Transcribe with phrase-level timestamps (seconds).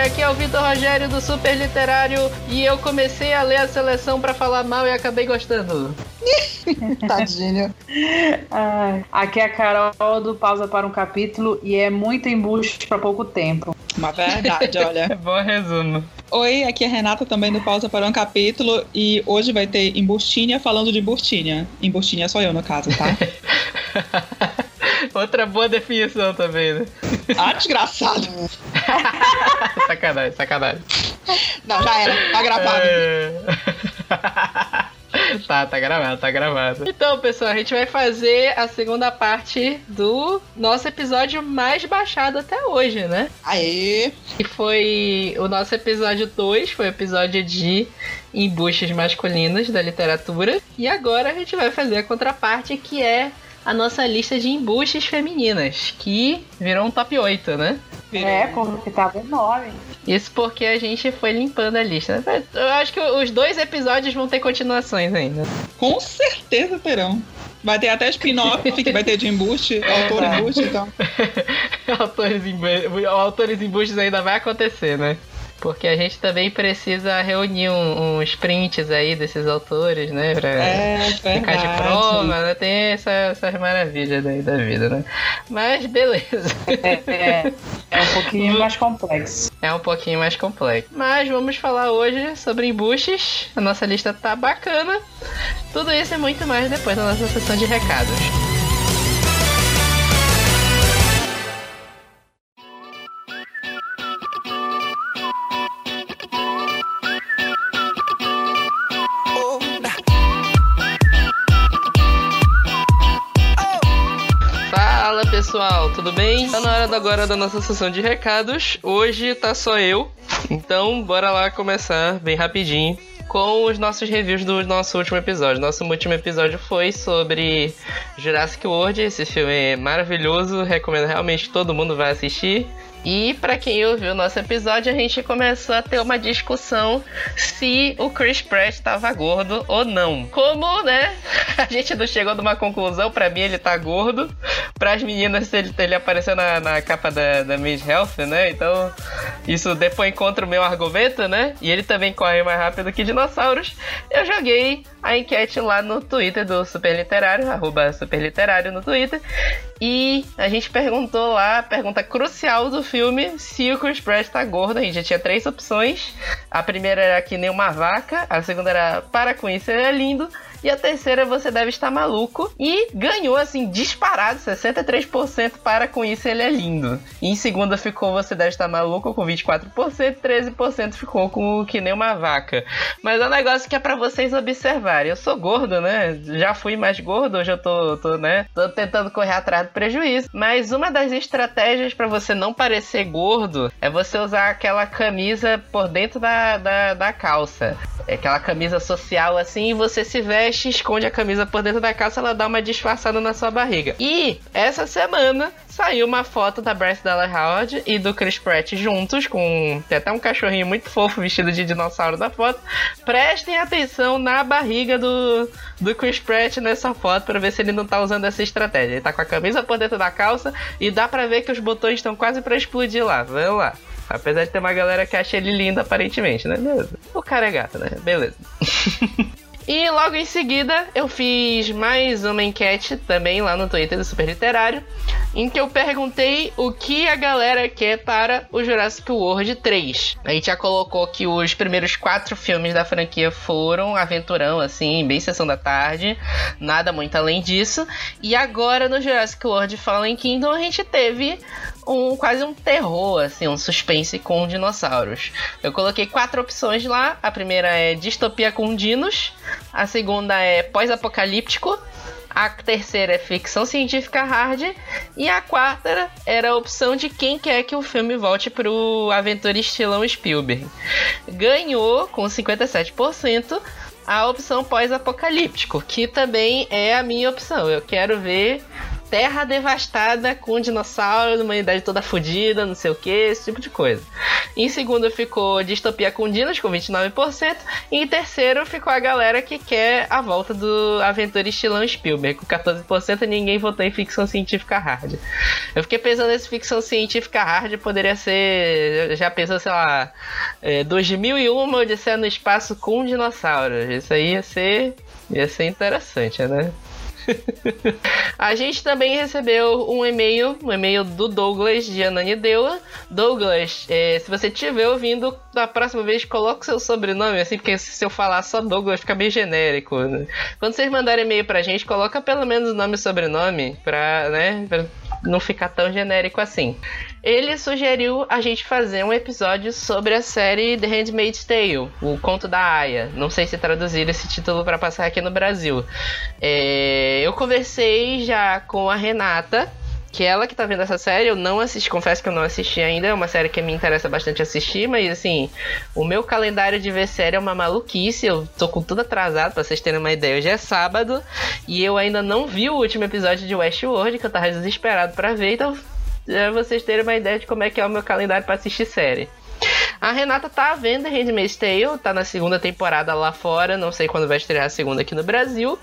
[0.00, 4.18] Aqui é o Vitor Rogério do Super Literário e eu comecei a ler a seleção
[4.18, 5.94] para falar mal e acabei gostando.
[7.06, 7.74] Tadinho.
[8.50, 12.98] Ah, aqui é a Carol do Pausa para um Capítulo e é muito embuste para
[12.98, 13.76] pouco tempo.
[13.98, 15.08] Uma verdade, olha.
[15.22, 16.02] Bom resumo.
[16.30, 19.94] Oi, aqui é a Renata também do Pausa para um Capítulo e hoje vai ter
[19.98, 21.68] Embustinha falando de Embustinha.
[21.82, 23.16] Embustinha sou eu, no caso, tá?
[25.14, 26.86] Outra boa definição também, né?
[27.36, 28.26] Ah, desgraçado.
[29.86, 30.82] sacanagem, sacanagem.
[31.64, 32.32] Não, já era.
[32.32, 32.82] Tá gravado.
[32.82, 33.30] É...
[35.46, 36.88] Tá, tá gravado, tá gravado.
[36.88, 42.64] Então, pessoal, a gente vai fazer a segunda parte do nosso episódio mais baixado até
[42.64, 43.28] hoje, né?
[43.44, 44.12] Aê!
[44.38, 47.86] E foi o nosso episódio 2, foi o episódio de
[48.32, 50.60] embuches masculinos da literatura.
[50.78, 53.32] E agora a gente vai fazer a contraparte que é
[53.64, 57.78] a nossa lista de embuches femininas, que virou um top 8, né?
[58.12, 59.72] É, porque tava enorme.
[60.06, 62.24] Isso porque a gente foi limpando a lista.
[62.52, 65.42] Eu acho que os dois episódios vão ter continuações ainda.
[65.78, 67.22] Com certeza terão.
[67.62, 70.88] Vai ter até spin-off que vai ter de embuste, autor embuste, então.
[72.00, 75.16] autores, embuste, autores embustes ainda vai acontecer, né?
[75.60, 80.34] Porque a gente também precisa reunir um, uns prints aí desses autores, né?
[80.34, 82.54] Pra é, ficar de prova, né?
[82.54, 85.04] Tem essa, essas maravilhas daí da vida, né?
[85.48, 86.54] Mas beleza.
[86.66, 87.52] É, é,
[87.90, 89.50] é um pouquinho mais complexo.
[89.60, 90.90] É um pouquinho mais complexo.
[90.92, 93.48] Mas vamos falar hoje sobre embuches.
[93.54, 95.00] A nossa lista tá bacana.
[95.72, 98.59] Tudo isso e muito mais depois da nossa sessão de recados.
[115.50, 116.48] Pessoal, tudo bem?
[116.48, 118.78] Tá na hora agora da nossa sessão de recados.
[118.84, 120.08] Hoje tá só eu,
[120.48, 122.96] então bora lá começar bem rapidinho
[123.26, 125.60] com os nossos reviews do nosso último episódio.
[125.60, 127.74] Nosso último episódio foi sobre
[128.16, 129.00] Jurassic World.
[129.00, 132.68] Esse filme é maravilhoso, recomendo realmente que todo mundo vá assistir.
[133.04, 137.02] E para quem ouviu o nosso episódio, a gente começou a ter uma discussão
[137.36, 140.26] se o Chris Pratt estava gordo ou não.
[140.26, 141.16] Como, né?
[141.56, 143.10] A gente não chegou numa conclusão.
[143.10, 144.34] Para mim, ele tá gordo.
[144.78, 148.50] Para as meninas, ele, ele apareceu na, na capa da, da Miss Health, né?
[148.50, 148.92] Então,
[149.46, 151.54] isso depois contra o meu argumento, né?
[151.60, 153.76] E ele também corre mais rápido que dinossauros.
[154.10, 159.20] Eu joguei a enquete lá no Twitter do Super Literário, arroba Super Literário no Twitter.
[159.80, 164.44] E a gente perguntou lá, a pergunta crucial do filme, se o Chris Pratt tá
[164.44, 164.78] gordo.
[164.78, 166.12] A gente já tinha três opções.
[166.50, 169.92] A primeira era que nem uma vaca, a segunda era para com isso ele é
[169.92, 170.28] lindo.
[170.62, 172.52] E a terceira, você deve estar maluco.
[172.58, 176.98] E ganhou, assim, disparado, 63% para com isso ele é lindo.
[177.20, 181.92] E em segunda ficou Você Deve Estar Maluco com 24%, 13% ficou com Que Nem
[181.92, 182.64] Uma Vaca.
[183.02, 185.10] Mas é um negócio que é para vocês observarem.
[185.10, 186.18] Eu sou gordo, né?
[186.24, 188.46] Já fui mais gordo, hoje eu tô, tô, né?
[188.54, 190.28] Tô tentando correr atrás do prejuízo.
[190.32, 195.88] Mas uma das estratégias para você não parecer gordo é você usar aquela camisa por
[195.88, 197.76] dentro da, da, da calça.
[198.06, 201.94] É aquela camisa social assim, e você se veste, esconde a camisa por dentro da
[201.94, 203.94] calça, ela dá uma disfarçada na sua barriga.
[203.98, 209.26] E essa semana saiu uma foto da Bryce Dallas Howard e do Chris Pratt juntos,
[209.26, 212.60] com tem até um cachorrinho muito fofo vestido de dinossauro na foto.
[213.04, 215.48] Prestem atenção na barriga do,
[215.80, 218.94] do Chris Pratt nessa foto para ver se ele não tá usando essa estratégia.
[218.94, 221.58] Ele tá com a camisa por dentro da calça e dá para ver que os
[221.58, 223.22] botões estão quase para explodir lá.
[223.22, 223.74] Vamos lá.
[224.10, 226.56] Apesar de ter uma galera que acha ele lindo, aparentemente, né?
[226.56, 226.98] Beleza.
[227.14, 227.90] O cara é gato, né?
[228.02, 228.34] Beleza.
[229.72, 234.26] E logo em seguida eu fiz mais uma enquete também lá no Twitter do Super
[234.26, 234.82] Literário,
[235.32, 240.16] em que eu perguntei o que a galera quer para o Jurassic World 3.
[240.24, 245.20] A gente já colocou que os primeiros quatro filmes da franquia foram aventurão, assim, bem
[245.20, 246.18] sessão da tarde,
[246.58, 247.86] nada muito além disso.
[248.20, 251.38] E agora no Jurassic World Fallen Kingdom a gente teve
[251.86, 255.32] um quase um terror, assim, um suspense com dinossauros.
[255.62, 257.18] Eu coloquei quatro opções lá.
[257.22, 259.32] A primeira é distopia com dinos,
[259.72, 261.78] a segunda é pós-apocalíptico,
[262.28, 264.62] a terceira é ficção científica hard.
[265.16, 269.58] E a quarta era a opção de quem quer que o filme volte pro aventura
[269.58, 270.66] estilão Spielberg.
[271.28, 273.60] Ganhou com 57%
[274.06, 277.70] a opção pós-apocalíptico, que também é a minha opção.
[277.70, 278.62] Eu quero ver
[279.10, 284.02] terra devastada com dinossauro, humanidade toda fodida, não sei o que, esse tipo de coisa.
[284.56, 287.56] Em segundo ficou Distopia com Dinos, com 29%.
[287.90, 292.46] E em terceiro ficou a galera que quer a volta do Aventura Estilão Spielberg, com
[292.46, 293.26] 14%.
[293.26, 295.14] Ninguém votou em ficção científica hard.
[295.74, 299.16] Eu fiquei pensando nesse ficção científica hard, poderia ser.
[299.16, 300.12] Já pensou, sei lá,
[300.62, 303.88] é, 2001 Odisseia no Espaço com dinossauros.
[303.88, 304.94] Isso aí ia ser.
[305.30, 306.70] ia ser interessante, né?
[308.38, 312.78] a gente também recebeu um e-mail, um e-mail do Douglas de Ananideua.
[313.10, 318.04] Douglas, é, se você estiver ouvindo, da próxima vez coloque seu sobrenome, assim, porque se
[318.04, 319.98] eu falar só Douglas fica meio genérico.
[319.98, 320.26] Né?
[320.58, 324.66] Quando vocês mandarem e-mail pra gente, coloca pelo menos o nome e sobrenome pra, né,
[324.68, 324.86] pra
[325.22, 326.76] não ficar tão genérico assim.
[327.22, 332.48] Ele sugeriu a gente fazer um episódio sobre a série The Handmaid's Tale, o conto
[332.48, 333.10] da Aya.
[333.14, 335.84] Não sei se traduzir esse título para passar aqui no Brasil.
[336.40, 339.70] É, eu conversei já com a Renata,
[340.10, 342.80] que ela que tá vendo essa série, eu não assisti, confesso que eu não assisti
[342.80, 345.48] ainda, é uma série que me interessa bastante assistir, mas assim,
[345.94, 349.62] o meu calendário de ver série é uma maluquice, eu tô com tudo atrasado, pra
[349.62, 351.22] vocês terem uma ideia, hoje é sábado,
[351.68, 355.32] e eu ainda não vi o último episódio de Westworld, que eu tava desesperado para
[355.34, 355.99] ver, então é
[356.52, 359.28] vocês terem uma ideia de como é que é o meu calendário para assistir série.
[360.00, 364.26] A Renata tá vendo Handmaid's Tale, tá na segunda temporada lá fora, não sei quando
[364.26, 365.78] vai estrear a segunda aqui no Brasil.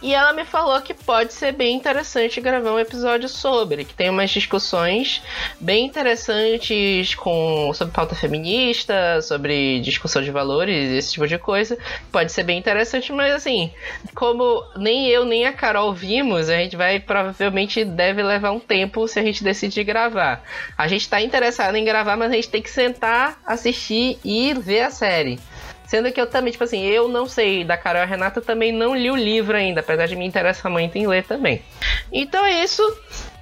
[0.00, 4.08] E ela me falou que pode ser bem interessante gravar um episódio sobre, que tem
[4.08, 5.22] umas discussões
[5.60, 11.76] bem interessantes com sobre pauta feminista, sobre discussão de valores, esse tipo de coisa.
[12.10, 13.70] Pode ser bem interessante, mas assim,
[14.14, 19.06] como nem eu nem a Carol vimos, a gente vai provavelmente deve levar um tempo
[19.06, 20.42] se a gente decidir gravar.
[20.76, 24.82] A gente tá interessado em gravar, mas a gente tem que sentar assistir e ver
[24.82, 25.38] a série.
[25.86, 29.10] Sendo que eu também, tipo assim, eu não sei da Carol Renata, também não li
[29.10, 31.62] o livro ainda, apesar de me interessar muito em ler também.
[32.12, 32.82] Então é isso.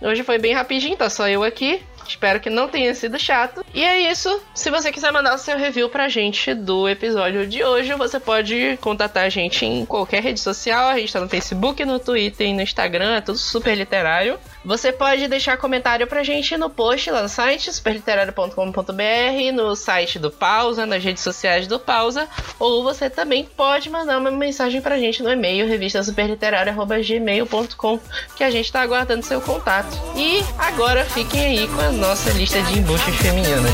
[0.00, 1.82] Hoje foi bem rapidinho, tá só eu aqui.
[2.08, 3.64] Espero que não tenha sido chato.
[3.75, 4.40] E é isso.
[4.55, 8.78] Se você quiser mandar o seu review pra gente do episódio de hoje, você pode
[8.81, 10.88] contatar a gente em qualquer rede social.
[10.88, 14.38] A gente tá no Facebook, no Twitter e no Instagram, é tudo super literário.
[14.66, 20.28] Você pode deixar comentário pra gente no post lá no site, superliterário.com.br, no site do
[20.28, 22.26] Pausa, nas redes sociais do Pausa,
[22.58, 28.00] ou você também pode mandar uma mensagem pra gente no e-mail revistasuperliterária.gmail.com
[28.34, 29.96] que a gente tá aguardando seu contato.
[30.16, 33.70] E agora fiquem aí com a nossa lista de embuches femininas.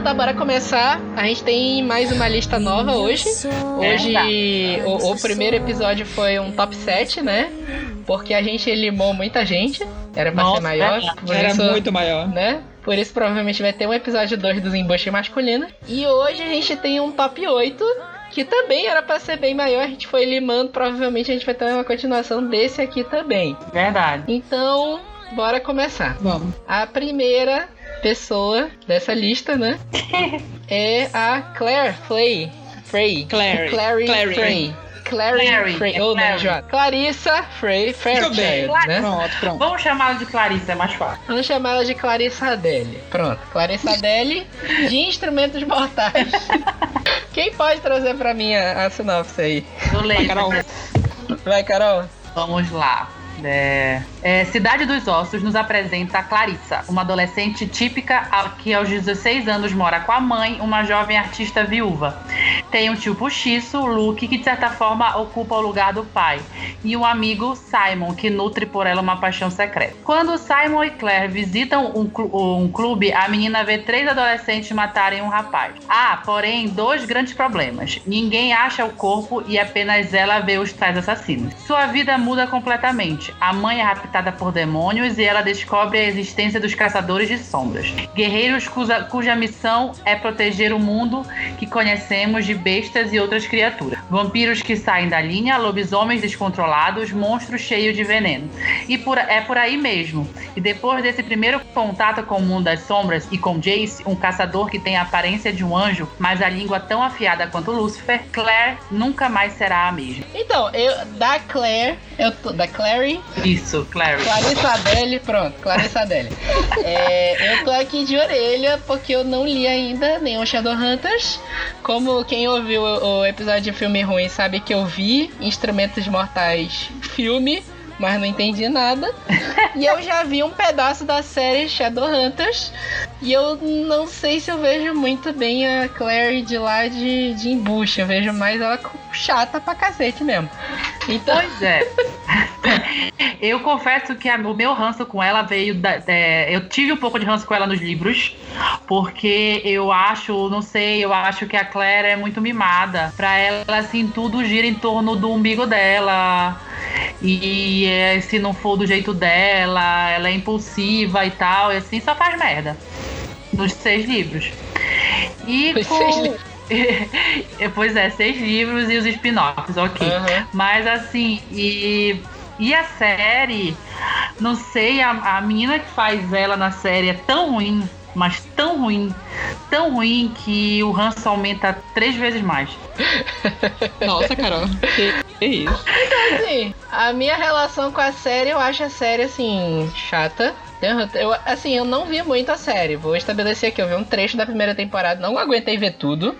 [0.00, 0.98] Então tá, bora começar.
[1.14, 3.22] A gente tem mais uma lista nova hoje.
[3.76, 4.14] Hoje,
[4.86, 7.52] o, o primeiro episódio foi um top 7, né?
[8.06, 9.86] Porque a gente limou muita gente.
[10.16, 11.00] Era pra Nossa, ser maior.
[11.28, 12.26] é, Era isso, muito maior.
[12.28, 12.62] né?
[12.82, 15.70] Por isso provavelmente vai ter um episódio 2 dos embuches masculinos.
[15.86, 17.84] E hoje a gente tem um top 8.
[18.30, 20.70] Que também era pra ser bem maior, a gente foi limando.
[20.70, 23.54] Provavelmente a gente vai ter uma continuação desse aqui também.
[23.70, 24.22] Verdade.
[24.28, 24.98] Então,
[25.32, 26.16] bora começar.
[26.20, 26.54] Vamos.
[26.66, 27.68] A primeira
[28.00, 29.78] pessoa dessa lista, né?
[30.68, 32.50] é a Claire Frey.
[32.84, 33.26] Frey.
[33.26, 33.70] Clary.
[33.70, 34.06] Clary.
[34.06, 34.34] Clary.
[34.34, 34.76] Frey.
[35.04, 35.46] Clary.
[35.46, 35.96] Clary, Frey.
[35.96, 36.38] é Oh, não.
[36.38, 36.62] João.
[36.62, 37.84] Clarissa Frey.
[37.86, 38.66] Muito bem.
[38.68, 39.00] Fairchild, né?
[39.00, 39.58] Pronto, pronto.
[39.58, 41.22] Vamos chamá-la de Clarissa, é mais fácil.
[41.26, 43.00] Vamos chamar ela de Clarissa Adele.
[43.10, 43.40] Pronto.
[43.50, 44.46] Clarissa Adele
[44.88, 46.30] de Instrumentos Mortais.
[47.32, 49.66] Quem pode trazer pra mim a, a sinopse aí?
[49.92, 50.52] Do Vai, Carol.
[51.44, 52.04] Vai, Carol.
[52.34, 53.08] Vamos lá.
[53.44, 58.28] É, é, Cidade dos Ossos nos apresenta Clarissa, uma adolescente típica
[58.58, 62.22] que aos 16 anos mora com a mãe, uma jovem artista viúva.
[62.70, 66.40] Tem um tio postiço, Luke, que de certa forma ocupa o lugar do pai,
[66.84, 69.96] e um amigo, Simon, que nutre por ela uma paixão secreta.
[70.04, 75.28] Quando Simon e Claire visitam um, clu- clube, a menina vê três adolescentes matarem um
[75.28, 75.74] rapaz.
[75.88, 78.00] Há, porém, dois grandes problemas.
[78.06, 81.54] Ninguém acha o corpo e apenas ela vê os tais assassinos.
[81.66, 83.29] Sua vida muda completamente.
[83.40, 87.90] A mãe é raptada por demônios e ela descobre a existência dos caçadores de sombras.
[88.14, 91.24] Guerreiros cuja, cuja missão é proteger o mundo
[91.58, 93.98] que conhecemos de bestas e outras criaturas.
[94.08, 98.50] Vampiros que saem da linha, lobisomens descontrolados, monstros cheios de veneno.
[98.88, 100.28] E por- é por aí mesmo.
[100.56, 104.68] E depois desse primeiro contato com o mundo das sombras e com Jace, um caçador
[104.68, 108.78] que tem a aparência de um anjo, mas a língua tão afiada quanto Lúcifer, Claire
[108.90, 110.24] nunca mais será a mesma.
[110.34, 114.22] Então, eu da Claire, eu tô, da Clary, Isso, Claire.
[114.22, 116.30] Clarissa Adele, pronto, Clarissa Adele.
[116.84, 121.40] É, eu tô aqui de orelha porque eu não li ainda nenhum Shadowhunters.
[121.82, 127.62] Como quem ouviu o episódio de filme ruim sabe que eu vi Instrumentos Mortais filme,
[128.00, 129.14] mas não entendi nada.
[129.76, 132.72] e eu já vi um pedaço da série Shadowhunters.
[133.20, 137.50] E eu não sei se eu vejo muito bem a Claire de lá de, de
[137.50, 138.00] embuste.
[138.00, 138.80] Eu vejo mais ela
[139.12, 140.48] chata pra cacete mesmo.
[141.06, 141.36] Então...
[141.36, 141.86] Pois é.
[143.38, 145.74] eu confesso que a, o meu ranço com ela veio.
[145.74, 148.34] Da, é, eu tive um pouco de ranço com ela nos livros,
[148.86, 153.12] porque eu acho, não sei, eu acho que a Claire é muito mimada.
[153.14, 156.58] Pra ela, assim, tudo gira em torno do umbigo dela.
[157.22, 162.00] E é, se não for do jeito dela, ela é impulsiva e tal, e assim
[162.00, 162.76] só faz merda.
[163.52, 164.50] Nos seis livros.
[165.46, 165.96] E Os com...
[165.98, 166.50] seis livros.
[167.74, 170.06] pois é, seis livros e os spin-offs, ok.
[170.06, 170.46] Uhum.
[170.52, 172.16] Mas assim, e,
[172.58, 173.76] e a série,
[174.38, 178.82] não sei, a, a menina que faz ela na série é tão ruim, mas tão
[178.82, 179.14] ruim,
[179.68, 182.70] tão ruim que o ranço aumenta três vezes mais.
[184.06, 184.68] Nossa, Carol.
[185.40, 185.84] Que, isso?
[186.34, 190.54] Assim, a minha relação com a série, eu acho a série, assim, chata.
[191.14, 192.96] Eu, assim, eu não vi muito a série.
[192.96, 193.82] Vou estabelecer aqui.
[193.82, 196.36] Eu vi um trecho da primeira temporada, não aguentei ver tudo.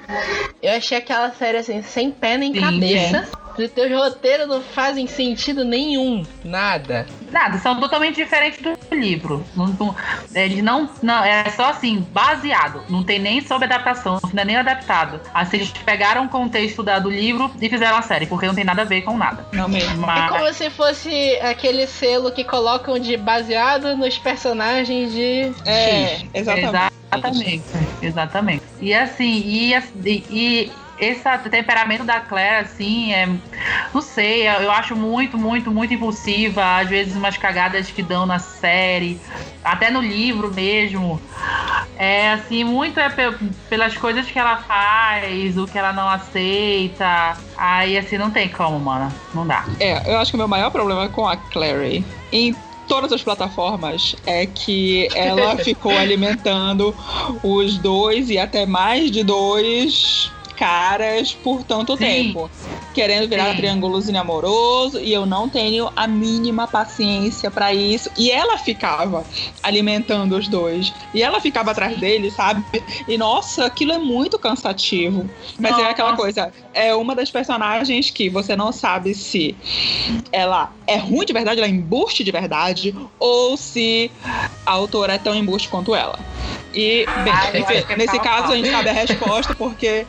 [0.62, 3.28] Eu achei aquela série, assim, sem pé nem Sim, cabeça.
[3.64, 6.22] Os teus roteiros não fazem sentido nenhum.
[6.44, 7.06] Nada.
[7.30, 9.44] Nada, são totalmente diferentes do livro.
[9.54, 9.94] Não, não-
[10.34, 11.22] eles não, não.
[11.24, 12.82] É só assim, baseado.
[12.88, 15.20] Não tem nem sobre adaptação, não é nem adaptado.
[15.34, 18.64] Assim, eles pegaram o contexto da, do livro e fizeram a série, porque não tem
[18.64, 19.46] nada a ver com nada.
[19.52, 20.02] Não mesmo.
[20.02, 26.06] É Mas, como se fosse aquele selo que colocam de baseado nos personagens de É,
[26.18, 26.24] X.
[26.34, 26.90] exatamente.
[27.12, 27.64] Exatamente,
[28.00, 28.62] exatamente.
[28.80, 33.26] E assim, e, as- e, e esse temperamento da Claire, assim, é.
[33.92, 36.78] Não sei, eu acho muito, muito, muito impulsiva.
[36.78, 39.20] Às vezes, umas cagadas que dão na série,
[39.64, 41.20] até no livro mesmo.
[41.96, 43.36] É assim, muito é pe-
[43.68, 47.36] pelas coisas que ela faz, o que ela não aceita.
[47.56, 49.14] Aí, assim, não tem como, mano.
[49.34, 49.64] Não dá.
[49.78, 52.54] É, eu acho que o meu maior problema com a Clary em
[52.86, 56.94] todas as plataformas é que ela ficou alimentando
[57.42, 62.04] os dois e até mais de dois caras por tanto Sim.
[62.04, 62.50] tempo.
[62.92, 63.56] Querendo virar Sim.
[63.56, 68.10] triângulozinho amoroso e eu não tenho a mínima paciência pra isso.
[68.18, 69.24] E ela ficava
[69.62, 70.92] alimentando os dois.
[71.14, 72.62] E ela ficava atrás dele, sabe?
[73.08, 75.28] E nossa, aquilo é muito cansativo.
[75.58, 76.22] Mas é aquela Nossa.
[76.22, 79.56] coisa, é uma das personagens que você não sabe se
[80.32, 84.10] ela é ruim de verdade, ela é embuste de verdade, ou se
[84.64, 86.18] a autora é tão embuste quanto ela.
[86.74, 87.32] E, bem,
[87.88, 90.06] é nesse a caso a gente sabe a resposta, porque,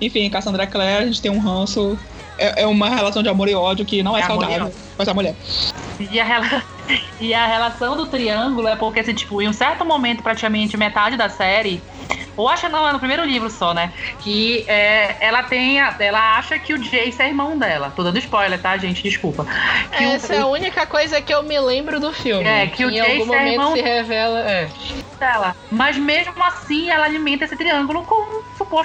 [0.00, 1.98] enfim, Cassandra Clare, a gente tem um ranço.
[2.38, 5.12] É, é uma relação de amor e ódio que não é, É saudável com essa
[5.12, 5.34] mulher.
[5.98, 6.62] E a, rela-
[7.20, 11.16] e a relação do triângulo é porque, assim, tipo, em um certo momento, praticamente metade
[11.16, 11.82] da série,
[12.36, 13.92] ou acha não, é no primeiro livro só, né?
[14.20, 15.80] Que é, ela tem.
[15.80, 17.92] a- ela acha que o Jace é irmão dela.
[17.94, 19.02] Tô dando spoiler, tá, gente?
[19.02, 19.44] Desculpa.
[19.96, 22.44] Que o- Essa é a única coisa que eu me lembro do filme.
[22.44, 24.40] É, que o em algum Jace é momento irmão- se revela.
[24.40, 24.68] É.
[25.18, 25.56] dela.
[25.70, 28.42] Mas mesmo assim, ela alimenta esse triângulo com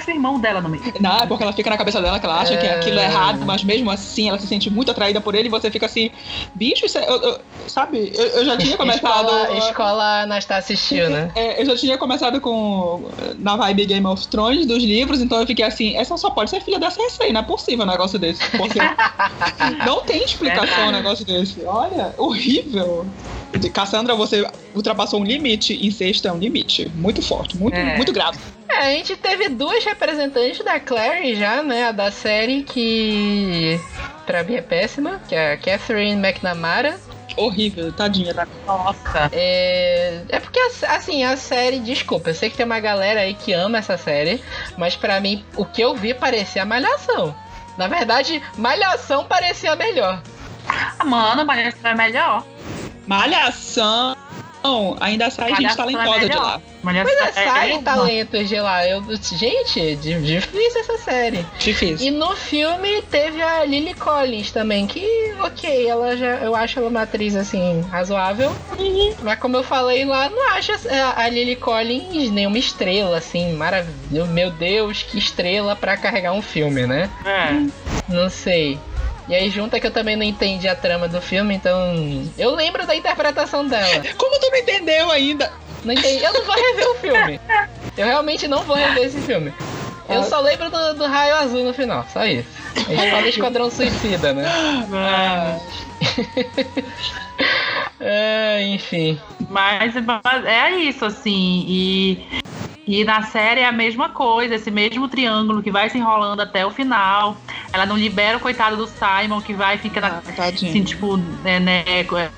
[0.08, 0.82] irmão dela no meio.
[1.00, 2.74] Não, é porque ela fica na cabeça dela que ela acha que É.
[2.76, 5.70] aquilo é errado, mas mesmo assim ela se sente muito atraída por ele e você
[5.70, 6.10] fica assim,
[6.54, 8.12] bicho, isso é- eu- eu- sabe?
[8.14, 9.26] Eu, eu já tinha começado.
[9.28, 11.30] Escola, escola Anastácia assistiu, né?
[11.34, 15.46] É, eu já tinha começado com na vibe Game of Thrones dos livros, então eu
[15.46, 18.40] fiquei assim, essa só pode ser filha da Cersei, não é possível um negócio desse.
[18.56, 18.78] Porque
[19.86, 21.64] não tem explicação um negócio desse.
[21.66, 23.06] Olha, horrível.
[23.72, 26.90] Cassandra, você ultrapassou um limite, incesto é um limite.
[26.94, 27.96] Muito forte, muito, É.
[27.96, 28.38] muito grave.
[28.68, 31.88] É, a gente teve duas representantes da Clary já, né?
[31.88, 33.80] A da série que
[34.26, 36.98] pra mim é péssima, que é a Catherine McNamara.
[37.36, 38.46] Horrível, tadinha da.
[38.66, 39.28] Nossa.
[39.32, 43.52] É, é porque, assim, a série, desculpa, eu sei que tem uma galera aí que
[43.52, 44.40] ama essa série,
[44.76, 47.34] mas pra mim, o que eu vi parecia Malhação.
[47.76, 50.22] Na verdade, Malhação parecia melhor.
[50.68, 52.44] Ah, mano, isso é melhor.
[53.06, 54.16] Malhação
[54.98, 56.42] ainda sai gente Malhação é talentosa de melhor.
[56.42, 56.62] lá.
[56.82, 58.86] Mas Mas é, saem é, talentos de lá.
[58.88, 61.44] Eu, gente, di- difícil essa série.
[61.58, 62.06] Difícil.
[62.06, 66.36] E no filme teve a Lily Collins também, que, ok, ela já.
[66.36, 68.54] Eu acho ela uma atriz assim, razoável.
[69.22, 74.30] Mas como eu falei lá, não acho a a Lily Collins nenhuma estrela, assim, maravilhoso.
[74.32, 77.10] Meu Deus, que estrela pra carregar um filme, né?
[77.26, 77.50] É.
[78.12, 78.78] Não sei.
[79.28, 81.94] E aí junta que eu também não entendi a trama do filme, então.
[82.36, 84.02] Eu lembro da interpretação dela.
[84.16, 85.50] Como tu não entendeu ainda?
[85.84, 86.22] Não entendi.
[86.22, 87.40] Eu não vou rever o filme.
[87.96, 89.52] Eu realmente não vou rever esse filme.
[90.08, 92.48] Eu só lembro do, do raio azul no final, só isso.
[92.76, 94.44] A gente fala Esquadrão Suicida, né?
[94.92, 95.58] Ah,
[98.00, 99.18] É, enfim.
[99.48, 101.64] Mas, mas é isso, assim.
[101.66, 102.24] E
[102.86, 106.66] E na série é a mesma coisa, esse mesmo triângulo que vai se enrolando até
[106.66, 107.36] o final.
[107.72, 111.84] Ela não libera o coitado do Simon, que vai ficar Ah, assim, tipo, é, né,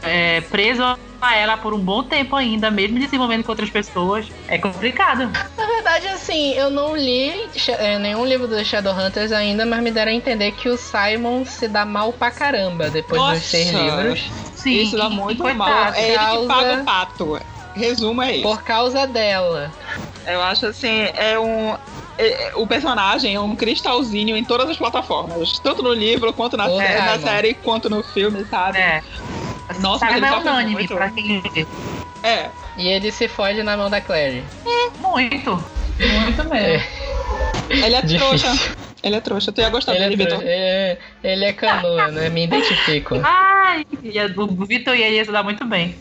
[0.03, 0.83] é, preso
[1.21, 4.31] a ela por um bom tempo ainda, mesmo desenvolvendo com outras pessoas.
[4.47, 5.31] É complicado.
[5.57, 7.33] Na verdade, assim, eu não li
[7.79, 11.67] é, nenhum livro dos Shadowhunters ainda, mas me deram a entender que o Simon se
[11.67, 13.41] dá mal pra caramba depois dos Nossa.
[13.41, 14.31] seis livros.
[14.55, 15.93] Sim, Isso dá muito mal.
[15.95, 17.41] É ele que causa- paga o pato.
[17.77, 18.43] Resumo é isso.
[18.43, 19.71] Por causa dela.
[20.27, 21.75] Eu acho assim, é um.
[22.19, 25.59] é- é- o personagem é um cristalzinho em todas as plataformas.
[25.61, 28.79] Tanto no livro, quanto na, Ô, sé- na série, quanto no filme, sabe?
[28.79, 29.03] É.
[29.81, 30.95] Nossa, Sabe, ele é unânime muito.
[30.95, 31.43] pra quem.
[32.23, 32.49] É.
[32.77, 34.43] E ele se fode na mão da Clary.
[35.01, 35.63] Muito.
[35.99, 36.87] Muito mesmo.
[37.69, 38.19] Ele é Difícil.
[38.39, 38.77] trouxa.
[39.07, 39.53] Ele é trouxa.
[39.53, 40.51] Tu ia gostar Ele é, dele, tro- Vitor.
[40.51, 42.29] é, ele é canoa, né?
[42.29, 43.15] Me identifico.
[43.25, 45.97] Ai, e a- o Vitor e ia se dar muito bem.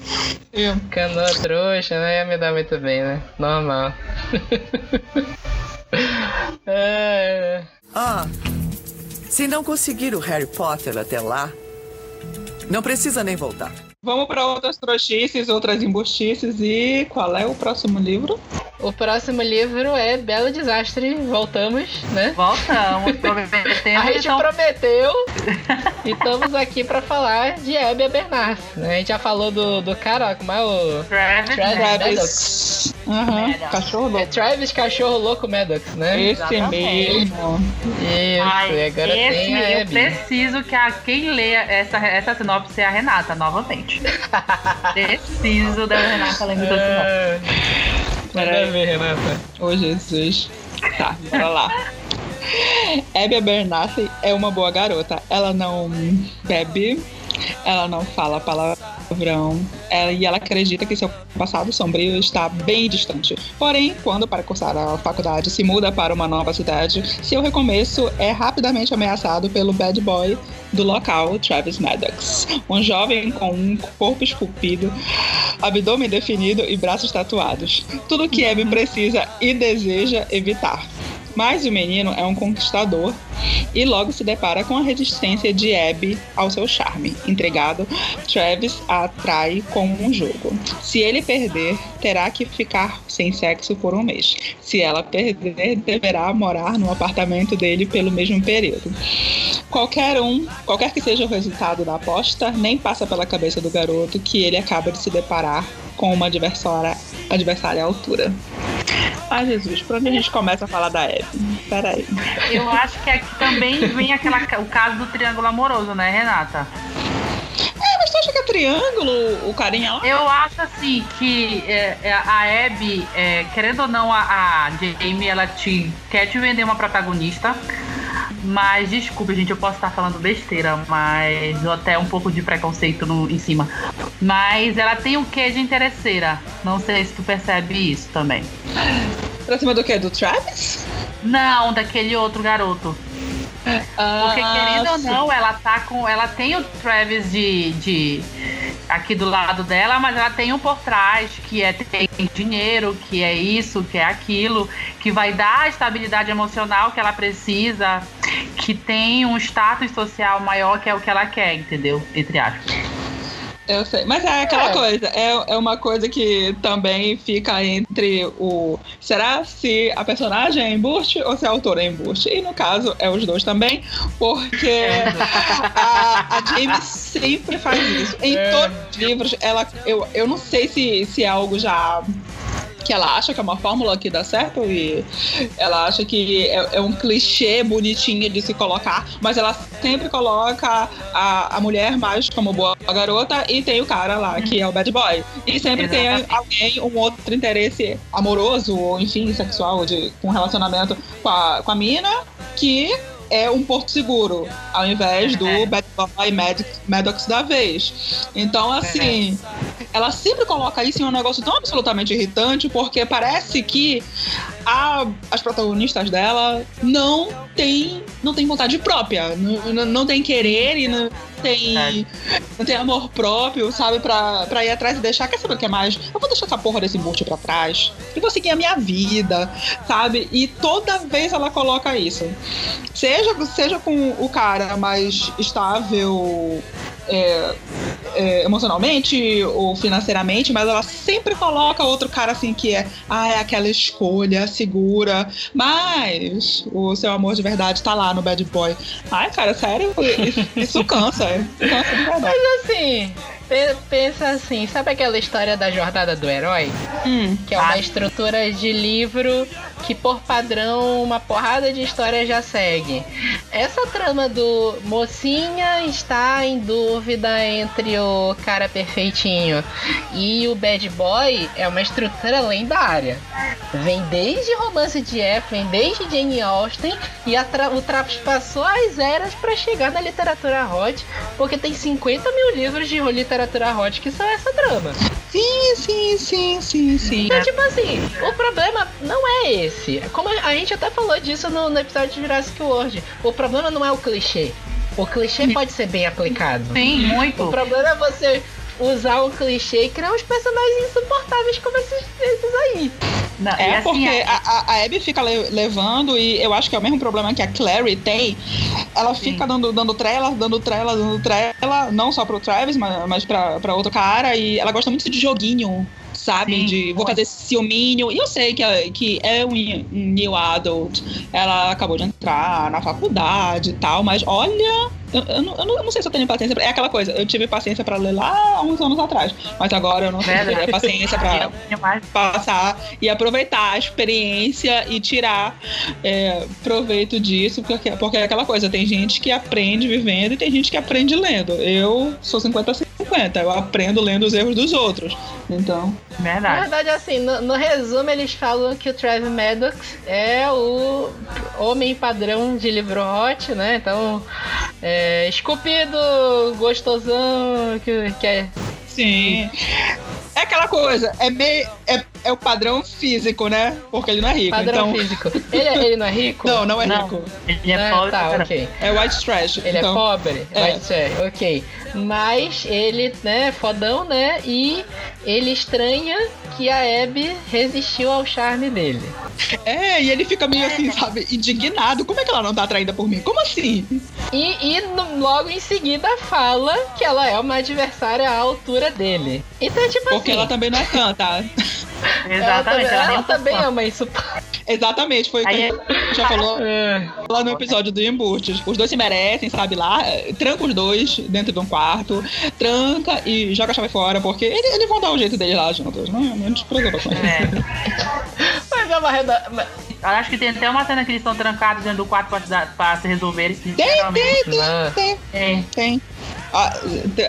[0.90, 2.20] Canoa trouxa, né?
[2.20, 3.22] Ia me dar muito bem, né?
[3.38, 3.94] Normal.
[6.66, 7.62] é,
[7.94, 8.26] Ah,
[9.30, 11.50] se não conseguir o Harry Potter até lá,
[12.70, 13.72] não precisa nem voltar.
[14.06, 16.58] Vamos pra outras trouxices, outras embustices.
[16.62, 18.40] E qual é o próximo livro?
[18.80, 21.16] o próximo livro é Belo Desastre.
[21.16, 22.34] Voltamos, né?
[22.36, 23.74] Voltamos, A prometemos.
[24.14, 25.12] gente Então, prometeu
[26.06, 28.62] e estamos aqui pra falar de Abby Bernard.
[28.76, 28.96] Né?
[28.96, 31.04] A gente já falou do, do cara, como é o.
[31.06, 31.80] Travis, Travis.
[31.80, 32.96] Maddox.
[33.72, 34.28] Cachorro É louco.
[34.28, 36.22] Travis Cachorro Louco Maddox, né?
[36.22, 36.72] Esse Exatamente.
[37.20, 37.60] mesmo.
[38.02, 42.36] Isso, Ai, e agora esse tem a eu preciso que a, quem lê essa, essa
[42.36, 43.95] sinopse é a Renata, novamente.
[44.94, 47.06] Preciso da Renata lendo essa sinopse.
[47.06, 47.40] É,
[48.34, 49.42] Manda ver, Renata.
[49.60, 50.50] Ô, Jesus.
[50.98, 51.72] Tá, bora lá.
[53.16, 55.22] Abby Bernathy é uma boa garota.
[55.30, 55.90] Ela não
[56.44, 57.04] bebe,
[57.66, 58.88] ela não fala palavrão,
[59.90, 63.36] ela, e ela acredita que seu passado sombrio está bem distante.
[63.58, 68.32] Porém, quando para cursar a faculdade se muda para uma nova cidade, seu recomeço é
[68.32, 70.38] rapidamente ameaçado pelo bad boy
[70.74, 72.48] do local, Travis Maddox.
[72.70, 74.92] Um jovem com um corpo esculpido,
[75.62, 77.86] abdômen definido e braços tatuados.
[78.08, 80.86] Tudo que Abby precisa e deseja evitar.
[81.36, 83.14] Mas o menino é um conquistador
[83.74, 87.16] e logo se depara com a resistência de Abby ao seu charme.
[87.28, 87.86] Entregado,
[88.32, 90.58] Travis a atrai com um jogo.
[90.82, 94.36] Se ele perder, terá que ficar sem sexo por um mês.
[94.62, 98.94] Se ela perder, deverá morar no apartamento dele pelo mesmo período.
[99.70, 104.20] Qualquer um, qualquer que seja o resultado da aposta, nem passa pela cabeça do garoto
[104.20, 106.98] que ele acaba de se deparar com uma adversária,
[107.30, 108.34] adversária à altura.
[109.30, 111.26] Ai, Jesus, por onde a gente começa a falar da Abby?
[111.68, 112.08] Peraí.
[112.52, 116.68] Eu acho que aqui também vem aquela, o caso do triângulo amoroso, né, Renata?
[117.58, 120.06] É, mas tu acha que é triângulo o carinha lá?
[120.06, 125.28] Eu acho assim que é, é, a Abby, é, querendo ou não, a, a Jamie,
[125.28, 127.56] ela te quer te vender uma protagonista.
[128.46, 133.06] Mas desculpa, gente, eu posso estar falando besteira, mas ou até um pouco de preconceito
[133.06, 133.68] no, em cima.
[134.22, 136.40] Mas ela tem o quê de interesseira?
[136.64, 138.44] Não sei se tu percebe isso também.
[139.46, 139.98] Pra cima do quê?
[139.98, 140.86] Do Travis?
[141.24, 142.96] Não, daquele outro garoto.
[143.66, 146.08] Porque querendo ou não, ela tá com.
[146.08, 148.24] Ela tem o Travis de, de
[148.88, 153.24] aqui do lado dela, mas ela tem um por trás que é tem dinheiro, que
[153.24, 158.04] é isso, que é aquilo, que vai dar a estabilidade emocional que ela precisa,
[158.58, 162.02] que tem um status social maior que é o que ela quer, entendeu?
[162.16, 162.74] Entre aspas.
[163.68, 164.74] Eu sei, mas é aquela É.
[164.74, 168.78] coisa, é, é uma coisa que também fica entre o.
[169.02, 172.30] Será se a personagem é embuste ou se a autora é embuste?
[172.30, 173.82] E no caso é os dois também,
[174.20, 174.88] porque
[175.76, 178.16] a, a James sempre faz isso.
[178.22, 178.52] Em É.
[178.52, 179.68] todos os livros, ela.
[179.84, 182.04] Eu, eu não sei se, se é algo já.
[182.86, 185.04] Que ela acha que é uma fórmula que dá certo e
[185.58, 190.88] ela acha que é, é um clichê bonitinho de se colocar, mas ela sempre coloca
[191.14, 194.72] a, a mulher mais como boa garota e tem o cara lá, que é o
[194.72, 195.24] bad boy.
[195.48, 196.34] E sempre tem Exatamente.
[196.34, 201.76] alguém, um outro interesse amoroso, ou enfim, sexual, de, com relacionamento com a, com a
[201.76, 202.24] mina,
[202.56, 202.96] que
[203.30, 205.66] é um porto seguro, ao invés do É.
[205.66, 208.28] bad boy Maddox, Maddox da vez.
[208.36, 209.38] Então, assim,
[209.96, 214.04] ela sempre coloca isso em um negócio tão absolutamente irritante, porque parece que
[214.66, 220.88] a- as protagonistas dela não tem, não tem vontade própria, não, não, tem querer e
[220.90, 221.10] não
[221.42, 222.06] tem,
[222.58, 225.30] não tem amor próprio, sabe, pra, pra ir atrás e deixar.
[225.30, 225.98] Quer saber o que é mais?
[226.14, 229.50] Eu vou deixar essa porra desse embuste pra trás e vou seguir a minha vida,
[229.88, 230.28] sabe?
[230.32, 232.30] E toda vez ela coloca isso.
[232.94, 236.62] Seja, seja com o cara mais estável.
[237.08, 237.56] É,
[238.16, 243.40] é, emocionalmente ou financeiramente, mas ela sempre coloca outro cara assim que é, ah, é
[243.40, 248.76] aquela escolha segura, mas o seu amor de verdade tá lá no bad boy.
[249.12, 249.94] Ai, cara, sério,
[250.28, 251.26] isso, isso cansa,
[251.60, 252.20] cansa.
[252.22, 253.14] Mas assim,
[253.90, 256.72] pensa assim, sabe aquela história da jornada do herói?
[257.06, 259.48] Hum, que é uma estrutura de livro
[259.86, 263.04] que por padrão uma porrada de história já segue.
[263.52, 269.64] Essa trama do mocinha está em dúvida entre o cara perfeitinho
[270.14, 273.20] e o bad boy é uma estrutura lendária.
[273.84, 279.36] Vem desde romance de época, vem desde Jane Austen e o Traps passou as eras
[279.36, 281.06] para chegar na literatura hot,
[281.38, 283.35] porque tem 50 mil livros de literatura
[283.78, 284.94] hot que são essa trama.
[285.32, 287.26] Sim, sim, sim, sim, sim.
[287.26, 290.02] Então, tipo assim, o problema não é esse.
[290.14, 293.04] Como a gente até falou disso no, no episódio de Jurassic World.
[293.24, 294.52] O problema não é o clichê.
[294.98, 296.64] O clichê pode ser bem aplicado.
[296.74, 297.44] Sim, muito.
[297.44, 298.42] O problema é você
[298.80, 302.92] usar o clichê e criar uns personagens insuportáveis como esses, esses aí.
[303.40, 306.76] Não, é assim, porque é- a, a, Abby fica le, levando, e eu acho que
[306.76, 308.38] é o mesmo problema que a Clary tem.
[308.96, 313.26] Ela fica dando, dando trela, dando trela, dando trela, não só pro Travis, mas, mas
[313.26, 316.60] pra, pra outro cara, e ela gosta muito de joguinho sabe?
[316.60, 318.12] Sim, de vou fazer ciúminho.
[318.12, 321.02] E eu sei que, que é um, um new adult.
[321.32, 324.92] Ela acabou de entrar na faculdade e tal, mas olha.
[325.16, 326.54] Eu, eu, não, eu, não, sei se eu tenho paciência.
[326.54, 329.34] Pra, é aquela coisa, eu tive paciência para ler lá uns anos atrás.
[329.58, 331.50] Mas agora eu não tenho paciência para
[332.12, 335.58] passar e aproveitar a experiência e tirar
[336.04, 337.64] é, proveito disso.
[337.64, 341.16] Porque, porque é aquela coisa, tem gente que aprende vivendo e tem gente que aprende
[341.16, 341.54] lendo.
[341.54, 345.16] Eu sou 50-50, eu aprendo lendo os erros dos outros.
[345.50, 345.96] Então.
[346.20, 346.56] Verdade.
[346.56, 351.10] Na verdade, assim, no, no, resumo, eles falam que o Travis Maddox é o
[351.58, 353.76] homem padrão de livro hot, né?
[353.76, 354.24] Então,
[354.82, 355.98] é, esculpido,
[356.58, 358.50] gostosão, que, que é.
[358.88, 359.50] Sim.
[360.36, 361.68] É aquela coisa, é meio.
[361.88, 363.78] É, é o padrão físico, né?
[363.92, 364.58] Porque ele não é rico.
[364.58, 365.00] Padrão então...
[365.00, 365.32] físico.
[365.54, 366.48] Ele, é, ele não é rico?
[366.48, 367.04] Não, não é não.
[367.04, 367.22] rico.
[367.48, 368.12] Ele é ah, pobre.
[368.12, 368.70] Tá, ok.
[368.82, 369.58] É white trash.
[369.58, 369.92] Ele é então...
[369.92, 370.48] é pobre?
[370.52, 370.64] É.
[370.64, 371.64] White trash, ok.
[371.94, 374.42] Mas ele, né, fodão, né?
[374.44, 374.84] E
[375.24, 376.18] ele estranha
[376.58, 379.02] que a Abby resistiu ao charme dele.
[379.66, 382.06] É, e ele fica meio assim, sabe, indignado.
[382.06, 383.20] Como é que ela não tá atraída por mim?
[383.22, 383.86] Como assim?
[384.32, 384.82] E, e
[385.20, 389.44] logo em seguida fala que ela é uma adversária à altura dele.
[389.62, 390.40] Então, tipo Porque assim.
[390.40, 391.44] ela também não é tá?
[392.30, 392.86] Exatamente.
[392.86, 394.08] Ela, ela, ela também ama isso.
[394.68, 397.08] Exatamente, foi o que a gente já falou é.
[397.30, 398.62] lá no episódio do Embutes.
[398.66, 400.04] Os dois se merecem, sabe lá?
[400.40, 402.24] Tranca os dois dentro de um quarto,
[402.58, 405.72] tranca e joga a chave fora, porque eles, eles vão dar o jeito deles lá
[405.72, 406.10] juntos.
[406.10, 407.26] Não, não te preocupa com isso.
[407.26, 407.48] É.
[408.72, 409.68] Mas é uma reda...
[410.02, 412.98] Acho que tem até uma cena que eles estão trancados dentro do quarto pra, pra
[412.98, 413.56] se resolverem.
[413.56, 414.44] Tem, tem, tem,
[414.94, 415.64] tem, tem.
[415.64, 416.02] tem.
[416.54, 416.74] Ah,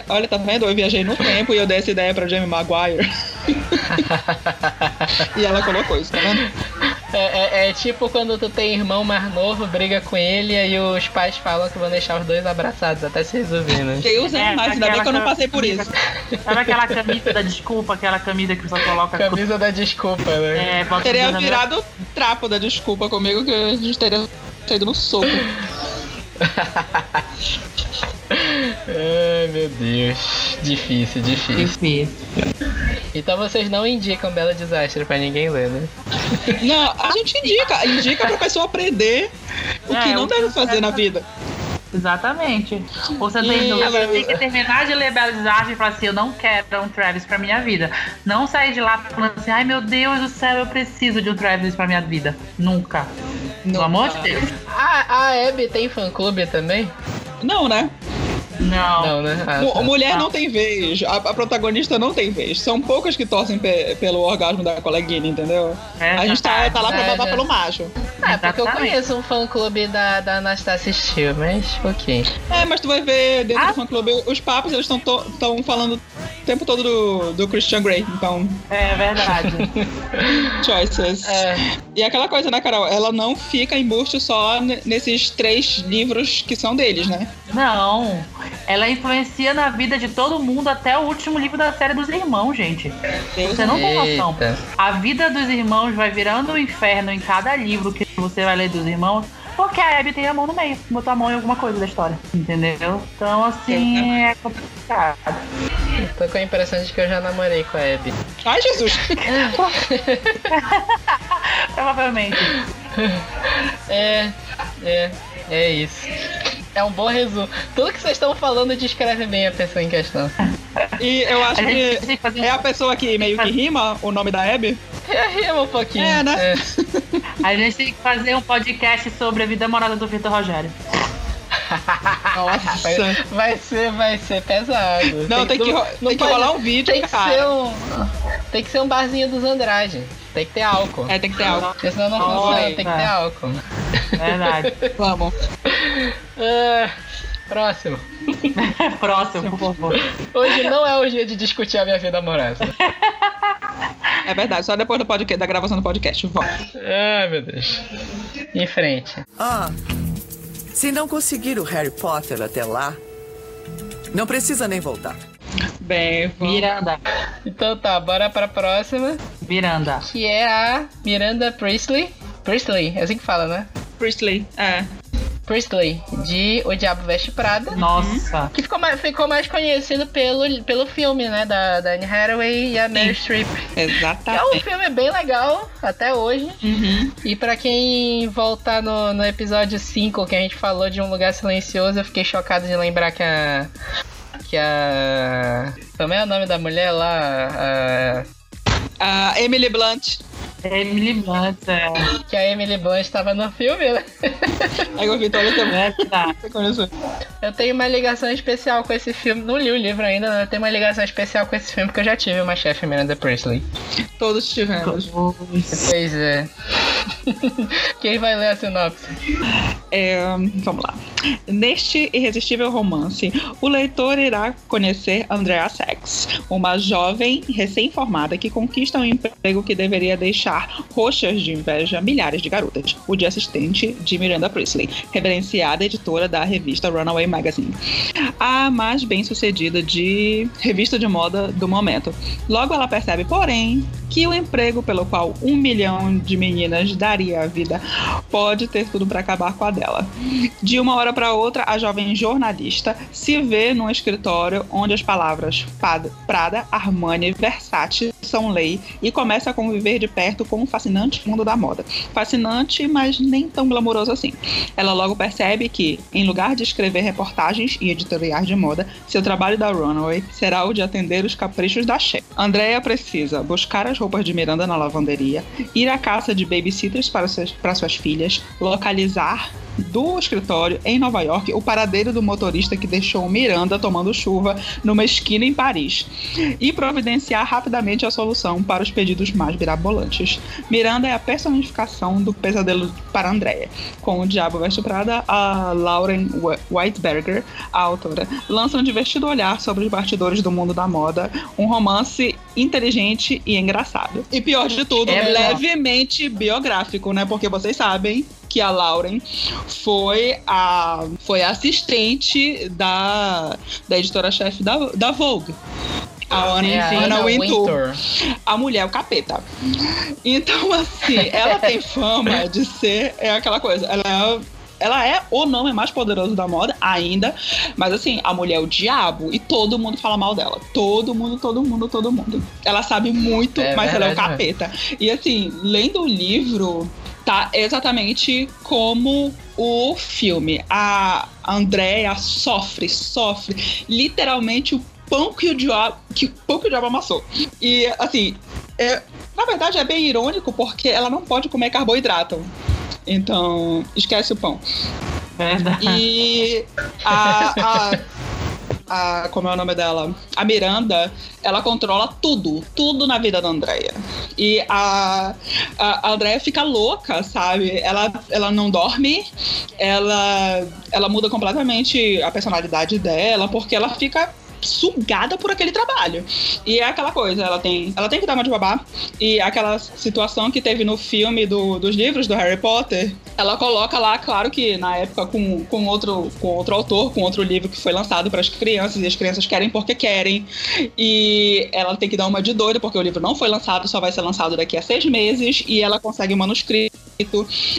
[0.08, 0.66] olha, tá vendo?
[0.66, 3.10] Eu viajei no tempo e eu dei essa ideia pra Jamie Maguire.
[5.36, 6.50] e ela colocou isso, tá vendo?
[7.12, 10.78] É, é, é, tipo quando tu tem irmão mais novo, briga com ele e aí
[10.78, 14.00] os pais falam que vão deixar os dois abraçados até se resolver, né?
[14.02, 15.90] Deus é, mais, ainda bem que eu não passei por isso.
[16.44, 19.16] Sabe aquela camisa da desculpa, aquela camisa que só coloca.
[19.16, 20.80] Camisa da desculpa, né?
[20.80, 21.82] É, teria virado
[22.14, 24.28] trapo da desculpa comigo que a gente teria
[24.66, 25.26] saído no soco.
[28.88, 30.58] Ai meu Deus.
[30.62, 31.56] Difícil, difícil.
[31.56, 32.08] Difícil.
[33.14, 35.88] Então vocês não indicam Bela Desastre pra ninguém ler, né?
[36.62, 37.86] Não, a gente indica.
[37.86, 39.30] Indica pra pessoa aprender
[39.88, 41.22] o é, que não deve fazer na vida.
[41.94, 42.84] Exatamente.
[43.18, 46.32] Você tem, você tem que terminar de ler Bela Desastre e falar assim: eu não
[46.32, 47.90] quero um Travis pra minha vida.
[48.24, 51.36] Não sair de lá falando assim: ai meu Deus do céu, eu preciso de um
[51.36, 52.36] Travis pra minha vida.
[52.58, 53.06] Nunca.
[53.72, 54.44] Pelo amor de Deus.
[54.68, 56.90] A, a Abby tem fã clube também?
[57.42, 57.90] Não, né?
[58.60, 59.06] Não.
[59.06, 59.44] Não, né?
[59.46, 59.82] Ah, tá.
[59.82, 61.02] Mulher não tem vez.
[61.02, 62.60] A, a, protagonista não tem vez.
[62.60, 65.76] São poucas que torcem pe, pelo orgasmo da coleguinha, entendeu?
[66.00, 67.86] É, a gente tá, tá lá pra babar pelo macho.
[68.22, 72.24] É, porque eu conheço um fã-clube da, da Anastasia Steele, mas ok.
[72.50, 73.68] É, mas tu vai ver dentro ah.
[73.68, 76.00] do fã-clube, os papos, eles estão falando o
[76.46, 78.48] tempo todo do, do Christian Grey, então...
[78.70, 79.56] É verdade.
[80.64, 81.28] Choices.
[81.28, 81.56] É.
[81.94, 82.86] E aquela coisa, né, Carol?
[82.86, 87.28] Ela não fica embuste só nesses três livros que são deles, né?
[87.52, 88.24] Não.
[88.66, 92.56] Ela influencia na vida de todo mundo até o último livro da série dos irmãos,
[92.56, 92.92] gente.
[93.34, 94.36] Você não tem noção.
[94.76, 98.68] A vida dos irmãos vai virando um inferno em cada livro que você vai ler
[98.68, 99.24] dos irmãos.
[99.56, 101.86] Porque a Abby tem a mão no meio, botou a mão em alguma coisa da
[101.86, 103.02] história, entendeu?
[103.16, 105.16] Então, assim, é complicado.
[106.18, 108.12] Tô com a impressão de que eu já namorei com a Abby.
[108.44, 108.92] Ai, Jesus!
[111.74, 112.36] Provavelmente.
[113.88, 114.30] É,
[114.82, 115.10] é,
[115.50, 116.06] é isso.
[116.76, 117.48] É um bom resumo.
[117.74, 120.30] Tudo que vocês estão falando descreve bem a pessoa em questão.
[121.00, 124.42] E eu acho que fazer é a pessoa que meio que rima o nome da
[124.42, 124.76] Abby.
[125.08, 126.04] É, rima um pouquinho.
[126.04, 126.54] É, né?
[127.42, 130.70] A gente tem que fazer um podcast sobre a vida amorosa do Vitor Rogério.
[132.36, 132.78] Nossa.
[132.82, 135.26] Vai, vai ser, vai ser pesado.
[135.28, 137.32] Não, tem que, ro- não tem que rolar um vídeo, Tem que cara.
[137.32, 137.72] ser um.
[138.52, 140.02] Tem que ser um barzinho dos Andrade.
[140.34, 141.06] Tem que ter álcool.
[141.08, 141.68] É, tem que ter algo.
[141.68, 143.52] Porque senão não Olha funciona, aí, tem que ter álcool.
[144.10, 144.72] Verdade.
[144.98, 145.34] Vamos.
[146.38, 146.90] Ah,
[147.48, 147.98] próximo.
[149.00, 149.94] Próximo, por favor.
[150.34, 152.58] Hoje não é o dia de discutir a minha vida amorosa.
[154.26, 156.26] É verdade, só depois do podcast, da gravação do podcast.
[156.26, 156.50] Vamos.
[156.74, 157.80] Ai, meu Deus.
[158.54, 159.14] Em frente.
[159.38, 159.70] Ah,
[160.76, 162.94] se não conseguir o Harry Potter até lá,
[164.14, 165.16] não precisa nem voltar.
[165.80, 166.54] Bem, vamos.
[166.54, 167.00] Miranda.
[167.46, 169.16] Então tá, bora pra próxima.
[169.48, 170.00] Miranda.
[170.12, 172.14] Que é a Miranda Priestley.
[172.44, 173.66] Priestley, é assim que fala, né?
[173.98, 174.46] Priestley.
[174.58, 174.84] É.
[175.46, 177.70] Priestley, de O Diabo Veste Prada.
[177.76, 178.50] Nossa.
[178.52, 181.46] Que ficou mais, ficou mais conhecido pelo, pelo filme, né?
[181.46, 183.46] Da, da Anne Hathaway e a Mary Streep.
[183.72, 184.64] Que é um Exatamente.
[184.64, 186.50] filme bem legal até hoje.
[186.62, 187.12] Uhum.
[187.24, 191.32] E pra quem voltar no, no episódio 5, que a gente falou de um lugar
[191.32, 193.68] silencioso, eu fiquei chocado de lembrar que a.
[194.48, 195.72] Que a.
[195.96, 198.24] Como é o nome da mulher lá?
[198.98, 200.18] A- A Emily Blunt.
[200.72, 201.92] Emily Blunt, é.
[202.28, 204.04] que a Emily Blunt estava no filme, né?
[204.98, 205.92] Aí eu vi toda também.
[205.96, 206.36] Verdade.
[206.40, 206.88] Você conheceu?
[207.42, 209.42] Eu tenho uma ligação especial com esse filme.
[209.42, 210.42] Não li o livro ainda, né?
[210.42, 213.14] Eu tenho uma ligação especial com esse filme porque eu já tive uma chefe Miranda
[213.14, 213.62] Priestley.
[214.18, 215.06] Todos tivemos.
[215.10, 216.48] Pois é.
[218.00, 219.06] Quem vai ler a sinopse?
[219.90, 220.20] É,
[220.56, 220.94] vamos lá.
[221.46, 229.04] Neste irresistível romance, o leitor irá conhecer Andrea Sachs, uma jovem recém-formada que conquista um
[229.04, 230.55] emprego que deveria deixar
[230.94, 232.96] roxas de inveja milhares de garotas.
[233.06, 237.74] O de assistente de Miranda Priestley, reverenciada editora da revista Runaway Magazine.
[238.38, 242.14] A mais bem-sucedida de revista de moda do momento.
[242.48, 247.46] Logo ela percebe, porém, que o emprego pelo qual um milhão de meninas daria a
[247.46, 247.80] vida
[248.30, 250.06] pode ter tudo para acabar com a dela.
[250.62, 255.66] De uma hora para outra, a jovem jornalista se vê num escritório onde as palavras
[256.26, 261.44] Prada, Armani Versace são lei e começa a conviver de perto com o fascinante mundo
[261.44, 261.84] da moda.
[262.12, 264.32] Fascinante, mas nem tão glamouroso assim.
[264.76, 269.58] Ela logo percebe que, em lugar de escrever reportagens e editoriais de moda, seu trabalho
[269.58, 272.24] da Runaway será o de atender os caprichos da chefe.
[272.36, 275.42] Andrea precisa buscar as roupas de Miranda na lavanderia,
[275.74, 281.20] ir à caça de babysitters para, seus, para suas filhas, localizar do escritório em Nova
[281.22, 286.06] York o paradeiro do motorista que deixou Miranda tomando chuva numa esquina em Paris
[286.58, 290.40] e providenciar rapidamente a solução para os pedidos mais mirabolantes.
[290.70, 293.68] Miranda é a personificação do pesadelo para Andrea.
[294.00, 296.28] Com o Diabo Veste Prada, a Lauren
[296.70, 301.66] Whiteberger, a autora, lança um divertido olhar sobre os bastidores do mundo da moda, um
[301.66, 304.24] romance inteligente e engraçado.
[304.32, 307.24] E pior de tudo, É levemente biográfico, né?
[307.24, 309.20] Porque vocês sabem que a Lauren
[309.66, 313.56] foi a foi a assistente da,
[313.88, 315.54] da editora-chefe da, da Vogue.
[316.28, 317.68] A Anna, É a Anna Anna Wintour.
[317.68, 317.94] Wintour.
[318.44, 319.42] A mulher é o capeta.
[320.24, 323.86] Então, assim, ela tem fama de ser é aquela coisa.
[323.86, 324.40] Ela é
[324.78, 327.34] ela é o nome mais poderoso da moda ainda,
[327.76, 330.60] mas assim, a mulher é o diabo e todo mundo fala mal dela.
[330.72, 332.42] Todo mundo, todo mundo, todo mundo.
[332.64, 334.70] Ela sabe muito, É mas ela é o capeta.
[335.00, 336.88] E assim, lendo o livro,
[337.24, 340.64] tá exatamente como o filme.
[340.70, 346.70] A Andrea sofre, sofre literalmente o pão que o diabo, que o pão que o
[346.70, 347.24] diabo amassou.
[347.60, 348.36] E assim,
[348.78, 349.02] é,
[349.36, 352.44] na verdade é bem irônico porque ela não pode comer carboidrato.
[353.06, 354.58] Então, esquece o pão.
[355.38, 355.86] Verdade.
[355.86, 356.64] E
[357.04, 357.98] a, a,
[359.24, 360.14] a- Como é o nome dela?
[360.34, 363.92] A Miranda, ela controla tudo, tudo na vida da Andrea.
[364.38, 365.34] E a,
[365.78, 367.78] a, a Andrea fica louca, sabe?
[367.80, 369.24] Ela, ela não dorme,
[369.78, 376.24] ela, ela muda completamente a personalidade dela, porque ela fica sugada por aquele trabalho.
[376.64, 378.80] E é aquela coisa, ela tem, ela tem que dar uma de babá.
[379.20, 383.98] E aquela situação que teve no filme do, dos livros do Harry Potter, ela coloca
[383.98, 387.76] lá, claro que na época com, com, outro, com outro autor, com outro livro que
[387.76, 390.46] foi lançado para as crianças, e as crianças querem porque querem.
[390.96, 394.00] E ela tem que dar uma de doida, porque o livro não foi lançado, só
[394.00, 396.96] vai ser lançado daqui a seis meses, e ela consegue o manuscrito.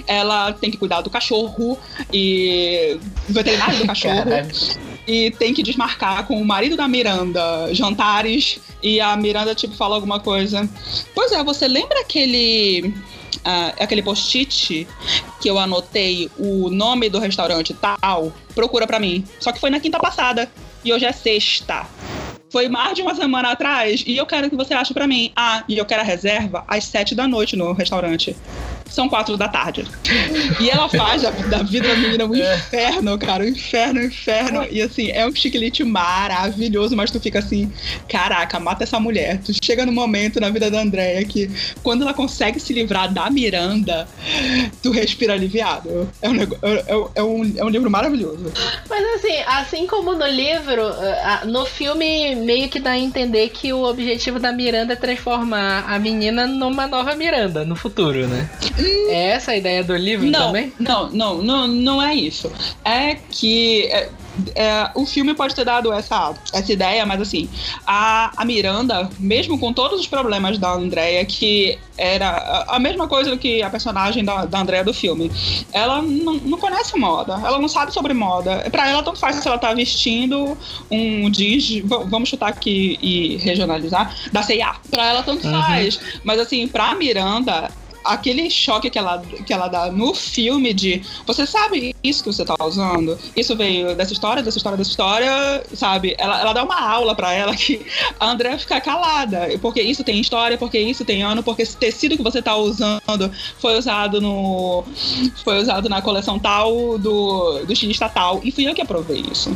[0.08, 1.78] Ela tem que cuidar do cachorro
[2.12, 4.97] e do veterinário do cachorro Caralho.
[5.08, 9.96] E tem que desmarcar com o marido da Miranda jantares e a Miranda tipo fala
[9.96, 10.70] alguma coisa.
[11.15, 12.93] Pois é, você lembra aquele
[13.46, 14.88] ah, aquele post-it
[15.39, 18.34] que eu anotei o nome do restaurante tal?
[18.54, 19.24] Procura pra mim.
[19.39, 20.52] Só que foi na quinta passada
[20.84, 21.88] e hoje é sexta.
[22.50, 25.32] Foi mais de uma semana atrás e eu quero que você ache pra mim.
[25.36, 28.36] Ah, e eu quero a reserva às sete da noite no restaurante.
[28.89, 29.86] São quatro da tarde.
[30.60, 33.43] E ela faz da, da vida da menina um inferno, cara.
[33.43, 34.65] Um inferno, um inferno.
[34.71, 37.71] E assim, é um chiclete maravilhoso, mas tu fica assim,
[38.10, 39.39] caraca, mata essa mulher.
[39.45, 41.50] Tu chega no momento na vida da Andréia que
[41.84, 44.08] quando ela consegue se livrar da Miranda,
[44.82, 46.10] tu respira aliviado.
[46.21, 48.52] É um, é, é- é um, é um livro maravilhoso.
[48.89, 50.84] Mas assim, assim como no livro,
[51.45, 56.00] no filme meio que dá a entender que o objetivo da Miranda é transformar a
[56.00, 58.50] menina numa nova Miranda no futuro, né?
[59.10, 60.74] É essa a ideia do livro Não, também?
[60.80, 62.52] não, não, não, não é isso.
[62.86, 64.10] É que é,
[64.56, 67.50] é, o filme pode ter dado essa, essa ideia, mas assim,
[67.86, 73.36] a, a Miranda, mesmo com todos os problemas da Andrea, que era a, mesma coisa
[73.38, 75.32] que a personagem da, da Andrea do filme,
[75.74, 78.68] ela não, não conhece moda, ela não sabe sobre moda.
[78.72, 80.56] Pra ela, tanto faz se ela tá vestindo
[80.92, 84.76] um jeans, vamos chutar aqui e regionalizar, da C&A.
[84.92, 85.52] Pra ela, tanto Uhum.
[85.62, 86.00] faz.
[86.24, 87.72] Mas assim, pra Miranda,
[88.08, 92.46] aquele choque que ela, que ela dá no filme de você sabe isso que você
[92.46, 93.17] tá usando?
[93.36, 96.15] Isso veio dessa história, dessa história, dessa história, sabe?
[96.17, 97.86] Ela, ela dá uma aula pra ela que
[98.20, 99.48] a Andrea fica calada.
[99.62, 103.32] Porque isso tem história, porque isso tem ano, porque esse tecido que você tá usando
[103.60, 104.84] foi usado no.
[105.43, 108.41] Foi usado na coleção tal do, do estilista tal.
[108.43, 109.56] E fui eu que aprovei isso.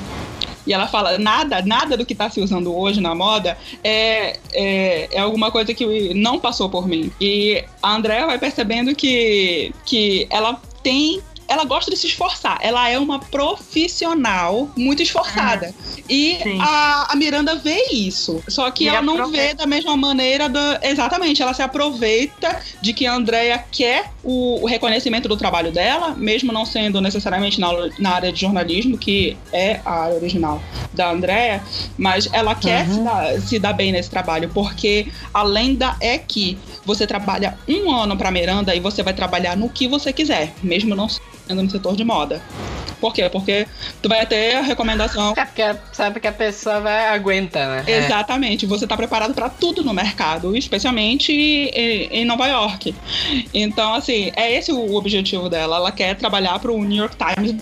[0.65, 5.09] E ela fala, nada, nada do que tá se usando hoje na moda é, é,
[5.11, 7.11] é alguma coisa que não passou por mim.
[7.19, 11.21] E a Andrea vai percebendo que, que ela tem.
[11.51, 12.57] Ela gosta de se esforçar.
[12.61, 15.73] Ela é uma profissional muito esforçada.
[16.09, 16.57] E Sim.
[16.61, 18.41] a, a Miranda vê isso.
[18.47, 19.47] Só que E ela não aproveita.
[19.47, 20.47] vê da mesma maneira.
[20.47, 25.71] Da, exatamente, ela se aproveita de que a Andrea quer o, o reconhecimento do trabalho
[25.71, 30.61] dela, mesmo não sendo necessariamente na, na área de jornalismo, que é a área original
[30.93, 31.61] da Andrea,
[31.97, 36.57] mas ela quer se, dar, se dar bem nesse trabalho, porque a lenda é que
[36.85, 40.95] você trabalha um ano para Miranda e você vai trabalhar no que você quiser, mesmo
[40.95, 42.41] não sendo no setor de moda.
[42.99, 43.27] Por quê?
[43.29, 43.67] Porque
[43.99, 45.33] tu vai ter a recomendação.
[45.35, 47.83] É porque sabe que a pessoa vai aguenta, né?
[47.87, 48.05] É.
[48.05, 52.93] Exatamente, você está preparado para tudo no mercado, especialmente em, em Nova York.
[53.53, 55.77] Então, assim, é esse o objetivo dela.
[55.77, 57.55] Ela quer trabalhar para o New York Times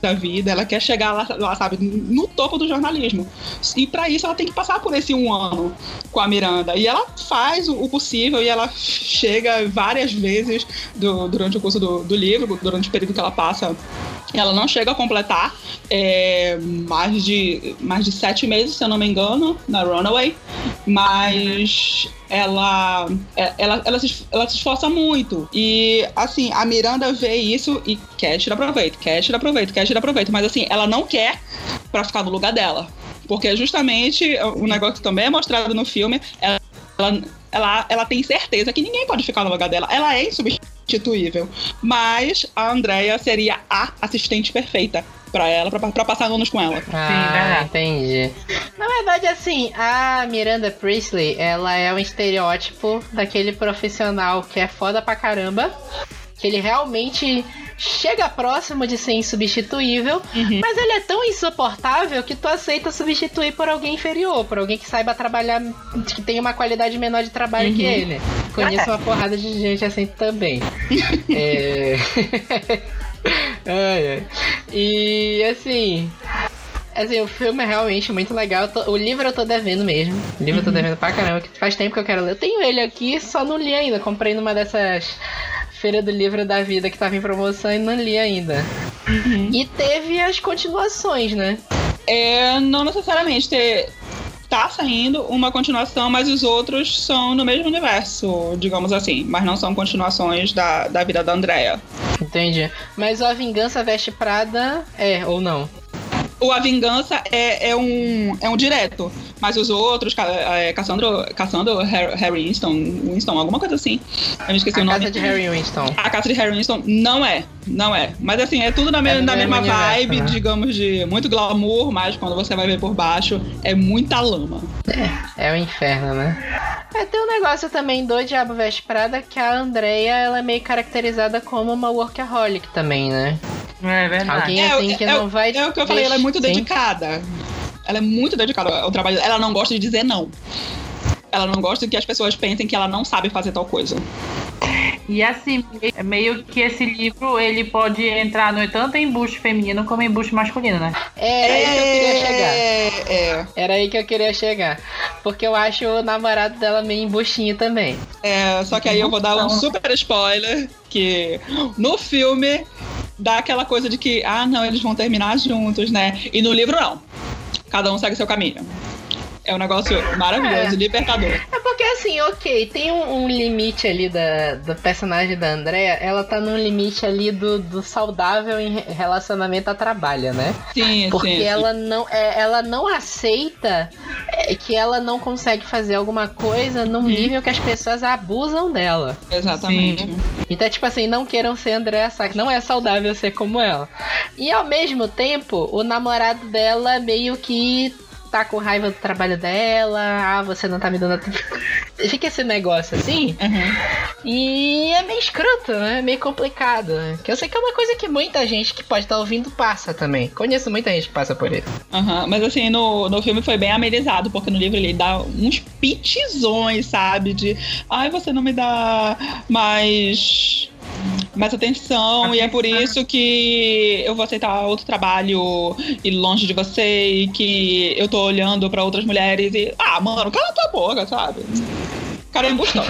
[0.00, 3.26] da vida, ela quer chegar lá, lá, sabe, no topo do jornalismo.
[3.76, 5.74] E para isso ela tem que passar por esse um ano
[6.12, 6.76] com a Miranda.
[6.76, 12.04] E ela faz o, possível e ela chega várias vezes do- durante o curso do,
[12.04, 13.74] do livro, durante o período que ela passa.
[14.34, 15.54] Ela não chega a completar
[15.88, 20.36] é, mais, de, mais de sete meses, se eu não me engano, na Runaway.
[20.86, 25.48] Mas ela, é- ela, ela, se, ela se esforça muito.
[25.54, 30.00] E, assim, a Miranda vê isso e quer tirar proveito, quer tirar proveito, quer tirar
[30.00, 30.32] proveito.
[30.32, 31.40] Mas, assim, ela não quer
[31.90, 32.88] pra ficar no lugar dela.
[33.26, 36.60] Porque, justamente, o negócio que também é mostrado no filme, ela,
[36.98, 39.88] ela, ela, ela tem certeza que ninguém pode ficar no lugar dela.
[39.90, 41.48] Ela é insubstituível.
[41.82, 46.82] Mas a Andrea seria a assistente perfeita pra ela, pra, pra passar anos com ela.
[46.92, 47.64] Ah, verdade.
[47.64, 48.30] entendi.
[48.78, 55.02] Na verdade, assim, a Miranda Priestley, ela é um estereótipo daquele profissional que é foda
[55.02, 55.72] pra caramba,
[56.38, 57.44] que ele realmente
[57.78, 60.60] chega próximo de ser insubstituível, Uhum.
[60.60, 64.88] mas ele é tão insuportável que tu aceita substituir por alguém inferior, por alguém que
[64.88, 65.60] saiba trabalhar,
[66.14, 68.20] que tenha uma qualidade menor de trabalho que ele.
[68.54, 70.60] Conheço uma porrada de gente assim também.
[71.28, 71.96] é...
[73.66, 74.26] ai, ai.
[74.72, 76.10] E assim.
[76.94, 78.70] Assim, o filme é realmente muito legal.
[78.86, 80.14] O livro eu tô devendo mesmo.
[80.40, 82.30] O livro eu tô devendo pra caramba, que faz tempo que eu quero ler.
[82.32, 84.00] Eu tenho ele aqui, só não li ainda.
[84.00, 85.14] Comprei numa dessas
[85.76, 88.64] feiras do livro da vida que tava em promoção e não li ainda.
[89.52, 91.58] E teve as continuações, né?
[92.06, 93.88] É, não necessariamente ter.
[94.48, 99.24] Tá saindo uma continuação, mas os outros são no mesmo universo, digamos assim.
[99.24, 101.80] Mas não são continuações da, da vida da Andrea.
[102.20, 102.70] Entendi.
[102.96, 105.68] Mas o A Vingança Veste Prada é, ou não?
[106.38, 111.72] O A Vingança é, é, um, é um direto, mas os outros, é, Cassandra, Cassandra
[111.82, 113.98] Har- Harry Winston, Winston, alguma coisa assim.
[114.40, 114.98] Eu me esqueci A o nome.
[114.98, 115.86] Casa de Harry Winston.
[115.96, 118.12] A casa de Harry Winston não é, não é.
[118.20, 120.26] Mas assim, é tudo na, me- É na mesma universo, vibe, né?
[120.26, 124.60] digamos, de muito glamour, mas quando você vai ver por baixo, é muita lama.
[125.38, 126.36] É o inferno, né?
[126.94, 130.60] É, tem um negócio também do Diabo Veste Prada que a Andrea, ela é meio
[130.60, 133.38] caracterizada como uma workaholic também, né?
[133.82, 134.40] É verdade.
[134.40, 135.52] Alguém assim que é, não vai...
[135.54, 136.42] é o que eu falei, ela é muito Sim.
[136.42, 137.22] dedicada.
[137.84, 139.18] Ela é muito dedicada ao trabalho.
[139.18, 140.30] Ela não gosta de dizer não.
[141.30, 143.96] Ela não gosta que as pessoas pensem que ela não sabe fazer tal coisa.
[145.08, 145.64] E assim,
[145.94, 150.06] é meio que esse livro ele pode entrar no, tanto em embuste feminino como em
[150.06, 150.92] embuste masculino, né?
[151.16, 152.54] Era aí que eu queria chegar.
[152.54, 154.80] É, é, Era aí que eu queria chegar.
[155.22, 157.96] Porque eu acho o namorado dela meio embustinho também.
[158.22, 161.40] é, só que aí eu vou dar um super spoiler que
[161.78, 162.66] no filme
[163.18, 166.20] dá aquela coisa de que, ah, não, eles vão terminar juntos, né?
[166.32, 167.00] E no livro não.
[167.70, 168.64] Cada um segue seu caminho.
[169.46, 170.76] É um negócio maravilhoso, É.
[170.76, 171.30] libertador.
[171.30, 176.24] É porque assim, ok, tem um, um limite ali da, do personagem da Andrea, ela
[176.24, 180.54] tá num limite ali do, do saudável em re- relacionamento a trabalho, né?
[180.74, 181.36] Sim, Porque sim.
[181.38, 181.42] sim.
[181.44, 183.90] ela não, é, ela não aceita
[184.28, 189.16] é, que ela não consegue fazer alguma coisa num nível que as pessoas abusam dela.
[189.30, 190.08] Exatamente.
[190.48, 193.88] Então, tipo assim, não queiram ser Andrea Sack, não é saudável ser como ela.
[194.36, 197.94] E ao mesmo tempo, o namorado dela meio que
[198.26, 201.20] tá com raiva do trabalho dela, ah, você não tá me dando.
[201.96, 203.36] Fica esse negócio assim.
[203.40, 203.76] Uhum.
[204.24, 206.02] E é meio escroto, né?
[206.02, 206.92] Meio complicado.
[206.92, 207.18] né?
[207.24, 209.94] Que eu sei que é uma coisa que muita gente que pode estar ouvindo passa
[209.94, 210.28] também.
[210.28, 211.66] Conheço muita gente que passa por isso.
[211.92, 215.58] Aham, Mas assim, no, no filme foi bem amenizado, porque no livro ele dá uns
[215.80, 217.32] pitizões, sabe?
[217.32, 217.56] De
[217.88, 219.16] ai, você não me dá
[219.48, 220.68] mais.
[221.34, 226.52] Mais atenção, e é por isso que eu vou aceitar outro trabalho e longe de
[226.54, 229.74] você, e que eu tô olhando pra outras mulheres e.
[229.78, 231.44] Ah, mano, cala tua boca, sabe?
[232.32, 232.84] Cara, é embustão.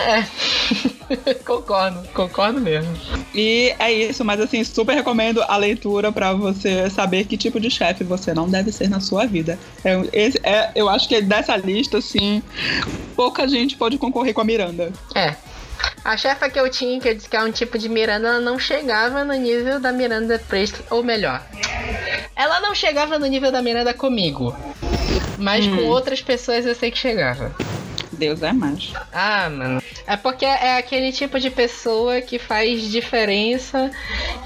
[0.00, 1.34] É.
[1.44, 2.92] concordo, concordo mesmo.
[3.34, 7.70] E é isso, mas assim, super recomendo a leitura pra você saber que tipo de
[7.70, 9.58] chefe você não deve ser na sua vida.
[9.84, 12.42] É, esse, é, eu acho que dessa lista, assim,
[13.16, 14.92] pouca gente pode concorrer com a Miranda.
[15.14, 15.34] É.
[16.04, 18.40] A chefa que eu tinha, que eu disse que é um tipo de Miranda, ela
[18.40, 21.40] não chegava no nível da Miranda Presley, ou melhor,
[22.34, 24.54] ela não chegava no nível da Miranda comigo.
[25.38, 27.54] Mas com outras pessoas eu sei que chegava.
[28.22, 28.92] Deus é mais.
[29.12, 29.82] Ah, mano.
[30.06, 33.90] É porque é aquele tipo de pessoa que faz diferença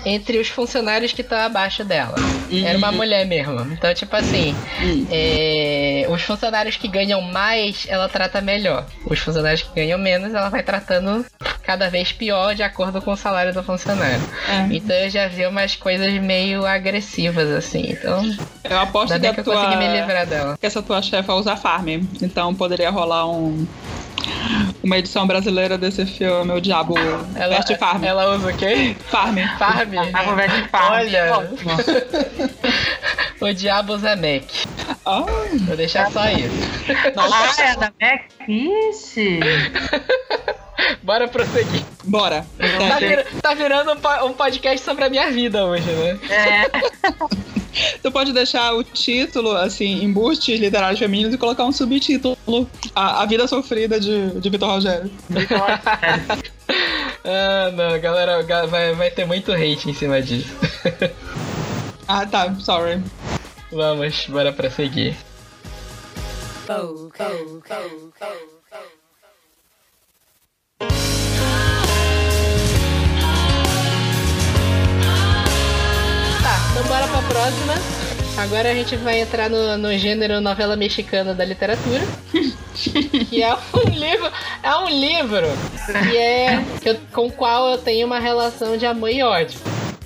[0.04, 2.14] entre os funcionários que estão abaixo dela.
[2.64, 3.60] Era uma mulher mesmo.
[3.72, 5.06] Então, tipo assim, Hum.
[5.10, 8.86] é, os funcionários que ganham mais, ela trata melhor.
[9.04, 11.26] Os funcionários que ganham menos, ela vai tratando
[11.62, 14.20] cada vez pior de acordo com o salário do funcionário.
[14.48, 14.74] É.
[14.74, 17.90] Então eu já vi umas coisas meio agressivas, assim.
[17.90, 18.24] Então,
[18.64, 20.56] Eu aposto ainda que, que eu consegui tua, me livrar dela.
[20.58, 21.88] que essa tua chefa usa farm.
[22.22, 23.65] Então poderia rolar um.
[24.82, 26.94] Uma edição brasileira desse filme, O Diabo
[27.34, 28.04] Veste Farm.
[28.04, 28.96] ela usa o quê?
[29.10, 29.36] Farm.
[29.58, 29.90] Farm.
[30.12, 30.92] A conversa de farm.
[30.92, 31.50] Olha.
[33.38, 34.44] O Diabo usa Mac.
[35.66, 36.48] Vou deixar só isso.
[37.16, 38.22] Ah, é da Mac?
[38.48, 39.40] Ixi.
[41.02, 41.82] Bora prosseguir.
[42.04, 42.46] bora.
[42.88, 46.18] Tá, vira- tá virando um, um podcast sobre a minha vida hoje, né?
[46.30, 46.70] É.
[48.02, 52.36] Tu pode deixar o título, assim, embustes literários femininos e colocar um subtítulo.
[52.94, 55.10] A, a vida sofrida de, de Vitor Rogério.
[57.24, 60.54] Ah, não, galera, ga- vai, vai ter muito hate em cima disso.
[62.08, 63.02] Ah, tá, sorry.
[63.72, 65.16] Vamos, bora prosseguir.
[66.64, 66.78] Tá,
[76.76, 77.74] então bora pra próxima.
[78.36, 82.02] Agora a gente vai entrar no, no gênero novela mexicana da literatura.
[82.74, 84.30] que é um livro.
[84.62, 85.46] É um livro
[86.10, 86.62] que é.
[86.82, 89.58] que eu- com o qual eu tenho uma relação de amor e ódio.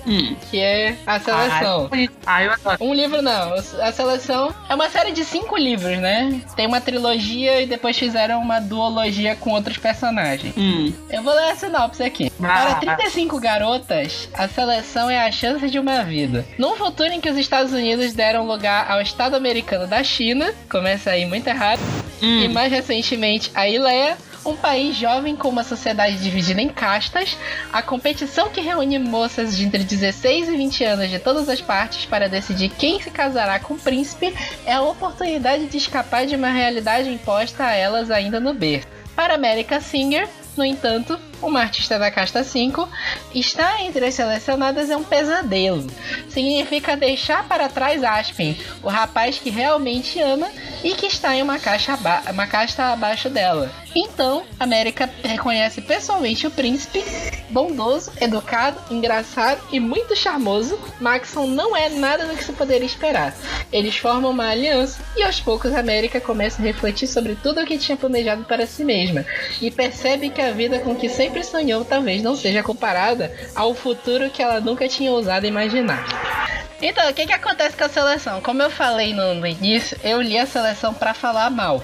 [0.05, 0.35] Hum.
[0.49, 1.89] Que é a seleção.
[2.25, 2.77] Ah, eu adoro.
[2.81, 6.41] Um livro não, a seleção é uma série de cinco livros, né?
[6.55, 10.53] Tem uma trilogia e depois fizeram uma duologia com outros personagens.
[10.57, 10.91] Hum.
[11.09, 12.31] Eu vou ler a sinopse aqui.
[12.41, 12.75] Ah.
[12.79, 16.45] Para 35 garotas, a seleção é a chance de uma vida.
[16.57, 21.11] Num futuro em que os Estados Unidos deram lugar ao Estado americano da China, começa
[21.11, 21.81] aí muito errado,
[22.21, 27.37] e mais recentemente a Ileia, um país jovem com uma sociedade dividida em castas,
[27.71, 32.05] a competição que reúne moças de entre 16 e 20 anos de todas as partes
[32.05, 34.33] para decidir quem se casará com o príncipe
[34.65, 38.87] é a oportunidade de escapar de uma realidade imposta a elas ainda no berço.
[39.15, 40.27] Para America Singer,
[40.57, 42.87] no entanto, uma artista da casta 5,
[43.33, 45.87] estar entre as selecionadas é um pesadelo.
[46.29, 50.49] Significa deixar para trás Aspen, o rapaz que realmente ama
[50.83, 51.97] e que está em uma, caixa
[52.31, 53.71] uma casta abaixo dela.
[53.95, 57.03] Então, América reconhece pessoalmente o príncipe,
[57.51, 60.79] bondoso, educado, engraçado e muito charmoso.
[60.99, 63.35] Maxon não é nada do que se poderia esperar.
[63.71, 67.77] Eles formam uma aliança e aos poucos América começa a refletir sobre tudo o que
[67.77, 69.25] tinha planejado para si mesma
[69.61, 74.29] e percebe que a vida com que sempre sonhou talvez não seja comparada ao futuro
[74.29, 76.70] que ela nunca tinha ousado imaginar.
[76.81, 78.41] Então, o que, que acontece com a seleção?
[78.41, 81.81] Como eu falei no, no início, eu li a seleção pra falar mal.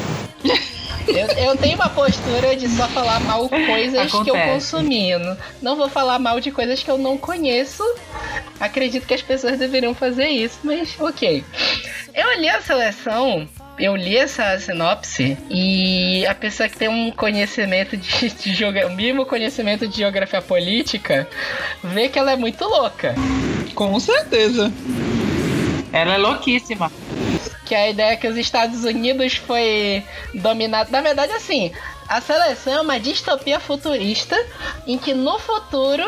[1.07, 4.51] Eu, eu tenho uma postura de só falar mal coisas que eu Acontece.
[4.51, 5.09] consumi.
[5.11, 7.83] Eu Não, não vou falar mal de coisas que eu não conheço.
[8.59, 11.45] Acredito que as pessoas deveriam fazer isso, mas ok.
[12.13, 13.47] Eu li a seleção.
[13.79, 19.25] Eu li essa sinopse e a pessoa que tem um conhecimento de, de o mínimo
[19.25, 21.27] conhecimento de geografia política
[21.83, 23.13] vê que ela é muito louca.
[23.75, 24.71] Com certeza.
[25.93, 26.91] Ela é louquíssima.
[27.65, 30.03] que a ideia é que os Estados Unidos foi
[30.33, 30.91] dominado.
[30.91, 31.71] Na verdade, assim,
[32.07, 34.35] a seleção é uma distopia futurista
[34.87, 36.03] em que no futuro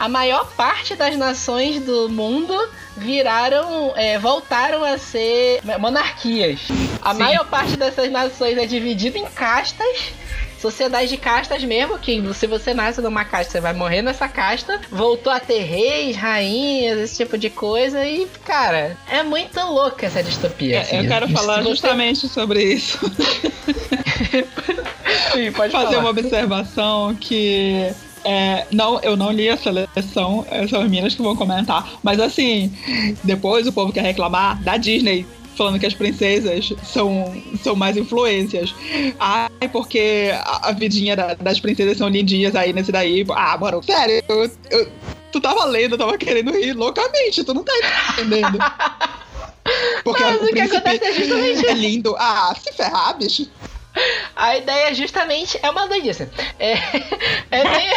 [0.00, 2.56] a maior parte das nações do mundo
[2.96, 6.60] viraram, é, voltaram a ser monarquias.
[7.02, 7.18] A Sim.
[7.20, 10.14] maior parte dessas nações é dividida em castas.
[10.58, 14.80] Sociedade de castas mesmo, que se você nasce numa casta, você vai morrer nessa casta.
[14.90, 18.04] Voltou a ter reis, rainhas, esse tipo de coisa.
[18.06, 20.76] E, cara, é muito louca essa distopia.
[20.76, 20.96] É, assim.
[20.98, 22.98] eu quero falar você- justamente sobre isso.
[25.32, 25.98] Sim, pode fazer falar.
[26.00, 27.90] uma observação que.
[28.24, 31.88] É, não, eu não li a seleção, são as meninas que vão comentar.
[32.02, 32.72] Mas assim,
[33.24, 35.26] depois o povo quer reclamar da Disney.
[35.56, 38.74] Falando que as princesas são, são mais influências.
[39.18, 43.26] Ai, porque a, a vidinha da- das princesas são lindinhas aí nesse daí.
[43.30, 44.88] Ah, mano, sério, eu- eu-
[45.30, 47.72] tu tava lendo, eu tava querendo rir loucamente, tu não tá
[48.14, 48.56] entendendo.
[50.02, 52.16] Porque Mas o que príncipe acontece é justamente- é lindo.
[52.18, 53.46] Ah, se ferrar, bicho.
[54.36, 56.28] A ideia justamente é uma doidice.
[56.58, 56.72] É,
[57.50, 57.90] é bem-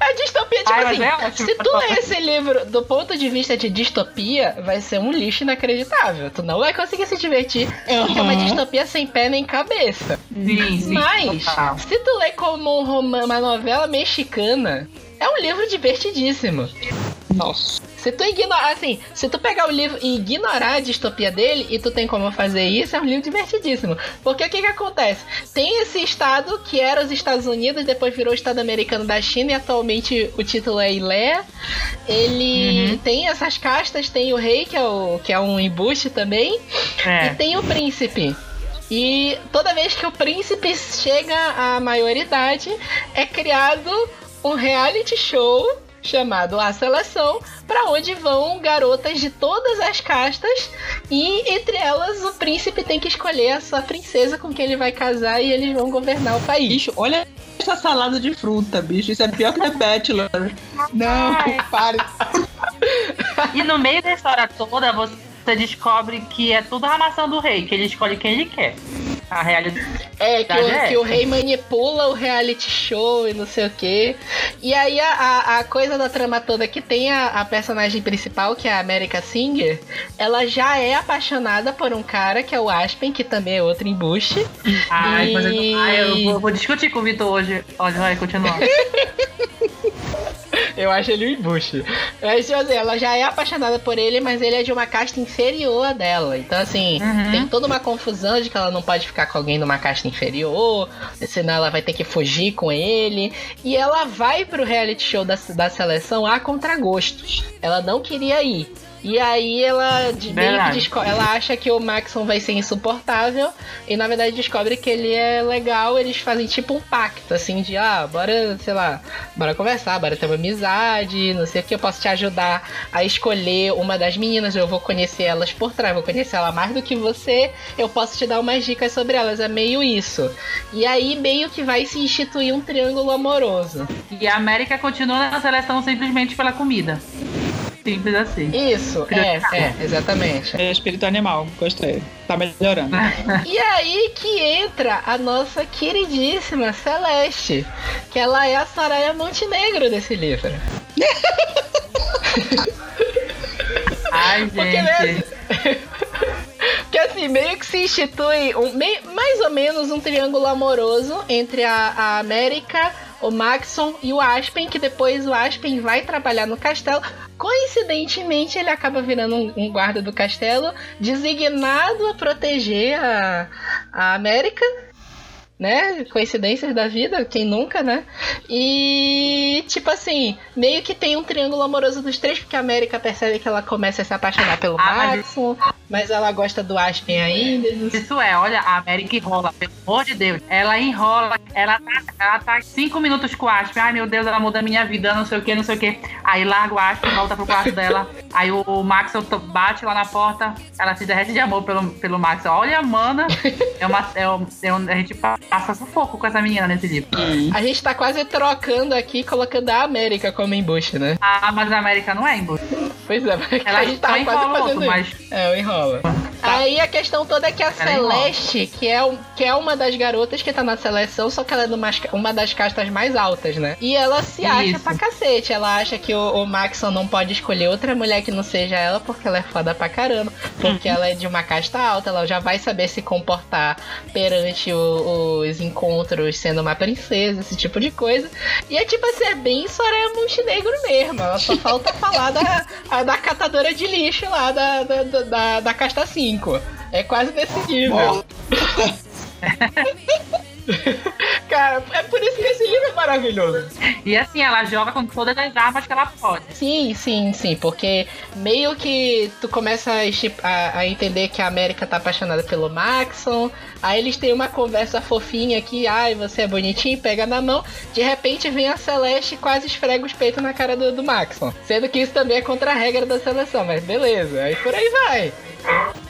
[0.00, 3.56] A distopia, tipo Ai, assim, é se tu ler esse livro do ponto de vista
[3.56, 6.30] de distopia, vai ser um lixo inacreditável.
[6.30, 7.66] Tu não vai conseguir se divertir,
[8.06, 10.20] porque é uma distopia sem pé nem cabeça.
[10.32, 10.92] Sim, sim.
[10.92, 11.78] Mas, total.
[11.78, 14.88] se tu lê como um roman- uma novela mexicana,
[15.18, 16.68] é um livro divertidíssimo.
[17.34, 17.82] Nossa.
[18.04, 21.78] Se tu ignorar, assim, se tu pegar o livro e ignorar a distopia dele, e
[21.78, 23.96] tu tem como fazer isso, é um livro divertidíssimo.
[24.22, 25.22] Porque o que que acontece?
[25.54, 29.52] Tem esse estado que era os Estados Unidos, depois virou o Estado americano da China,
[29.52, 31.42] e atualmente o título é Ilé.
[32.06, 32.98] Ele Uhum.
[32.98, 36.60] tem essas castas, tem o rei, que é, o, que é um embuste também,
[37.04, 37.30] e É.
[37.34, 38.36] tem o príncipe.
[38.90, 42.70] E toda vez que o príncipe chega à maioridade,
[43.14, 43.90] é criado
[44.44, 45.66] um reality show
[46.04, 50.70] chamado A Seleção, para onde vão garotas de todas as castas
[51.10, 54.92] e entre elas o príncipe tem que escolher a sua princesa com quem ele vai
[54.92, 56.68] casar e eles vão governar o país.
[56.68, 57.26] Bicho, olha
[57.58, 59.10] essa salada de fruta, bicho.
[59.10, 60.52] Isso é pior que The Bachelor.
[60.92, 61.36] Não,
[61.70, 61.98] pare.
[63.54, 65.14] E no meio da história toda, você
[65.54, 68.74] descobre que é tudo armação do rei, que ele escolhe quem ele quer.
[69.30, 69.84] A realidade.
[70.20, 73.70] É, que, o, é que o rei manipula o reality show e não sei o
[73.70, 74.14] quê.
[74.62, 78.54] E aí a, a, a coisa da trama toda que tem a, a personagem principal,
[78.54, 79.80] que é a America Singer,
[80.18, 83.88] ela já é apaixonada por um cara que é o Aspen, que também é outro
[83.88, 84.46] embuste.
[84.90, 87.64] Ai, mas eu, E- ai, eu vou, vou discutir com o Vitor hoje.
[87.78, 88.54] Olha, vai, continua.
[90.76, 91.84] Eu acho ele um embuste.
[92.20, 95.20] Mas, tipo assim, ela já é apaixonada por ele, mas ele é de uma casta
[95.20, 96.36] inferior dela.
[96.38, 97.30] Então, assim, Uhum.
[97.30, 100.08] tem toda uma confusão de que ela não pode ficar com alguém de uma casta
[100.08, 100.88] inferior,
[101.26, 103.32] senão ela vai ter que fugir com ele.
[103.64, 107.44] E ela vai pro reality show da, da seleção a contragostos.
[107.62, 108.72] Ela não queria ir.
[109.04, 113.52] E aí ela meio que ela acha que o Maxon vai ser insuportável
[113.86, 117.76] e na verdade descobre que ele é legal, eles fazem tipo um pacto assim de
[117.76, 119.02] ah, bora, sei lá,
[119.36, 123.04] bora conversar, bora ter uma amizade, não sei o que, eu posso te ajudar a
[123.04, 126.80] escolher uma das meninas, eu vou conhecer elas por trás, vou conhecer ela mais do
[126.80, 130.34] que você, eu posso te dar umas dicas sobre elas, é meio isso.
[130.72, 133.86] E aí meio que vai se instituir um triângulo amoroso.
[134.18, 136.98] E a América continua na seleção simplesmente pela comida.
[137.84, 138.50] Simples assim.
[138.72, 140.56] Isso, é, é, exatamente.
[140.60, 142.02] É espírito animal, gostei.
[142.26, 142.96] Tá melhorando.
[143.46, 147.66] E aí que entra a nossa queridíssima Celeste,
[148.10, 150.50] que ela é a Soraya Montenegro desse livro.
[154.12, 154.82] Ai, Porque, gente.
[154.82, 155.24] né?
[156.84, 161.64] Porque assim, meio que se institui um, mei- mais ou menos um triângulo amoroso entre
[161.64, 166.56] a, a América, o Maxon e o Aspen, que depois o Aspen vai trabalhar no
[166.56, 167.02] castelo.
[167.36, 173.48] Coincidentemente, ele acaba virando um, guarda do castelo, designado a proteger a,
[173.92, 174.64] a América.
[175.58, 176.04] Né?
[176.06, 178.04] Coincidências da vida, quem nunca, né?
[178.48, 183.38] E, tipo assim, meio que tem um triângulo amoroso dos três, porque a América percebe
[183.38, 187.20] que ela começa a se apaixonar pelo Ah, mas- Máximo, mas ela gosta do Aspen
[187.20, 187.68] ainda.
[187.96, 190.40] Isso é, olha, a América enrola, pelo amor de Deus.
[190.48, 193.82] Ela enrola, ela tá, ela tá cinco minutos com o Aspen.
[193.82, 195.78] Ai, meu Deus, ela muda a minha vida, não sei o que, não sei o
[195.78, 195.98] que.
[196.24, 198.10] Aí larga o Aspen, volta pro quarto dela.
[198.32, 202.18] Aí o, Maxwell to- bate lá na porta, ela se derrete de amor pelo, pelo
[202.18, 202.54] Maxwell.
[202.54, 203.26] Olha, mana,
[203.78, 205.14] é uma, é um, é um- a gente
[205.48, 207.08] passa sufoco com essa menina nesse livro.
[207.54, 211.16] A gente tá quase trocando aqui, colocando a América como embuste, né?
[211.20, 212.66] Ah, mas a América não é embuste.
[213.06, 214.86] Pois é, porque Ela a gente tava quase o fazendo outro, isso.
[214.86, 216.00] mas É, o enrola.
[216.42, 218.12] Aí a questão toda é que a Ela enrola.
[218.14, 221.52] Celeste, que é, um- que é uma das garotas que tá na seleção, só que
[221.54, 223.76] ela é de umas- uma das castas mais altas, né?
[223.80, 224.80] E ela se acha Isso.
[224.80, 225.52] pra cacete.
[225.52, 229.00] Ela acha que o, o Maxon não pode escolher outra mulher que não seja ela,
[229.00, 230.32] porque ela é foda pra caramba.
[230.60, 230.94] Porque Uhum.
[230.94, 233.76] ela é de uma casta alta, ela já vai saber se comportar
[234.12, 234.76] perante o-
[235.40, 238.30] os encontros sendo uma princesa, esse tipo de coisa.
[238.68, 241.20] E é tipo assim, é bem Soraya Montenegro mesmo.
[241.20, 245.74] Ela só falta falar da, a da catadora de lixo lá da, da, da, da,
[245.74, 246.60] casta 5.
[246.92, 248.24] É quase nesse nível.
[251.48, 253.68] Cara, é por isso que esse livro é maravilhoso.
[254.04, 256.42] E assim, ela joga com todas as armas que ela pode.
[256.54, 258.06] Sim, sim, sim, porque
[258.36, 259.96] meio que tu começa a,
[260.48, 263.50] a- a entender que a América tá apaixonada pelo Maxon,
[263.84, 267.62] aí eles têm uma conversa fofinha aqui, ai, você é bonitinho, pega na mão,
[267.92, 271.52] de repente vem a Celeste e quase esfrega os peitos na cara do, do Maxon.
[271.66, 274.90] Sendo que isso também é contra a regra da seleção, mas beleza, aí por aí
[274.90, 275.32] vai.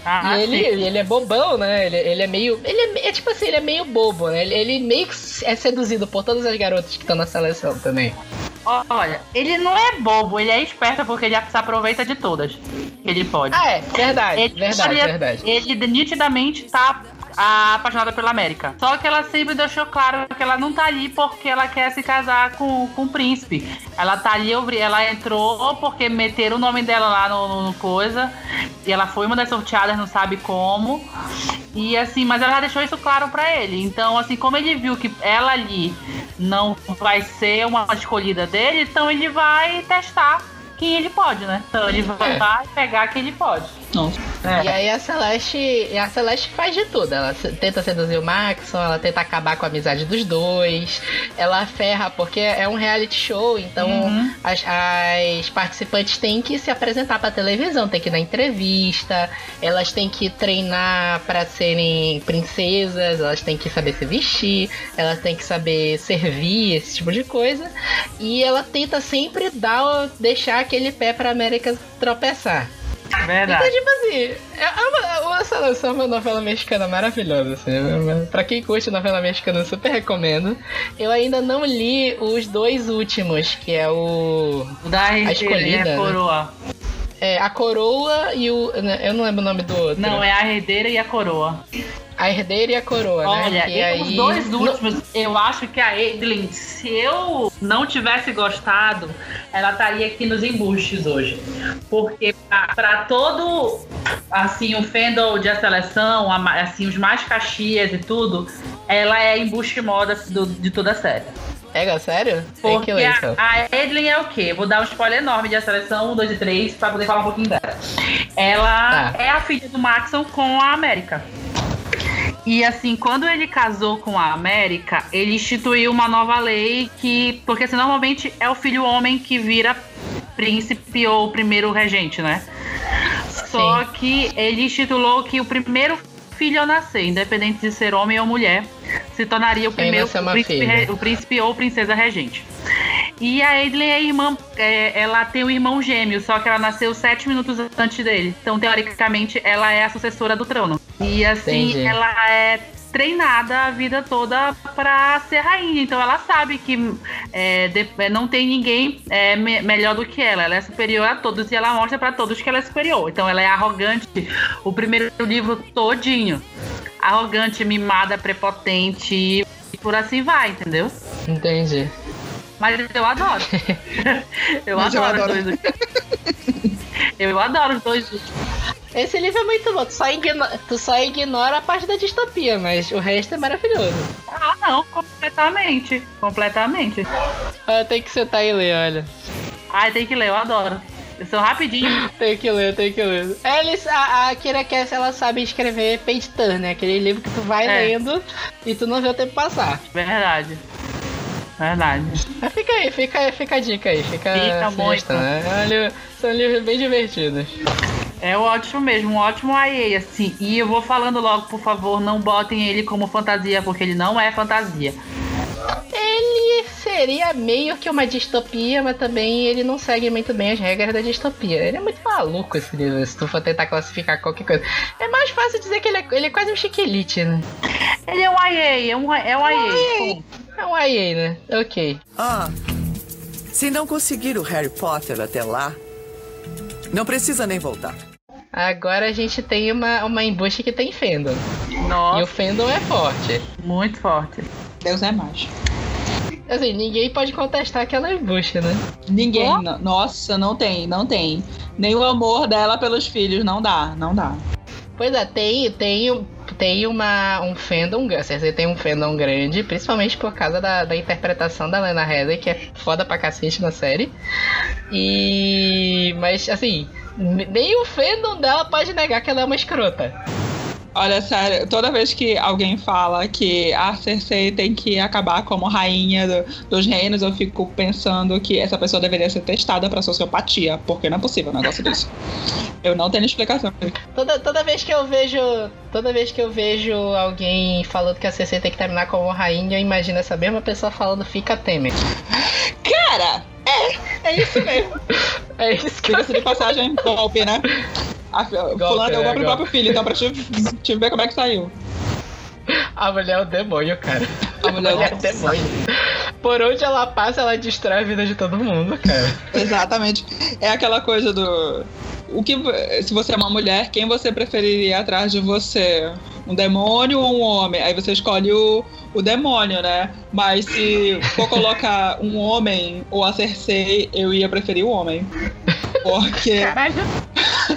[0.04, 0.82] Ah, E ele, sim.
[0.84, 1.86] ele é bobão, né?
[1.86, 2.60] Ele, ele é meio.
[2.64, 4.42] Ele é, é tipo assim, ele é meio bobo, né?
[4.42, 5.14] Ele, ele meio que
[5.44, 8.12] é seduzido por todas as garotas que estão na seleção também.
[8.88, 12.58] Olha, ele não é bobo, ele é esperto porque ele se aproveita de todas.
[13.04, 13.54] Ele pode.
[13.54, 15.42] Ah, é, verdade, Ele- verdade, ele- verdade.
[15.50, 17.02] Ele nitidamente tá
[17.36, 18.74] ah, apaixonada pela América.
[18.78, 22.02] Só que ela sempre deixou claro que ela não tá ali porque ela quer se
[22.02, 23.68] casar com, com o príncipe.
[23.96, 28.32] Ela tá ali, ela entrou porque meteram o nome dela lá no, no- coisa.
[28.86, 31.02] E ela foi uma das sorteadas, não sabe como.
[31.74, 33.82] E assim, mas ela já deixou isso claro pra ele.
[33.82, 35.92] Então, assim, como ele viu que ela ali
[36.38, 40.40] não vai ser uma escolhida dele, então ele vai testar
[40.76, 41.62] quem ele pode, né?
[41.68, 42.38] Então ele vai É.
[42.38, 43.64] vai pegar quem ele pode.
[43.94, 44.18] Nossa.
[44.64, 47.12] E aí a Celeste, a Celeste faz de tudo.
[47.14, 51.00] Ela tenta seduzir o Maxon, ela tenta acabar com a amizade dos dois.
[51.36, 54.34] Ela ferra porque é um reality show, então Uhum.
[54.42, 59.30] as, as participantes têm que se apresentar pra televisão, tem que na entrevista,
[59.62, 65.36] elas têm que treinar pra serem princesas, elas têm que saber se vestir, elas têm
[65.36, 67.70] que saber servir, esse tipo de coisa.
[68.18, 72.68] E ela tenta sempre dar, deixar aquele pé pra América tropeçar.
[73.26, 73.66] Verdade.
[73.66, 78.26] Então, tipo assim, é uma, uma seleção é uma novela mexicana maravilhosa, assim.
[78.30, 80.56] Pra quem curte novela mexicana, eu super recomendo.
[80.98, 84.66] Eu ainda não li os dois últimos, que é o.
[84.84, 85.96] O da A escolhida, é né?
[85.96, 86.52] coroa.
[87.20, 88.70] É, a Coroa e o.
[88.70, 90.00] Eu não lembro o nome do outro.
[90.00, 91.64] Não, é a herdeira e a coroa.
[92.16, 93.28] A Herdeira e a Coroa, né?
[93.46, 94.00] Olha, Que e aí...
[94.02, 99.10] os dois últimos, eu acho que a Edlin, se eu não tivesse gostado,
[99.52, 101.40] ela estaria aqui nos embustes hoje.
[101.90, 103.80] Porque pra, pra todo,
[104.30, 108.46] assim, o fandom de a seleção, a assim, os mais caxias e tudo,
[108.86, 111.24] ela é embuste moda do- de toda a série.
[111.74, 112.44] É, sério?
[112.62, 114.54] Porque ler, a, a Edlin é o quê?
[114.54, 117.20] Vou dar um spoiler enorme de a seleção 1, 2 e 3 pra poder falar
[117.20, 117.76] um pouquinho dela.
[118.36, 119.14] Ela Tá.
[119.22, 121.24] é a filha do Maxon com a América.
[122.46, 127.42] E assim, quando ele casou com a América, ele instituiu uma nova lei que.
[127.46, 129.74] Porque assim, normalmente é o filho homem que vira
[130.36, 132.42] príncipe ou primeiro regente, né?
[133.50, 135.96] Só que ele instituiu que o primeiro
[136.36, 138.64] filho a nascer, independente de ser homem ou mulher,
[139.16, 142.44] se tornaria o primeiro príncipe, re- o príncipe ou princesa regente.
[143.20, 146.92] E a Edley é irmã, é, ela tem um irmão gêmeo, só que ela nasceu
[146.94, 148.34] sete minutos antes dele.
[148.42, 150.80] Então, teoricamente, ela é a sucessora do trono.
[151.00, 151.86] E assim, Entendi.
[151.86, 152.58] ela é
[152.92, 155.82] treinada a vida toda pra ser rainha.
[155.82, 156.94] Então ela sabe que
[157.32, 160.44] é, de- é, não tem ninguém é, me- melhor do que ela.
[160.44, 163.08] Ela é superior a todos e ela mostra pra todos que ela é superior.
[163.10, 164.06] Então ela é arrogante
[164.62, 166.40] o primeiro livro todinho.
[167.00, 169.14] Arrogante, mimada, prepotente
[169.72, 170.88] e por assim vai, entendeu?
[171.26, 171.88] Entendi.
[172.64, 173.44] Mas eu adoro.
[174.66, 175.38] eu Mas eu adoro, adoro.
[175.38, 175.58] os dois.
[177.18, 178.06] Eu adoro os dois.
[178.94, 179.84] Esse livro é muito bom.
[179.84, 183.92] Tu só, igno- tu só ignora a parte da distopia, mas o resto é maravilhoso.
[184.28, 186.02] Ah, não, completamente.
[186.20, 187.06] Completamente.
[187.66, 189.04] Ah, tem que sentar e ler, olha.
[189.70, 190.80] Ai, tem que ler, eu adoro.
[191.18, 192.08] Eu sou rapidinho.
[192.18, 193.36] Tem que ler, tem que ler.
[193.44, 196.70] Eles, a, a Kira Cass, ela sabe escrever page turn, né?
[196.72, 197.86] Aquele livro que tu vai É.
[197.86, 198.20] lendo
[198.66, 199.80] e tu não vê o tempo passar.
[199.92, 200.58] Verdade.
[201.58, 202.02] Verdade.
[202.40, 205.42] Mas fica aí, fica, aí, fica a dica aí, fica, Fica a sugestão, né?
[205.62, 207.46] É livro- São livros bem divertidos.
[208.20, 210.34] É ótimo mesmo, um ótimo IA, assim.
[210.40, 214.18] E eu vou falando logo, por favor, não botem ele como fantasia, porque ele não
[214.20, 214.94] é fantasia.
[216.62, 221.00] Seria meio que uma distopia, mas também ele não segue muito bem as regras da
[221.00, 221.62] distopia.
[221.62, 224.64] Ele é muito maluco esse livro, se tu for tentar classificar qualquer coisa.
[225.00, 227.40] É mais fácil dizer que ele é, ele é quase um chiquilite, né?
[228.06, 230.22] Ele é um IA, é um, é um IA.
[230.56, 231.36] É um IA, né?
[231.60, 231.98] Ok.
[232.16, 232.48] Ah,
[233.52, 235.74] se não conseguir o Harry Potter até lá,
[236.92, 237.94] não precisa nem voltar.
[238.52, 241.34] Agora a gente tem uma, uma embuste que tem fandom.
[241.68, 243.42] E o Nossa, fandom é forte.
[243.64, 244.42] muito forte.
[244.80, 245.48] Deus é mais.
[246.48, 248.70] Assim, ninguém pode contestar aquela embuste, né?
[249.08, 249.50] Ninguém.
[249.62, 251.42] No- Nossa, não tem, não tem.
[251.78, 254.34] Nem o amor dela pelos filhos, não dá, não dá.
[254.96, 256.24] Pois é, tem, tem,
[256.56, 260.94] tem uma, um fandom, a Cersei tem um fandom grande, principalmente por causa da, da
[260.94, 264.12] interpretação da Lena Headey, que é foda pra cacete na série.
[264.92, 266.14] E.
[266.20, 266.88] Mas, assim,
[267.18, 270.14] nem o fandom dela pode negar que ela é uma escrota.
[270.96, 276.26] Olha, sério, toda vez que alguém fala que a Cersei tem que acabar como rainha
[276.28, 281.10] do- dos reinos, eu fico pensando que essa pessoa deveria ser testada pra sociopatia, porque
[281.10, 282.06] não é possível um negócio desse.
[282.84, 283.72] Eu não tenho explicação.
[284.14, 285.38] Toda, toda vez que eu vejo.
[285.90, 289.76] Toda vez que eu vejo alguém falando que a Cersei tem que terminar como rainha,
[289.78, 291.92] eu imagino essa mesma pessoa falando fica Temer.
[292.82, 295.00] Cara, é, é isso mesmo.
[295.56, 297.62] É isso que eu de passagem, golpe, né?
[298.32, 299.40] A, fulano deu é, golpe no golpe.
[299.44, 300.32] próprio filho, então pra te,
[300.82, 301.70] te ver como é que saiu.
[302.96, 304.26] A mulher é o demônio, cara.
[304.62, 305.62] A mulher é o demônio.
[306.42, 309.32] Por onde ela passa, ela destrói a vida de todo mundo, cara.
[309.54, 310.24] Exatamente.
[310.60, 311.84] É aquela coisa do.
[312.30, 312.56] O que,
[313.02, 316.10] se você é uma mulher, quem você preferiria atrás de você?
[316.46, 317.80] Um demônio ou um homem?
[317.82, 318.84] Aí você escolhe o,
[319.14, 320.10] o demônio, né?
[320.32, 325.26] Mas se for colocar um homem ou a Cersei, eu ia preferir o homem.
[326.02, 326.94] Porque Caralho.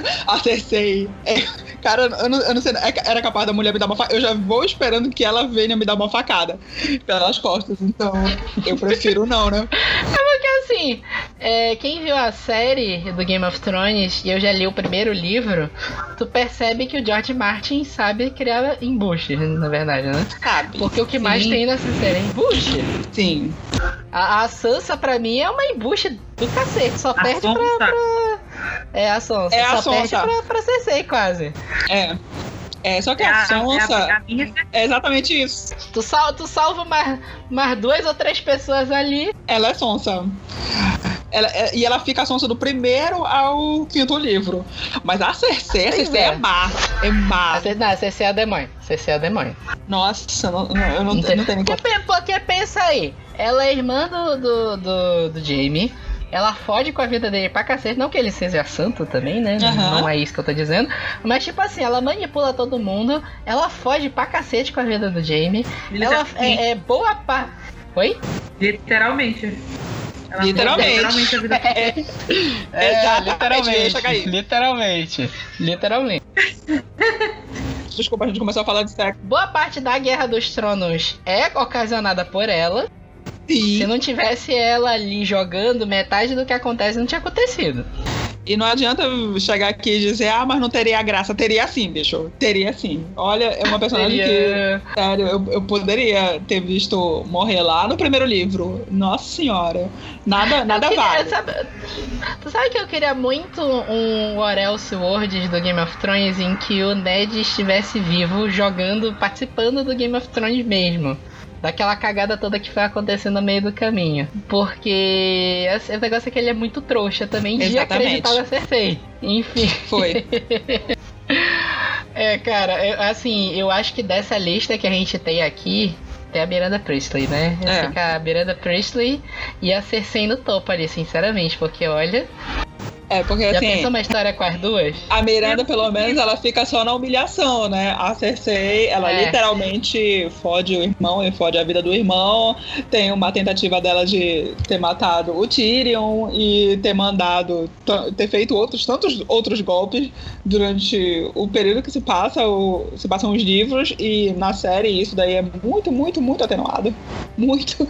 [0.27, 1.09] a Cersei.
[1.25, 1.43] é-
[1.81, 2.73] cara, eu não, eu não sei.
[2.73, 4.15] é- Era capaz da mulher me dar uma facada.
[4.15, 6.59] Eu já vou esperando que ela venha me dar uma facada
[7.05, 7.77] pelas costas.
[7.81, 8.13] Então,
[8.65, 9.67] eu prefiro não, né?
[9.71, 11.01] Porque assim,
[11.39, 15.11] é, quem viu a série do Game of Thrones e eu já li o primeiro
[15.11, 15.69] livro,
[16.17, 20.25] tu percebe que o George Martin sabe criar embuste, na verdade, né?
[20.43, 20.77] Sabe?
[20.77, 21.49] Porque o que mais Sim.
[21.49, 22.83] tem nessa série é embuste.
[23.11, 23.53] Sim.
[24.11, 26.99] A, a Sansa, pra mim, é uma embuste do cacete.
[26.99, 27.91] Só A perde pra, pra.
[28.99, 29.55] É a Sansa.
[29.55, 30.19] É a Só Sansa.
[30.21, 31.53] pra, pra Cersei, quase.
[31.89, 32.17] É.
[32.83, 35.75] É, só que É a a, Sansa é a, a minha é exatamente isso.
[35.91, 37.19] Tu, sal, tu salva mais,
[37.49, 39.33] mais duas ou três pessoas ali.
[39.47, 40.25] Ela é sonsa.
[41.29, 44.65] Ela, é- e ela fica sonsa do primeiro ao quinto livro.
[45.03, 46.27] Mas a Cersei, a Cersei é.
[46.27, 46.35] é.
[46.37, 46.71] má.
[47.03, 47.57] É má.
[47.57, 48.69] A, não, a Cersei é a demônio.
[48.81, 49.55] Cersei é a demônio.
[49.87, 53.73] Nossa, não, não, eu não, não tenho nem porque, pe- porque pensa aí, ela é
[53.73, 55.93] irmã do, do, do, do Jamie.
[56.31, 57.97] Ela fode com a vida dele pra cacete.
[57.97, 59.57] Não que ele seja santo também, né?
[59.61, 60.01] Aham.
[60.01, 60.89] Não é isso que eu tô dizendo.
[61.23, 63.23] Mas, tipo assim, ela manipula todo mundo.
[63.45, 65.65] Ela fode pra cacete com a vida do Jamie.
[65.89, 66.61] Ela Literalmente.
[66.61, 67.51] é, é boa parte.
[67.95, 68.19] Oi?
[68.59, 69.57] Literalmente.
[70.29, 70.89] Ela Literalmente.
[70.89, 71.93] literalmente a vida É,
[72.91, 73.79] Exatamente, literalmente.
[73.79, 74.27] deixa cair.
[74.27, 75.31] Literalmente.
[75.59, 76.23] Literalmente.
[77.95, 79.19] Desculpa, a gente começou a falar de sexo.
[79.23, 82.87] Boa parte da Guerra dos Tronos é ocasionada por ela.
[83.47, 87.85] Se não tivesse ela ali jogando, metade do que acontece não tinha acontecido.
[88.45, 89.03] E não adianta
[89.41, 91.35] chegar aqui e dizer, ah, mas não teria graça.
[91.35, 92.31] Teria sim, bicho.
[92.39, 93.05] Teria sim.
[93.17, 94.25] Olha, é uma personagem que.
[94.25, 98.85] Seria- Sério, eu, eu poderia ter visto morrer lá no primeiro livro.
[98.89, 99.89] Nossa senhora.
[100.25, 101.29] Nada, nada queria- vale.
[101.29, 101.65] sabe-
[102.41, 106.55] tu sabe que eu queria muito um What Else Worlds do Game of Thrones em
[106.55, 111.17] que o Ned estivesse vivo jogando, participando do Game of Thrones mesmo.
[111.61, 114.27] Daquela cagada toda que foi acontecendo no meio do caminho.
[114.47, 118.05] Porque esse esse negócio é que ele é muito trouxa também de Exatamente.
[118.21, 118.99] acreditar na Cersei.
[119.21, 119.67] Enfim.
[119.87, 120.25] Foi.
[122.15, 125.95] É, cara, eu- assim, eu acho que dessa lista que a gente tem aqui,
[126.31, 127.55] tem a Miranda Priestley, né?
[127.63, 127.85] É.
[127.87, 129.21] Fica a Miranda Priestley
[129.61, 132.25] e a Cersei no topo ali, sinceramente, porque olha,
[133.09, 133.67] É, porque já assim.
[133.67, 134.95] pensou uma história com as duas?
[135.09, 137.95] A Miranda, pelo menos, ela fica só na humilhação, né?
[137.97, 139.25] A Cersei, ela É.
[139.25, 142.55] literalmente fode o irmão e fode a vida do irmão.
[142.91, 147.69] Tem uma tentativa dela de ter matado o Tyrion e ter mandado,
[148.17, 150.09] ter feito outros tantos outros golpes
[150.43, 155.15] durante o período que se passa, o, se passam os livros e na série isso
[155.15, 156.93] daí é muito, muito, muito atenuado.
[157.37, 157.87] Muito.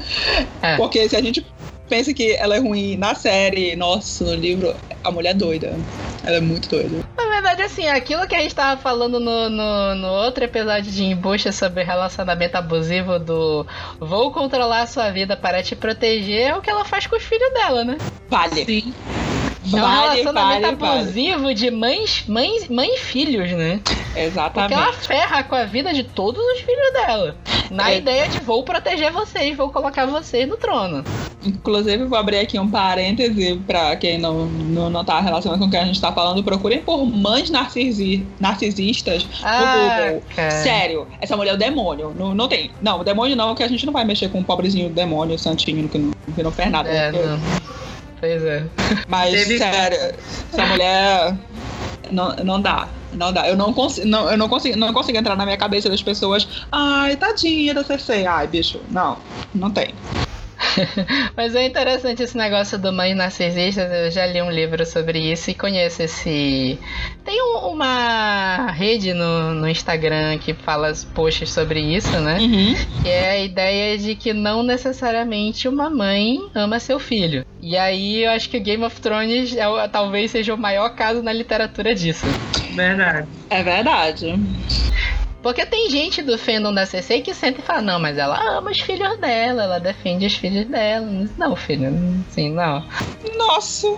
[0.62, 0.76] É.
[0.78, 1.46] Porque se a gente
[1.88, 4.74] pensa que ela é ruim na série, nossa, no livro,
[5.04, 5.80] a mulher é doida.
[6.24, 7.04] Ela é muito doida.
[7.16, 11.04] Na verdade, assim, aquilo que a gente tava falando no, no, no outro episódio de
[11.04, 13.66] embucha sobre relacionamento abusivo do
[14.00, 17.24] vou controlar a sua vida para te proteger é o que ela faz com os
[17.24, 17.98] filhos dela, né?
[18.30, 18.66] Vale.
[18.66, 18.94] Sim.
[19.74, 23.82] É um Vale, relacionamento vale, abusivo de mães, mães, mãe e filhos, né?
[23.84, 24.74] Porque Exatamente.
[24.74, 27.36] ela ferra com a vida de todos os filhos dela.
[27.70, 27.98] Na É.
[27.98, 31.04] ideia de vou proteger vocês, vou colocar vocês no trono.
[31.46, 35.70] Inclusive, vou abrir aqui um parêntese pra quem não, não, não tá relacionado com o
[35.70, 36.42] que a gente tá falando.
[36.44, 40.24] Procurem por mães narcisi narcisistas Ah, no Google.
[40.36, 40.52] cara.
[40.52, 42.14] Sério, essa mulher é o demônio.
[42.18, 42.72] Não, não tem.
[42.82, 45.88] Não, o demônio não, que a gente não vai mexer com o pobrezinho demônio, santinho,
[45.90, 46.90] que não, que não fez nada.
[46.90, 47.20] É, né?
[47.22, 47.40] não.
[48.20, 48.64] Pois é.
[49.08, 49.98] Mas, Teve- sério,
[50.52, 51.36] essa mulher
[52.12, 52.88] não, não dá.
[53.14, 53.48] Não dá.
[53.48, 56.48] Eu não consigo, não, eu não consigo, não consigo entrar na minha cabeça das pessoas.
[56.72, 58.26] Ai, tadinha da CC.
[58.26, 58.82] Ai, bicho.
[58.90, 59.18] Não,
[59.56, 59.94] não tem.
[61.36, 63.92] Mas é interessante esse negócio do mães narcisistas.
[63.92, 66.80] Eu já li um livro sobre isso e conheço esse.
[67.26, 72.38] Tem um- uma rede no, no Instagram que fala posts sobre isso, né?
[72.40, 72.76] Uhum.
[73.04, 77.46] Que é a ideia de que não necessariamente uma mãe ama seu filho.
[77.62, 81.34] E aí eu acho que Game of Thrones é talvez seja o maior caso na
[81.34, 82.26] literatura disso.
[82.74, 83.28] Verdade.
[83.50, 84.36] É verdade.
[85.42, 88.80] Porque tem gente do fandom da CC que sempre fala, não, mas ela ama os
[88.80, 91.08] filhos dela, ela defende os filhos dela.
[91.38, 91.94] Não, filho,
[92.30, 92.84] assim, não.
[93.38, 93.98] Nossa.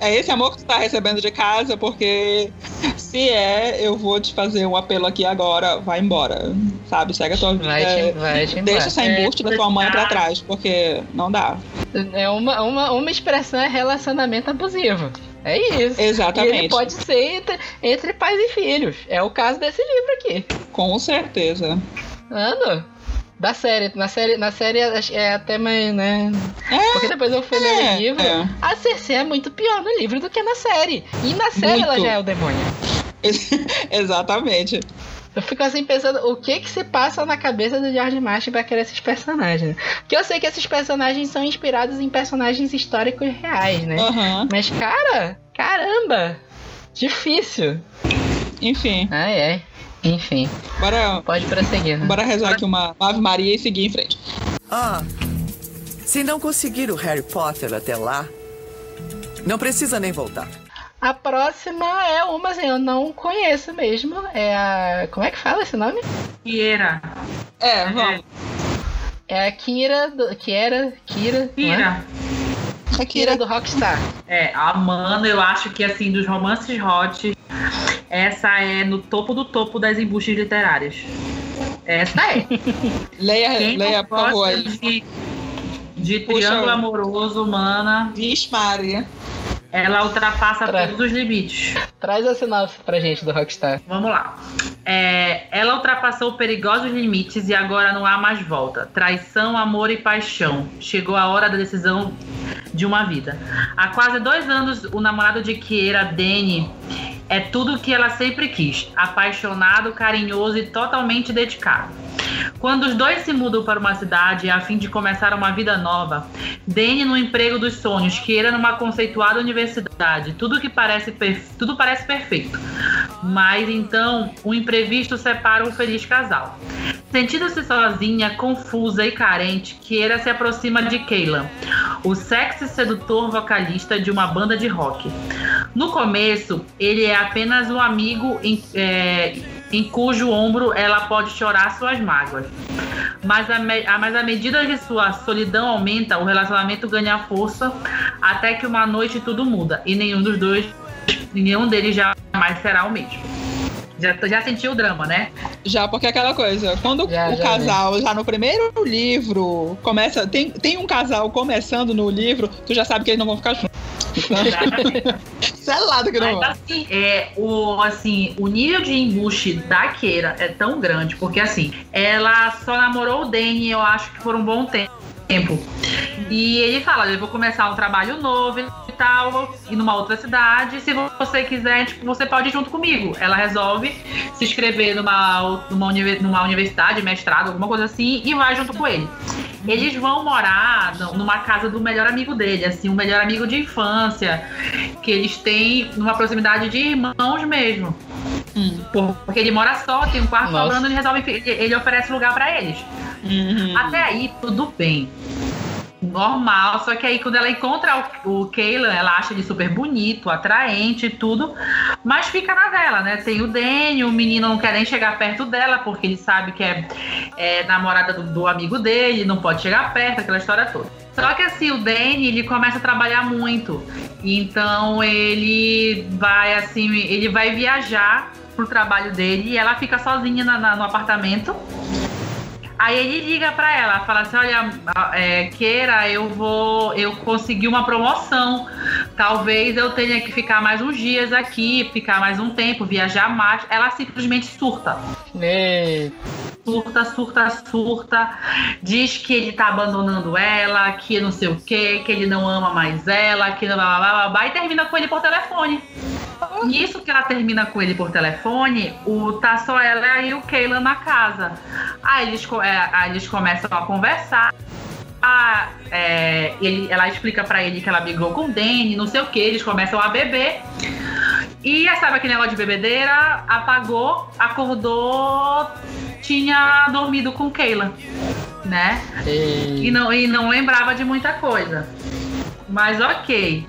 [0.00, 2.50] É esse amor que tu tá recebendo de casa, porque
[2.96, 6.52] se é, eu vou te fazer um apelo aqui agora, vai embora.
[6.90, 7.14] Sabe?
[7.14, 7.64] Segue a tua vida.
[7.64, 8.60] Vai te, vai te.
[8.60, 11.56] Deixa essa embuste da tua mãe pra trás, porque não dá.
[12.12, 15.10] É uma, uma, uma expressão é relacionamento abusivo.
[15.44, 16.00] É isso.
[16.00, 16.56] E Exatamente.
[16.56, 18.96] ele pode ser entre, entre pais e filhos.
[19.08, 20.46] É o caso desse livro aqui.
[20.72, 21.78] Com certeza.
[22.30, 22.84] Ando.
[23.38, 23.92] Da série.
[23.94, 26.32] Na série, na série que é até mais, né?
[26.70, 28.22] É, Porque depois eu fui ler é, o livro.
[28.22, 28.48] é.
[28.62, 31.04] A Cersei é muito pior no livro do que na série.
[31.22, 32.06] E na série ela Muito.
[32.06, 32.56] já é o demônio.
[33.90, 34.80] Exatamente.
[35.34, 38.62] Eu fico assim pensando o que que se passa na cabeça do George Martin pra
[38.62, 39.76] criar esses personagens.
[40.00, 43.96] Porque eu sei que esses personagens são inspirados em personagens históricos reais, né?
[43.98, 44.48] Aham.
[44.50, 46.36] Mas, cara, caramba!
[46.94, 47.80] Difícil.
[48.62, 49.62] Enfim, Ai, ai.
[50.04, 51.98] Enfim, bora, pode prosseguir.
[51.98, 52.04] né?
[52.06, 54.18] bora rezar aqui uma Ave Maria e seguir em frente.
[54.70, 55.02] Ah,
[56.04, 58.26] se não conseguir o Harry Potter até lá,
[59.46, 60.46] não precisa nem voltar.
[61.04, 64.14] A próxima é uma, assim, eu não conheço mesmo.
[64.32, 65.06] É a.
[65.10, 66.00] Como é que fala esse nome?
[66.42, 67.02] Kira.
[67.60, 68.22] É, vamos.
[69.28, 70.34] É a Kira do.
[70.34, 70.94] Kira.
[71.04, 71.38] Kira.
[71.40, 71.48] é?
[71.48, 72.04] Kira.
[72.92, 73.06] Shakira.
[73.06, 73.98] Kira do Rockstar.
[74.26, 77.36] É, a Mana, eu acho que assim, dos romances hot,
[78.08, 80.96] essa é no topo do topo das embustes literárias.
[81.84, 82.46] Essa é.
[83.20, 84.56] Leia, Quem leia, por favor.
[84.56, 85.04] de,
[85.98, 86.38] de Puxa.
[86.38, 89.06] triângulo amoroso, Mana, Vixe, Maria.
[89.82, 91.74] Ela ultrapassa Tra- todos os limites.
[91.98, 93.80] Traz a sinopse pra gente do Rockstar.
[93.88, 94.36] Vamos lá.
[94.84, 98.88] É, ela ultrapassou perigosos limites e agora não há mais volta.
[98.94, 100.68] Traição, amor e paixão.
[100.78, 102.12] Chegou a hora da decisão
[102.72, 103.36] de uma vida.
[103.76, 106.70] Há quase dois anos, o namorado de Kiera, Danny,
[107.28, 108.90] é tudo o que ela sempre quis.
[108.96, 111.92] Apaixonado, carinhoso e totalmente dedicado.
[112.58, 116.26] Quando os dois se mudam para uma cidade a fim de começar uma vida nova,
[116.66, 121.14] Danny no emprego dos sonhos, Kiera numa conceituada universidade, tudo que parece
[121.58, 122.58] tudo parece perfeito.
[123.22, 126.58] Mas então, um imprevisto separa o feliz casal.
[127.10, 131.46] Sentindo-se sozinha, confusa e carente, Kiera se aproxima de Kaylan,
[132.02, 135.10] o sexy sedutor vocalista de uma banda de rock.
[135.74, 139.36] No começo, ele é apenas um amigo em, é,
[139.72, 142.46] em cujo ombro ela pode chorar suas mágoas.
[143.24, 147.72] Mas me- a- mas à medida que sua solidão aumenta, o relacionamento ganha força
[148.20, 150.66] até que uma noite tudo muda e nenhum dos dois,
[151.32, 153.22] nenhum deles jamais será o mesmo.
[154.04, 155.30] Já, já sentiu o drama, né?
[155.64, 160.26] Já, porque é aquela coisa, quando Já, o já casal, já no primeiro livro, começa.
[160.26, 163.54] Tem, tem um casal começando no livro, tu já sabe que eles não vão ficar
[163.54, 163.70] juntos.
[165.54, 170.48] Selado que não Mas assim, é, o, assim, o nível de embuste da Keira é
[170.48, 174.66] tão grande, porque assim, ela só namorou o Danny, eu acho que por um bom
[174.66, 174.88] te-
[175.26, 175.58] tempo.
[176.30, 180.80] E ele fala, eu vou começar um trabalho novo e tal, e numa outra cidade,
[180.80, 183.16] se você quiser, tipo, você pode ir junto comigo.
[183.18, 183.94] Ela resolve
[184.34, 189.08] se inscrever numa, numa, numa universidade, mestrado, alguma coisa assim, e vai junto com ele.
[189.66, 194.46] Eles vão morar numa casa do melhor amigo dele, assim, um melhor amigo de infância,
[195.02, 197.96] que eles têm numa proximidade de irmãos mesmo.
[198.56, 198.80] Hum.
[198.92, 200.64] Por- Porque ele mora só, tem um quarto Nossa.
[200.64, 202.76] sobrando, ele resolve, ele, oferece lugar pra eles.
[203.24, 203.76] Uhum.
[203.76, 205.08] Até aí, tudo bem.
[206.02, 210.28] normal, só que aí quando ela encontra o, o Kaylan, ela acha ele super bonito,
[210.28, 211.54] atraente e tudo,
[212.04, 213.16] mas fica na dela, né?
[213.16, 216.62] Tem o Danny, o menino não quer nem chegar perto dela, porque ele sabe que
[216.62, 216.86] é,
[217.38, 220.90] é namorada do, do amigo dele, não pode chegar perto, aquela história toda.
[221.14, 223.82] Só que assim, o Danny, ele começa a trabalhar muito.
[224.22, 230.58] Então ele vai assim, ele vai viajar pro trabalho dele e ela fica sozinha na,
[230.58, 231.54] na, no apartamento.
[232.76, 234.70] Aí ele liga para ela, fala assim, olha,
[235.12, 238.68] é, Queira, eu vou, eu consegui uma promoção.
[239.16, 243.62] Talvez eu tenha que ficar mais uns dias aqui, ficar mais um tempo, viajar mais.
[243.70, 244.98] Ela simplesmente surta.
[246.64, 248.38] Surta, surta, surta.
[248.82, 252.74] Diz que ele tá abandonando ela, que não sei o que, que ele não ama
[252.74, 255.80] mais ela, que blá blá blá, blá e termina com ele por telefone.
[256.64, 260.80] Nisso que ela termina com ele por telefone, o tá só ela e o Kayla
[260.80, 261.52] na casa.
[262.02, 264.54] Aí eles, é, aí eles começam a conversar.
[265.22, 269.22] Ah, é, ele, ela explica para ele que ela brigou com o Danny, não sei
[269.22, 270.60] o que, eles começam a beber.
[271.64, 273.44] E sabe aquele negócio de bebedeira?
[273.48, 275.66] Apagou, acordou,
[276.20, 277.94] tinha dormido com Keila,
[278.66, 279.02] né?
[279.82, 281.88] E não, e não lembrava de muita coisa.
[282.68, 283.66] Mas ok.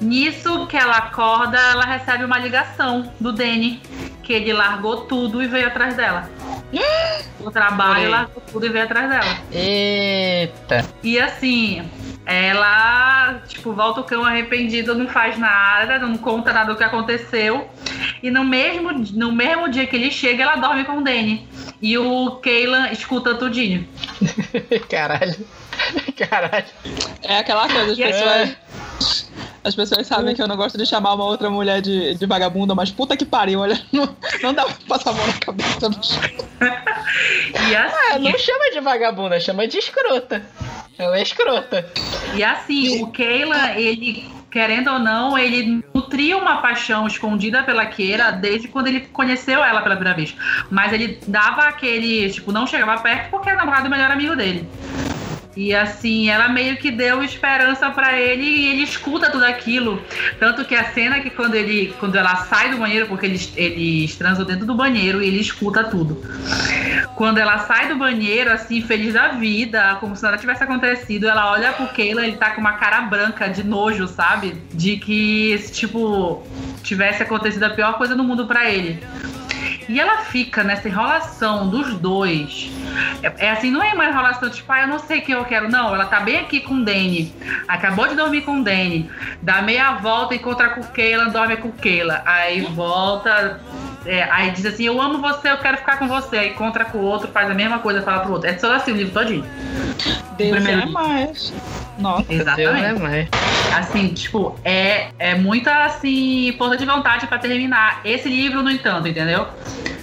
[0.00, 3.82] Nisso que ela acorda, ela recebe uma ligação do Danny,
[4.22, 6.30] que ele largou tudo e veio atrás dela.
[7.40, 9.38] O trabalho, largou tudo e veio atrás dela.
[9.50, 10.84] Eita.
[11.02, 11.82] E assim,
[12.26, 17.68] ela, tipo, volta o cão arrependido, não faz nada, não conta nada do que aconteceu.
[18.22, 21.48] E no mesmo, no mesmo dia que ele chega, ela dorme com o Danny.
[21.80, 23.88] E o Kaylan escuta tudinho.
[24.90, 25.46] Caralho.
[26.28, 26.66] Caralho.
[27.22, 29.19] É aquela coisa, as E pessoas.
[29.62, 32.74] As pessoas sabem que eu não gosto de chamar uma outra mulher de, de vagabunda,
[32.74, 33.80] mas puta que pariu, olha.
[33.92, 34.08] Não,
[34.42, 35.90] não dá pra passar a mão na cabeça.
[37.68, 40.42] E Ah, assim, não chama de vagabunda, chama de escrota.
[40.98, 41.86] Ela é escrota.
[42.34, 48.30] E assim, o Keila, ele, querendo ou não, ele nutria uma paixão escondida pela Keira
[48.30, 50.34] desde quando ele conheceu ela pela primeira vez.
[50.70, 54.68] Mas ele dava aquele, tipo, não chegava perto porque era namorado do melhor amigo dele.
[55.56, 60.02] E assim, ela meio que deu esperança pra ele e ele escuta tudo aquilo.
[60.38, 64.14] Tanto que a cena que quando ele, quando ela sai do banheiro, porque eles, eles
[64.16, 66.22] transam dentro do banheiro e ele escuta tudo.
[67.16, 71.50] Quando ela sai do banheiro, assim, feliz da vida, como se nada tivesse acontecido, ela
[71.50, 74.56] olha pro Keila, ele tá com uma cara branca de nojo, sabe?
[74.72, 76.46] De que, tipo,
[76.82, 79.00] tivesse acontecido a pior coisa no mundo pra ele.
[79.90, 82.70] E ela fica nessa enrolação dos dois.
[83.24, 85.44] É, é assim, não é uma enrolação tipo, ah, eu não sei o que eu
[85.44, 85.68] quero.
[85.68, 87.34] Não, ela tá bem aqui com o Danny.
[87.66, 89.10] Acabou de dormir com o Danny.
[89.42, 92.22] Dá meia volta, encontra com o Keila, dorme com o Keila.
[92.24, 93.60] Aí volta.
[94.06, 96.38] é, aí diz assim, eu amo você, eu quero ficar com você.
[96.38, 98.48] Aí encontra com o outro, faz a mesma coisa, fala pro outro.
[98.48, 99.44] É só assim o livro todinho.
[100.36, 100.92] Deus Primeiro é dia.
[100.92, 101.52] mais.
[101.98, 102.22] Nossa.
[102.22, 103.02] Deus é Exatamente.
[103.02, 103.28] mais.
[103.76, 108.00] Assim, tipo, é, é muita, assim, força de vontade pra terminar.
[108.04, 109.46] Esse livro, no entanto, entendeu?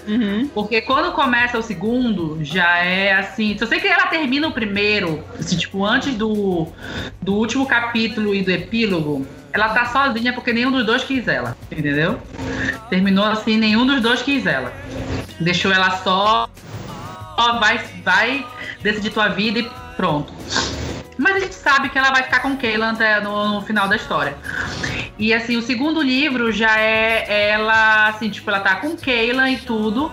[0.08, 0.48] Uhum.
[0.54, 3.58] Porque quando começa o segundo, já é assim.
[3.58, 6.68] Se eu sei que ela termina o primeiro, assim, tipo, antes do,
[7.22, 11.58] do último capítulo e do epílogo, ela tá sozinha porque nenhum dos dois quis ela,
[11.72, 12.20] entendeu?
[12.90, 14.74] Terminou assim, nenhum dos dois quis ela.
[15.40, 16.50] Deixou ela só,
[17.36, 18.46] só vai, vai
[18.82, 20.34] decidir tua vida e pronto.
[21.18, 23.96] Mas a gente sabe que ela vai ficar com Kayla até no, no final da
[23.96, 24.38] história.
[25.18, 29.58] E assim, o segundo livro já é ela, assim, tipo, ela tá com Kayla e
[29.58, 30.12] tudo.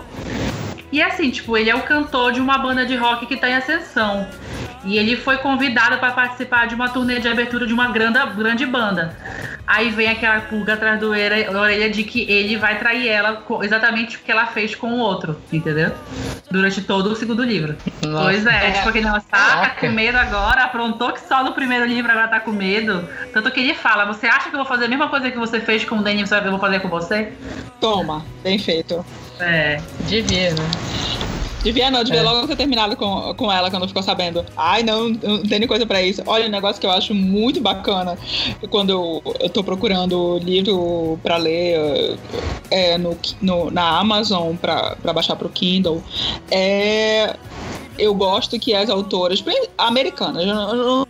[0.94, 3.56] E assim, tipo, ele é o cantor de uma banda de rock que tá em
[3.56, 4.28] ascensão.
[4.84, 8.64] E ele foi convidado para participar de uma turnê de abertura de uma grande, grande
[8.64, 9.16] banda.
[9.66, 13.42] Aí vem aquela pulga atrás do orelha, da orelha de que ele vai trair ela
[13.62, 15.90] exatamente o que ela fez com o outro, entendeu?
[16.48, 17.74] Durante todo o segundo livro.
[18.06, 18.24] Nossa.
[18.26, 21.86] Pois é, tipo aquele negócio, ah, tá com medo agora, aprontou que só no primeiro
[21.86, 23.04] livro agora tá com medo.
[23.32, 25.58] Tanto que ele fala, você acha que eu vou fazer a mesma coisa que você
[25.58, 27.32] fez com o Danny, eu vou fazer com você?
[27.80, 29.04] Toma, bem feito.
[29.40, 29.80] É.
[30.06, 30.70] Devia, né?
[31.62, 32.22] Devia não, devia É.
[32.22, 34.44] logo ter terminado com, com ela quando ficou sabendo.
[34.54, 36.22] Ai, não, não tem nem coisa pra isso.
[36.26, 38.18] Olha, um negócio que eu acho muito bacana
[38.70, 42.18] quando eu, eu tô procurando livro pra ler
[42.70, 46.02] é, no, no- na Amazon pra, pra baixar pro Kindle.
[46.50, 47.34] É,
[47.98, 49.42] eu gosto que as autoras,
[49.78, 51.06] americanas, eu não, eu não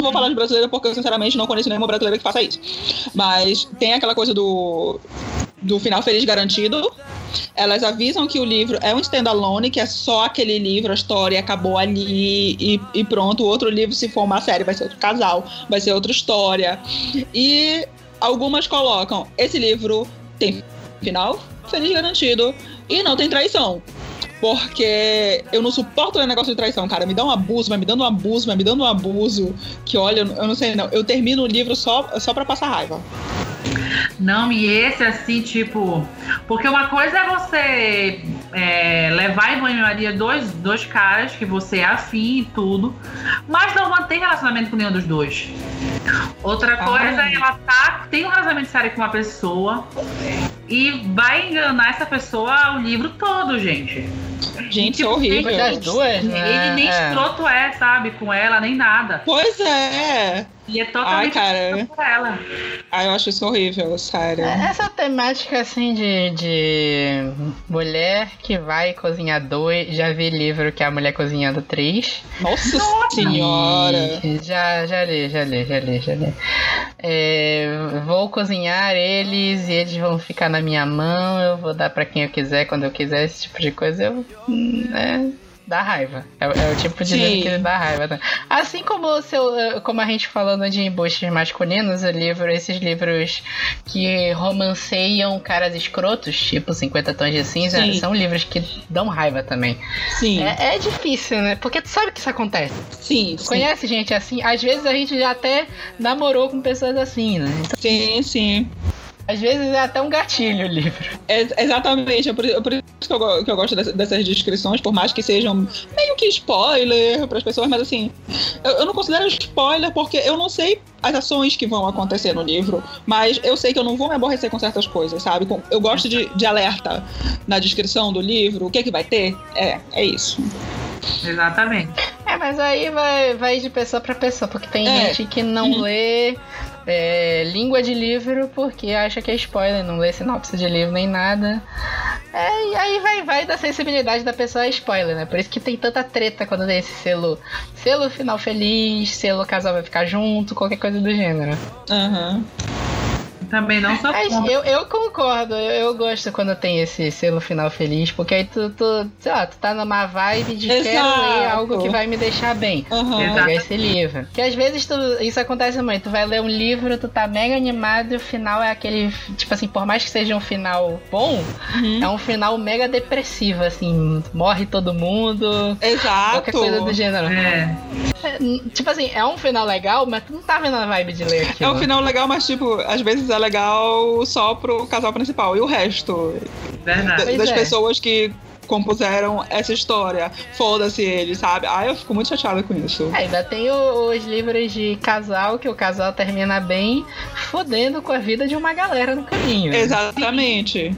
[0.00, 2.60] vou falar de brasileira porque eu sinceramente não conheço nenhuma brasileira que faça isso.
[3.12, 5.00] Mas tem aquela coisa do,
[5.62, 6.92] do final feliz garantido.
[7.54, 11.38] Elas avisam que o livro é um standalone, que é só aquele livro, a história
[11.38, 13.42] acabou ali e, e pronto.
[13.42, 16.78] O outro livro, se for uma série, vai ser outro casal, vai ser outra história.
[17.34, 17.86] E
[18.20, 20.06] algumas colocam: esse livro
[20.38, 20.62] tem
[21.02, 21.38] final
[21.68, 22.54] feliz garantido
[22.88, 23.82] e não tem traição.
[24.46, 27.04] Porque eu não suporto o negócio de traição, cara.
[27.04, 29.52] Me dá um abuso, vai me dando um abuso, vai me dando um abuso.
[29.84, 30.86] Que olha, eu não sei não.
[30.90, 33.00] Eu termino o livro só, só pra passar raiva.
[34.20, 36.06] Não, e esse assim, tipo.
[36.46, 38.20] Porque uma coisa é você
[38.52, 42.94] é, levar em banho-maria dois, dois caras que você é afim e tudo,
[43.48, 45.50] mas não mantém relacionamento com nenhum dos dois.
[46.40, 49.84] Outra coisa é ela tá, tem um relacionamento sério com uma pessoa
[50.68, 54.08] e vai enganar essa pessoa o livro todo, gente.
[54.70, 55.50] Gente, Tipo, é horrível.
[55.50, 56.66] ele- Das duas, né?
[56.66, 57.08] Ele nem É.
[57.08, 59.22] escroto é, sabe, com ela, nem nada.
[59.24, 60.46] Pois é.
[60.68, 61.86] E é Ai, totalmente cara.
[61.86, 62.38] por ela.
[62.90, 64.44] Ai, eu acho isso horrível, sério.
[64.44, 67.30] Essa temática assim de, de
[67.68, 69.94] mulher que vai cozinhar dois.
[69.94, 72.24] Já vi livro que é a mulher cozinhando três.
[72.40, 72.80] Nossa
[73.14, 74.18] senhora.
[74.24, 76.34] E Já, já li, já li, já li, já li.
[76.98, 77.68] É,
[78.04, 81.38] vou cozinhar eles e eles vão ficar na minha mão.
[81.40, 84.02] Eu vou dar pra quem eu quiser, quando eu quiser, esse tipo de coisa.
[84.02, 84.25] Eu.
[84.48, 85.30] Hum, É,
[85.66, 86.24] dá raiva.
[86.40, 87.16] É, é o tipo de Sim.
[87.16, 88.06] livro que dá raiva.
[88.06, 88.20] né?
[88.48, 93.42] Assim como o seu, como a gente falando de embuste masculinos, o livro, esses livros
[93.86, 97.98] que romanceiam caras escrotos, tipo 50 tons de cinza, Sim.
[97.98, 99.76] são livros que dão raiva também.
[100.18, 101.56] Sim, É, é difícil, né?
[101.56, 102.74] Porque tu sabe que isso acontece.
[102.90, 103.44] sim, sim.
[103.46, 104.42] Conhece gente assim?
[104.42, 105.66] Às vezes a gente já até
[105.98, 107.50] namorou com pessoas assim, né?
[107.64, 108.70] Então, Sim, sim.
[109.28, 111.18] Às vezes é até um gatilho o livro.
[111.28, 114.80] É, exatamente, é por, é por isso que eu, que eu gosto dessa- dessas descrições,
[114.80, 115.54] por mais que sejam
[115.96, 118.10] meio que spoiler para as pessoas, mas assim,
[118.62, 122.42] eu, eu não considero spoiler porque eu não sei as ações que vão acontecer no
[122.42, 125.46] livro, mas eu sei que eu não vou me aborrecer com certas coisas, sabe?
[125.70, 127.04] Eu gosto de, de alerta
[127.46, 129.36] na descrição do livro, o que é que vai ter?
[129.54, 130.42] É, é isso.
[131.24, 131.92] Exatamente.
[132.24, 135.14] É, mas aí vai, vai de pessoa pra pessoa, porque tem É.
[135.14, 136.36] gente que não lê
[136.86, 141.08] é, língua de livro porque acha que é spoiler, não lê sinopse de livro nem
[141.08, 141.62] nada.
[142.32, 145.24] É, e aí vai, vai da sensibilidade da pessoa a spoiler, né?
[145.24, 147.38] Por isso que tem tanta treta quando tem esse selo.
[147.74, 151.56] Selo final feliz, selo casal vai ficar junto, qualquer coisa do gênero.
[151.90, 152.44] Aham.
[153.50, 154.52] Também não sou Mas contra.
[154.52, 158.70] eu, eu concordo, eu, eu gosto quando tem esse selo final feliz, porque aí tu,
[158.70, 161.20] tu, sei lá, tu tá numa vibe de quero Exato.
[161.20, 162.86] ler algo que vai me deixar bem.
[162.88, 163.34] Vou Exato.
[163.34, 164.26] pegar esse livro.
[164.32, 167.56] Que às vezes tu, isso acontece muito, tu vai ler um livro, tu tá mega
[167.56, 171.42] animado e o final é aquele, tipo assim, por mais que seja um final bom,
[171.74, 172.02] Uhum.
[172.02, 176.32] é um final mega depressivo, assim, morre todo mundo, Exato.
[176.32, 177.26] qualquer coisa do gênero.
[177.26, 177.76] É,
[178.24, 178.38] É,
[178.74, 181.42] tipo assim, é um final legal, mas tu não tá vendo a vibe de ler
[181.46, 181.72] É aquilo.
[181.74, 185.56] um final legal, mas tipo, às vezes é legal só pro casal principal.
[185.56, 186.34] E o resto
[186.84, 187.18] verdade.
[187.18, 187.54] da- Pois das é.
[187.54, 188.32] pessoas que
[188.66, 190.30] compuseram essa história.
[190.54, 191.66] Foda-se eles, sabe?
[191.66, 193.10] Ai, eu fico muito chateada com isso.
[193.14, 197.04] É, Ainda tem o- os livros de casal, que o casal termina bem,
[197.50, 199.72] fodendo com a vida de uma galera no caminho.
[199.74, 200.94] Exatamente.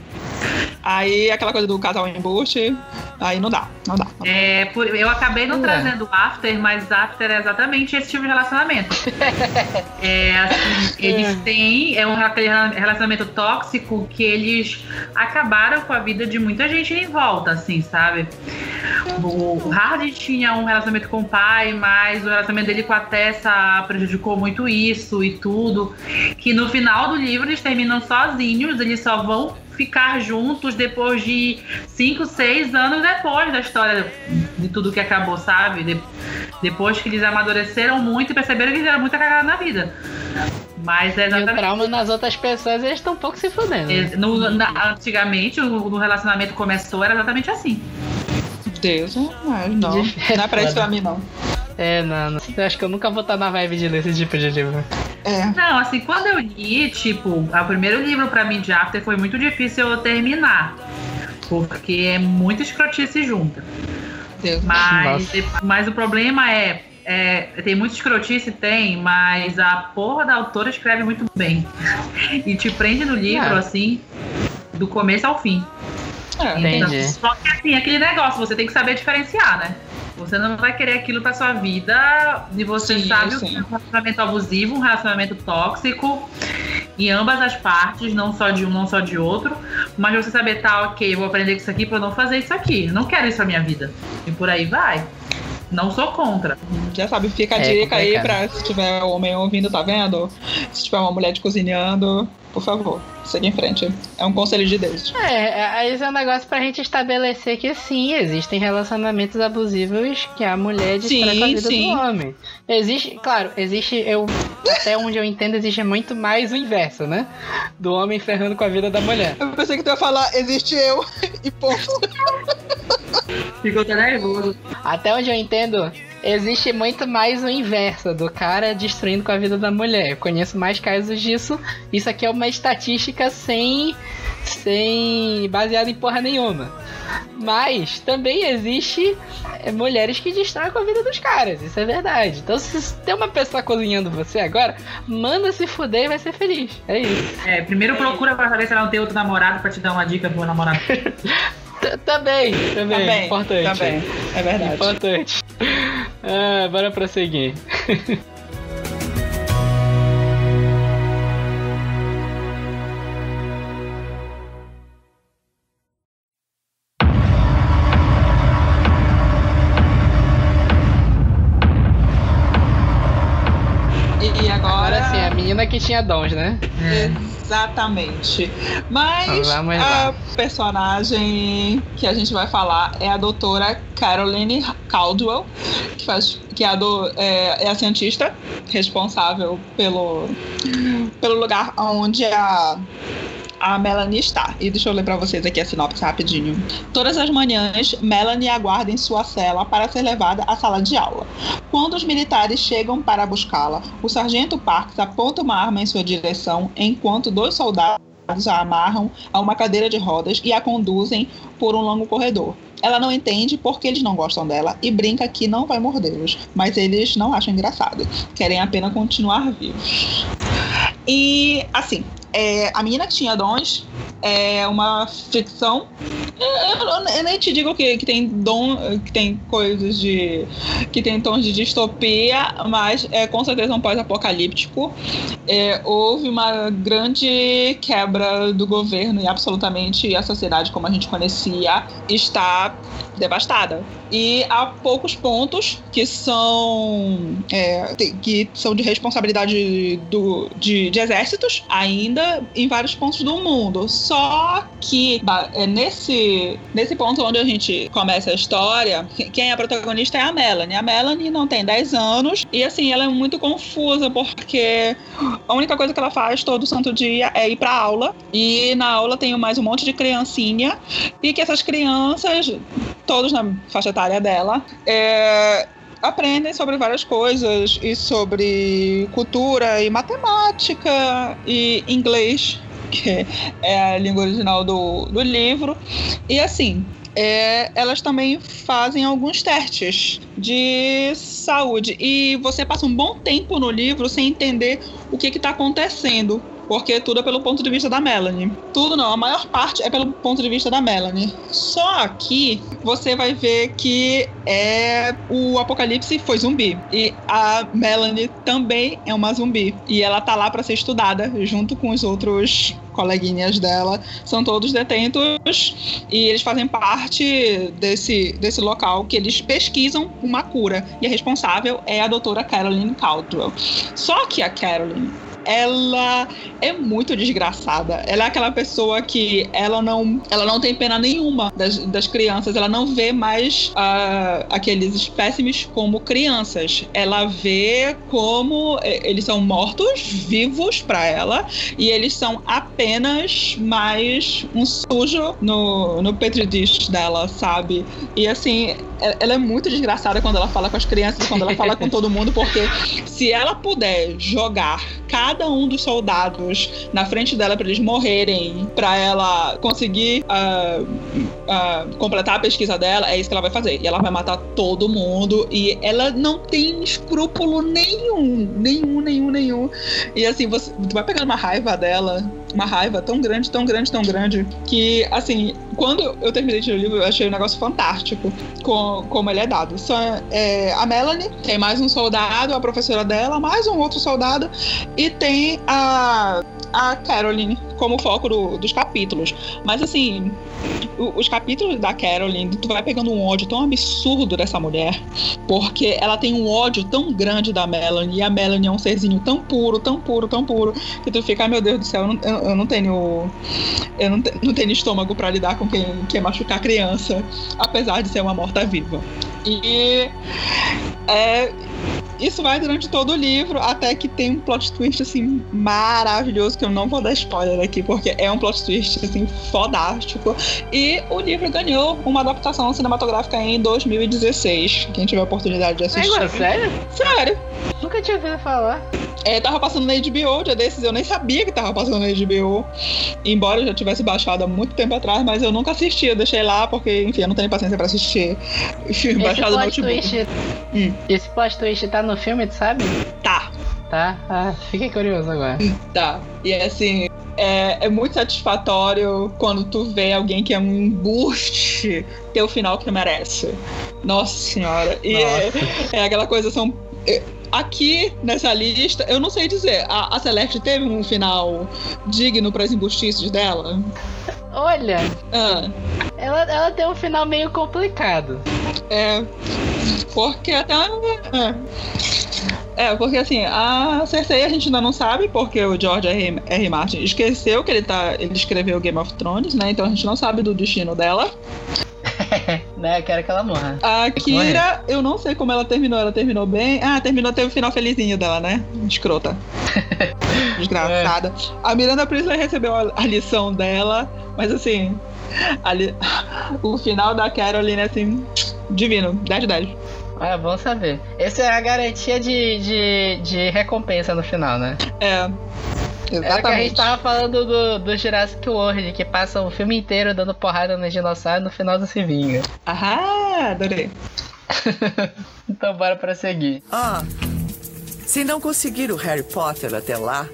[0.81, 2.75] Aí aquela coisa do casal embuste,
[3.19, 4.07] aí não dá, não dá.
[4.23, 5.61] É, por- eu acabei não É.
[5.61, 8.95] trazendo After, mas After é exatamente esse tipo de relacionamento.
[10.01, 14.79] É, assim, eles têm é um aquele relacionamento tóxico que eles
[15.13, 18.27] acabaram com a vida de muita gente em volta, assim, sabe?
[19.23, 23.83] O Hardy tinha um relacionamento com o pai, mas o relacionamento dele com a Tessa
[23.87, 25.95] prejudicou muito isso e tudo.
[26.37, 31.59] Que no final do livro eles terminam sozinhos, eles só vão ficar juntos depois de
[31.87, 34.11] 5, 6 anos depois da história
[34.59, 35.83] de tudo que acabou, sabe?
[35.83, 35.99] De-
[36.61, 39.93] depois que eles amadureceram muito e perceberam que fizeram muita cagada na vida.
[40.83, 41.57] Mas é E o exatamente.
[41.57, 43.91] trauma nas outras pessoas, eles estão um pouco se fodendo.
[43.91, 47.81] é, no- na- antigamente, o, o relacionamento começou, era exatamente assim.
[48.81, 50.03] Deus, mas não.
[50.37, 51.19] Não é pra isso pra mim, não.
[51.77, 52.41] É, não, não.
[52.57, 54.83] Eu acho que eu nunca vou estar na vibe de ler esse tipo de livro.
[55.25, 55.45] É.
[55.47, 59.37] Não, assim, quando eu li, tipo, o primeiro livro pra mim de After foi muito
[59.37, 60.75] difícil eu terminar.
[61.49, 63.63] Porque é muito escrotice junta.
[64.41, 64.63] Deus.
[64.63, 65.29] Mas,
[65.61, 71.03] mas o problema é, é, Tem muito escrotice, tem, mas a porra da autora escreve
[71.03, 71.67] muito bem.
[72.45, 73.59] E te prende no livro, É.
[73.59, 74.01] assim,
[74.73, 75.63] do começo ao fim.
[76.39, 76.59] É.
[76.59, 77.03] Entendi.
[77.07, 79.75] Só que assim, aquele negócio, você tem que saber diferenciar, né?
[80.19, 83.47] Você não vai querer aquilo pra sua vida e você Sim, sabe o sim.
[83.47, 86.29] que é um relacionamento abusivo, um relacionamento tóxico
[86.97, 89.55] em ambas as partes, não só de um, não só de outro,
[89.97, 92.53] mas você saber, tá, ok, vou aprender com isso aqui pra eu não fazer isso
[92.53, 92.87] aqui.
[92.87, 93.91] Não quero isso pra minha vida.
[94.27, 95.05] E por aí vai.
[95.71, 96.57] Não sou contra.
[96.93, 98.23] Já sabe, fica a É dica aí complicado.
[98.23, 100.29] pra se tiver homem ouvindo, tá vendo?
[100.73, 103.87] Se tiver uma mulher te cozinhando, por favor, segue em frente.
[104.17, 105.13] É um conselho de Deus.
[105.15, 110.43] É, é, esse é um negócio pra gente estabelecer que sim, existem relacionamentos abusivos que
[110.43, 111.93] a mulher destrói Sim, com a vida sim.
[111.93, 112.35] do homem.
[112.67, 114.25] Existe, claro, existe, eu
[114.67, 117.27] até onde eu entendo, existe muito mais o inverso, né?
[117.77, 119.35] Do homem ferrando com a vida da mulher.
[119.39, 121.05] Eu pensei que tu ia falar, existe eu,
[121.43, 121.77] e ponto.
[123.61, 124.55] Ficou até nervoso.
[124.83, 125.91] Até onde eu entendo,
[126.23, 130.11] existe muito mais o inverso do cara destruindo com a vida da mulher.
[130.11, 131.59] Eu conheço mais casos disso.
[131.91, 133.95] Isso aqui é uma estatística sem,
[134.43, 136.71] sem baseada em porra nenhuma.
[137.41, 139.17] Mas também existe
[139.73, 141.61] mulheres que destroem com a vida dos caras.
[141.61, 142.39] Isso é verdade.
[142.39, 144.75] Então, se tem uma pessoa cozinhando você agora,
[145.07, 146.71] manda se fuder e vai ser feliz.
[146.87, 147.47] É isso.
[147.47, 150.05] É, primeiro procura pra saber se ela não tem outro namorado pra te dar uma
[150.05, 150.79] dica pro namorado.
[152.05, 153.63] Também, também, importante.
[153.63, 154.03] também.
[154.35, 154.73] É verdade.
[154.75, 155.43] Importante.
[156.23, 157.53] Ah, bora prosseguir.
[175.89, 176.59] tinha dons, né?
[177.43, 178.51] Exatamente.
[178.91, 185.47] Mas Vamos a personagem que a gente vai falar é a doutora Caroline Caldwell,
[185.97, 188.35] que, faz, que é, a do, é, é a cientista
[188.69, 190.29] responsável pelo,
[191.19, 192.77] pelo lugar onde a
[193.59, 194.55] a Melanie está.
[194.59, 196.61] E deixa eu ler para vocês aqui a sinopse rapidinho.
[196.93, 201.27] Todas as manhãs, Melanie aguarda em sua cela para ser levada à sala de aula.
[201.71, 206.71] Quando os militares chegam para buscá-la, o sargento Parks aponta uma arma em sua direção,
[206.75, 207.99] enquanto dois soldados
[208.47, 211.27] a amarram a uma cadeira de rodas e a conduzem
[211.57, 212.55] por um longo corredor.
[212.81, 216.77] Ela não entende porque eles não gostam dela e brinca que não vai mordê-los, mas
[216.77, 218.07] eles não acham engraçado.
[218.35, 220.25] Querem apenas continuar vivos.
[221.07, 222.03] E, assim,
[222.33, 223.87] é, a menina que tinha dons
[224.21, 225.87] é uma ficção.
[226.01, 226.47] Eu,
[226.87, 230.47] eu- eu nem te digo que, que tem dom, que tem coisas de.
[230.91, 234.95] que tem tons de distopia, mas é com certeza um pós-apocalíptico.
[235.47, 241.85] É, houve uma grande quebra do governo e absolutamente a sociedade como a gente conhecia
[242.07, 242.79] está
[243.15, 243.85] devastada.
[244.11, 251.63] E há poucos pontos que são é, que são de responsabilidade do, de, de exércitos
[251.69, 253.87] ainda em vários pontos do mundo.
[253.87, 255.21] Só que
[255.53, 260.17] é nesse, nesse ponto onde a gente começa a história, que- quem é a protagonista
[260.17, 260.75] é a Melanie.
[260.75, 264.95] A Melanie não tem 10 anos e assim, ela é muito confusa porque
[265.47, 268.15] a única coisa que ela faz todo santo dia é ir pra aula.
[268.33, 270.77] E na aula tem mais um monte de criancinha.
[271.21, 272.51] E que essas crianças,
[273.05, 275.67] todos na faixa etária dela, é,
[276.01, 277.77] aprendem sobre várias coisas.
[277.81, 282.61] E sobre cultura e matemática e inglês,
[282.91, 283.25] que
[283.61, 285.75] é a língua original do, do livro.
[286.27, 286.85] E assim.
[287.15, 293.69] é, elas também fazem alguns testes de saúde e você passa um bom tempo no
[293.69, 294.79] livro sem entender
[295.11, 296.41] o que está acontecendo.
[296.69, 298.51] Porque tudo é pelo ponto de vista da Melanie.
[298.71, 301.33] Tudo não, a maior parte é pelo ponto de vista da Melanie.
[301.51, 306.77] Só que você vai ver que é o apocalipse foi zumbi.
[306.93, 309.75] E a Melanie também é uma zumbi.
[309.87, 313.99] E ela tá lá para ser estudada junto com os outros coleguinhas dela.
[314.23, 320.85] São todos detentos e eles fazem parte desse, desse local que eles pesquisam uma cura.
[321.01, 323.51] E a responsável é a doutora Caroline Caldwell.
[323.95, 325.11] Só que a Caroline
[325.45, 326.27] ela
[326.61, 327.95] é muito desgraçada.
[328.07, 332.55] Ela é aquela pessoa que ela não, ela não tem pena nenhuma das, das crianças.
[332.55, 336.83] Ela não vê mais ah, aqueles espécimes como crianças.
[336.93, 341.45] Ela vê como eles são mortos vivos para ela
[341.77, 347.85] e eles são apenas mais um sujo no, no petri dish dela, sabe?
[348.15, 348.75] E assim,
[349.19, 352.09] ela é muito desgraçada quando ela fala com as crianças, quando ela fala com todo
[352.09, 352.61] mundo, porque
[353.05, 358.95] se ela puder jogar cada um dos soldados na frente dela para eles morrerem, para
[358.95, 360.79] ela conseguir ah,
[361.47, 363.79] ah, completar a pesquisa dela, é isso que ela vai fazer.
[363.81, 369.69] E ela vai matar todo mundo e ela não tem escrúpulo nenhum, nenhum, nenhum, nenhum.
[370.15, 372.23] E assim, você tu vai pegando uma raiva dela,
[372.53, 376.77] uma raiva tão grande, tão grande, tão grande, que assim, quando eu terminei de ler
[376.77, 378.31] o livro, eu achei um negócio fantástico
[378.63, 379.77] com, como ele é dado.
[379.77, 379.97] Só,
[380.31, 384.49] é, a Melanie tem mais um soldado, a professora dela, mais um outro soldado,
[384.97, 386.43] e tem a,
[386.73, 389.33] a Caroline como foco do- dos capítulos.
[389.63, 390.31] Mas assim,
[391.15, 395.01] os capítulos da Caroline, tu vai pegando um ódio tão absurdo dessa mulher,
[395.47, 399.19] porque ela tem um ódio tão grande da Melanie, e a Melanie é um serzinho
[399.21, 400.73] tão puro, tão puro, tão puro,
[401.03, 403.29] que tu fica, ai meu Deus do céu, eu não, eu- não tenho.
[403.97, 407.23] Eu não, não tenho estômago pra lidar com quem quer machucar criança,
[407.57, 409.01] apesar de ser uma morta-viva.
[409.45, 410.09] E
[411.07, 411.51] é,
[412.19, 416.65] isso vai durante todo o livro, até que tem um plot twist, assim, maravilhoso, que
[416.65, 420.35] eu não vou dar spoiler aqui, porque é um plot twist, assim, fodástico.
[420.71, 424.89] E o livro ganhou uma adaptação cinematográfica em 2016.
[424.93, 426.21] Quem tiver a oportunidade de assistir.
[426.21, 426.71] É, sério?
[426.91, 427.37] Sério.
[427.81, 428.81] Nunca tinha ouvido falar.
[429.25, 432.65] É, tava passando na HBO, dia desses, eu nem sabia que tava passando na HBO.
[433.25, 436.41] Embora eu já tivesse baixado há muito tempo atrás, mas eu nunca assisti, eu deixei
[436.41, 438.37] lá, porque, enfim, eu não tenho paciência pra assistir
[438.93, 439.81] filme Esse baixado no notebook.
[440.01, 440.27] twist,
[440.73, 440.93] Hum.
[441.09, 442.83] esse plot twist tá no filme, tu sabe?
[443.21, 443.51] Tá.
[443.89, 444.19] Tá?
[444.29, 445.57] Ah, fiquei curioso agora.
[445.93, 446.21] Tá.
[446.43, 447.07] E assim,
[447.37, 452.77] é, é muito satisfatório quando tu vê alguém que é um embuste ter o final
[452.77, 453.53] que merece.
[454.03, 454.99] Nossa senhora.
[455.03, 455.51] E é,
[455.93, 456.73] é aquela coisa, são.
[457.07, 457.21] é,
[457.51, 461.67] Aqui nessa lista, eu não sei dizer, a, a Celeste teve um final
[462.05, 463.81] digno para as embustices dela?
[464.51, 464.97] Olha,
[465.31, 465.69] Ah,
[466.17, 468.39] ela, ela tem um final meio complicado.
[468.89, 469.23] é.
[470.13, 470.73] Porque até.
[470.73, 471.55] É.
[472.75, 476.41] É, porque assim, a Cersei a gente ainda não sabe, porque o George R.
[476.45, 476.69] R.
[476.69, 479.71] Martin esqueceu que ele, tá, ele escreveu Game of Thrones, né?
[479.71, 481.29] Então a gente não sabe do destino dela.
[482.77, 483.01] né?
[483.01, 483.77] Quero que ela morra.
[483.81, 485.99] A Kira, eu não sei como ela terminou.
[485.99, 486.79] Ela terminou bem.
[486.83, 488.63] Ah, terminou, teve o final felizinho dela, né?
[488.87, 489.35] Escrota.
[490.57, 491.33] Desgraçada.
[491.63, 494.97] A Miranda Priestley recebeu a, lição dela, mas assim,
[495.75, 495.93] li-
[496.61, 498.25] o final da Caroline, assim,
[498.69, 499.13] divino.
[499.13, 499.69] 10 de 10.
[500.21, 500.99] Ah, bom saber.
[501.17, 504.77] Essa é a garantia de, de, de recompensa no final, né?
[504.99, 505.29] É.
[506.17, 506.75] Era que a gente Exatamente.
[506.75, 511.41] tava falando do, do Jurassic World, que passa o filme inteiro dando porrada nos dinossauros
[511.41, 512.41] e no final se vinga.
[512.65, 513.89] Ahá, adorei.
[515.47, 516.61] Então bora prosseguir.
[516.71, 517.03] Ah,
[518.05, 520.27] se não conseguir o Harry Potter até lá,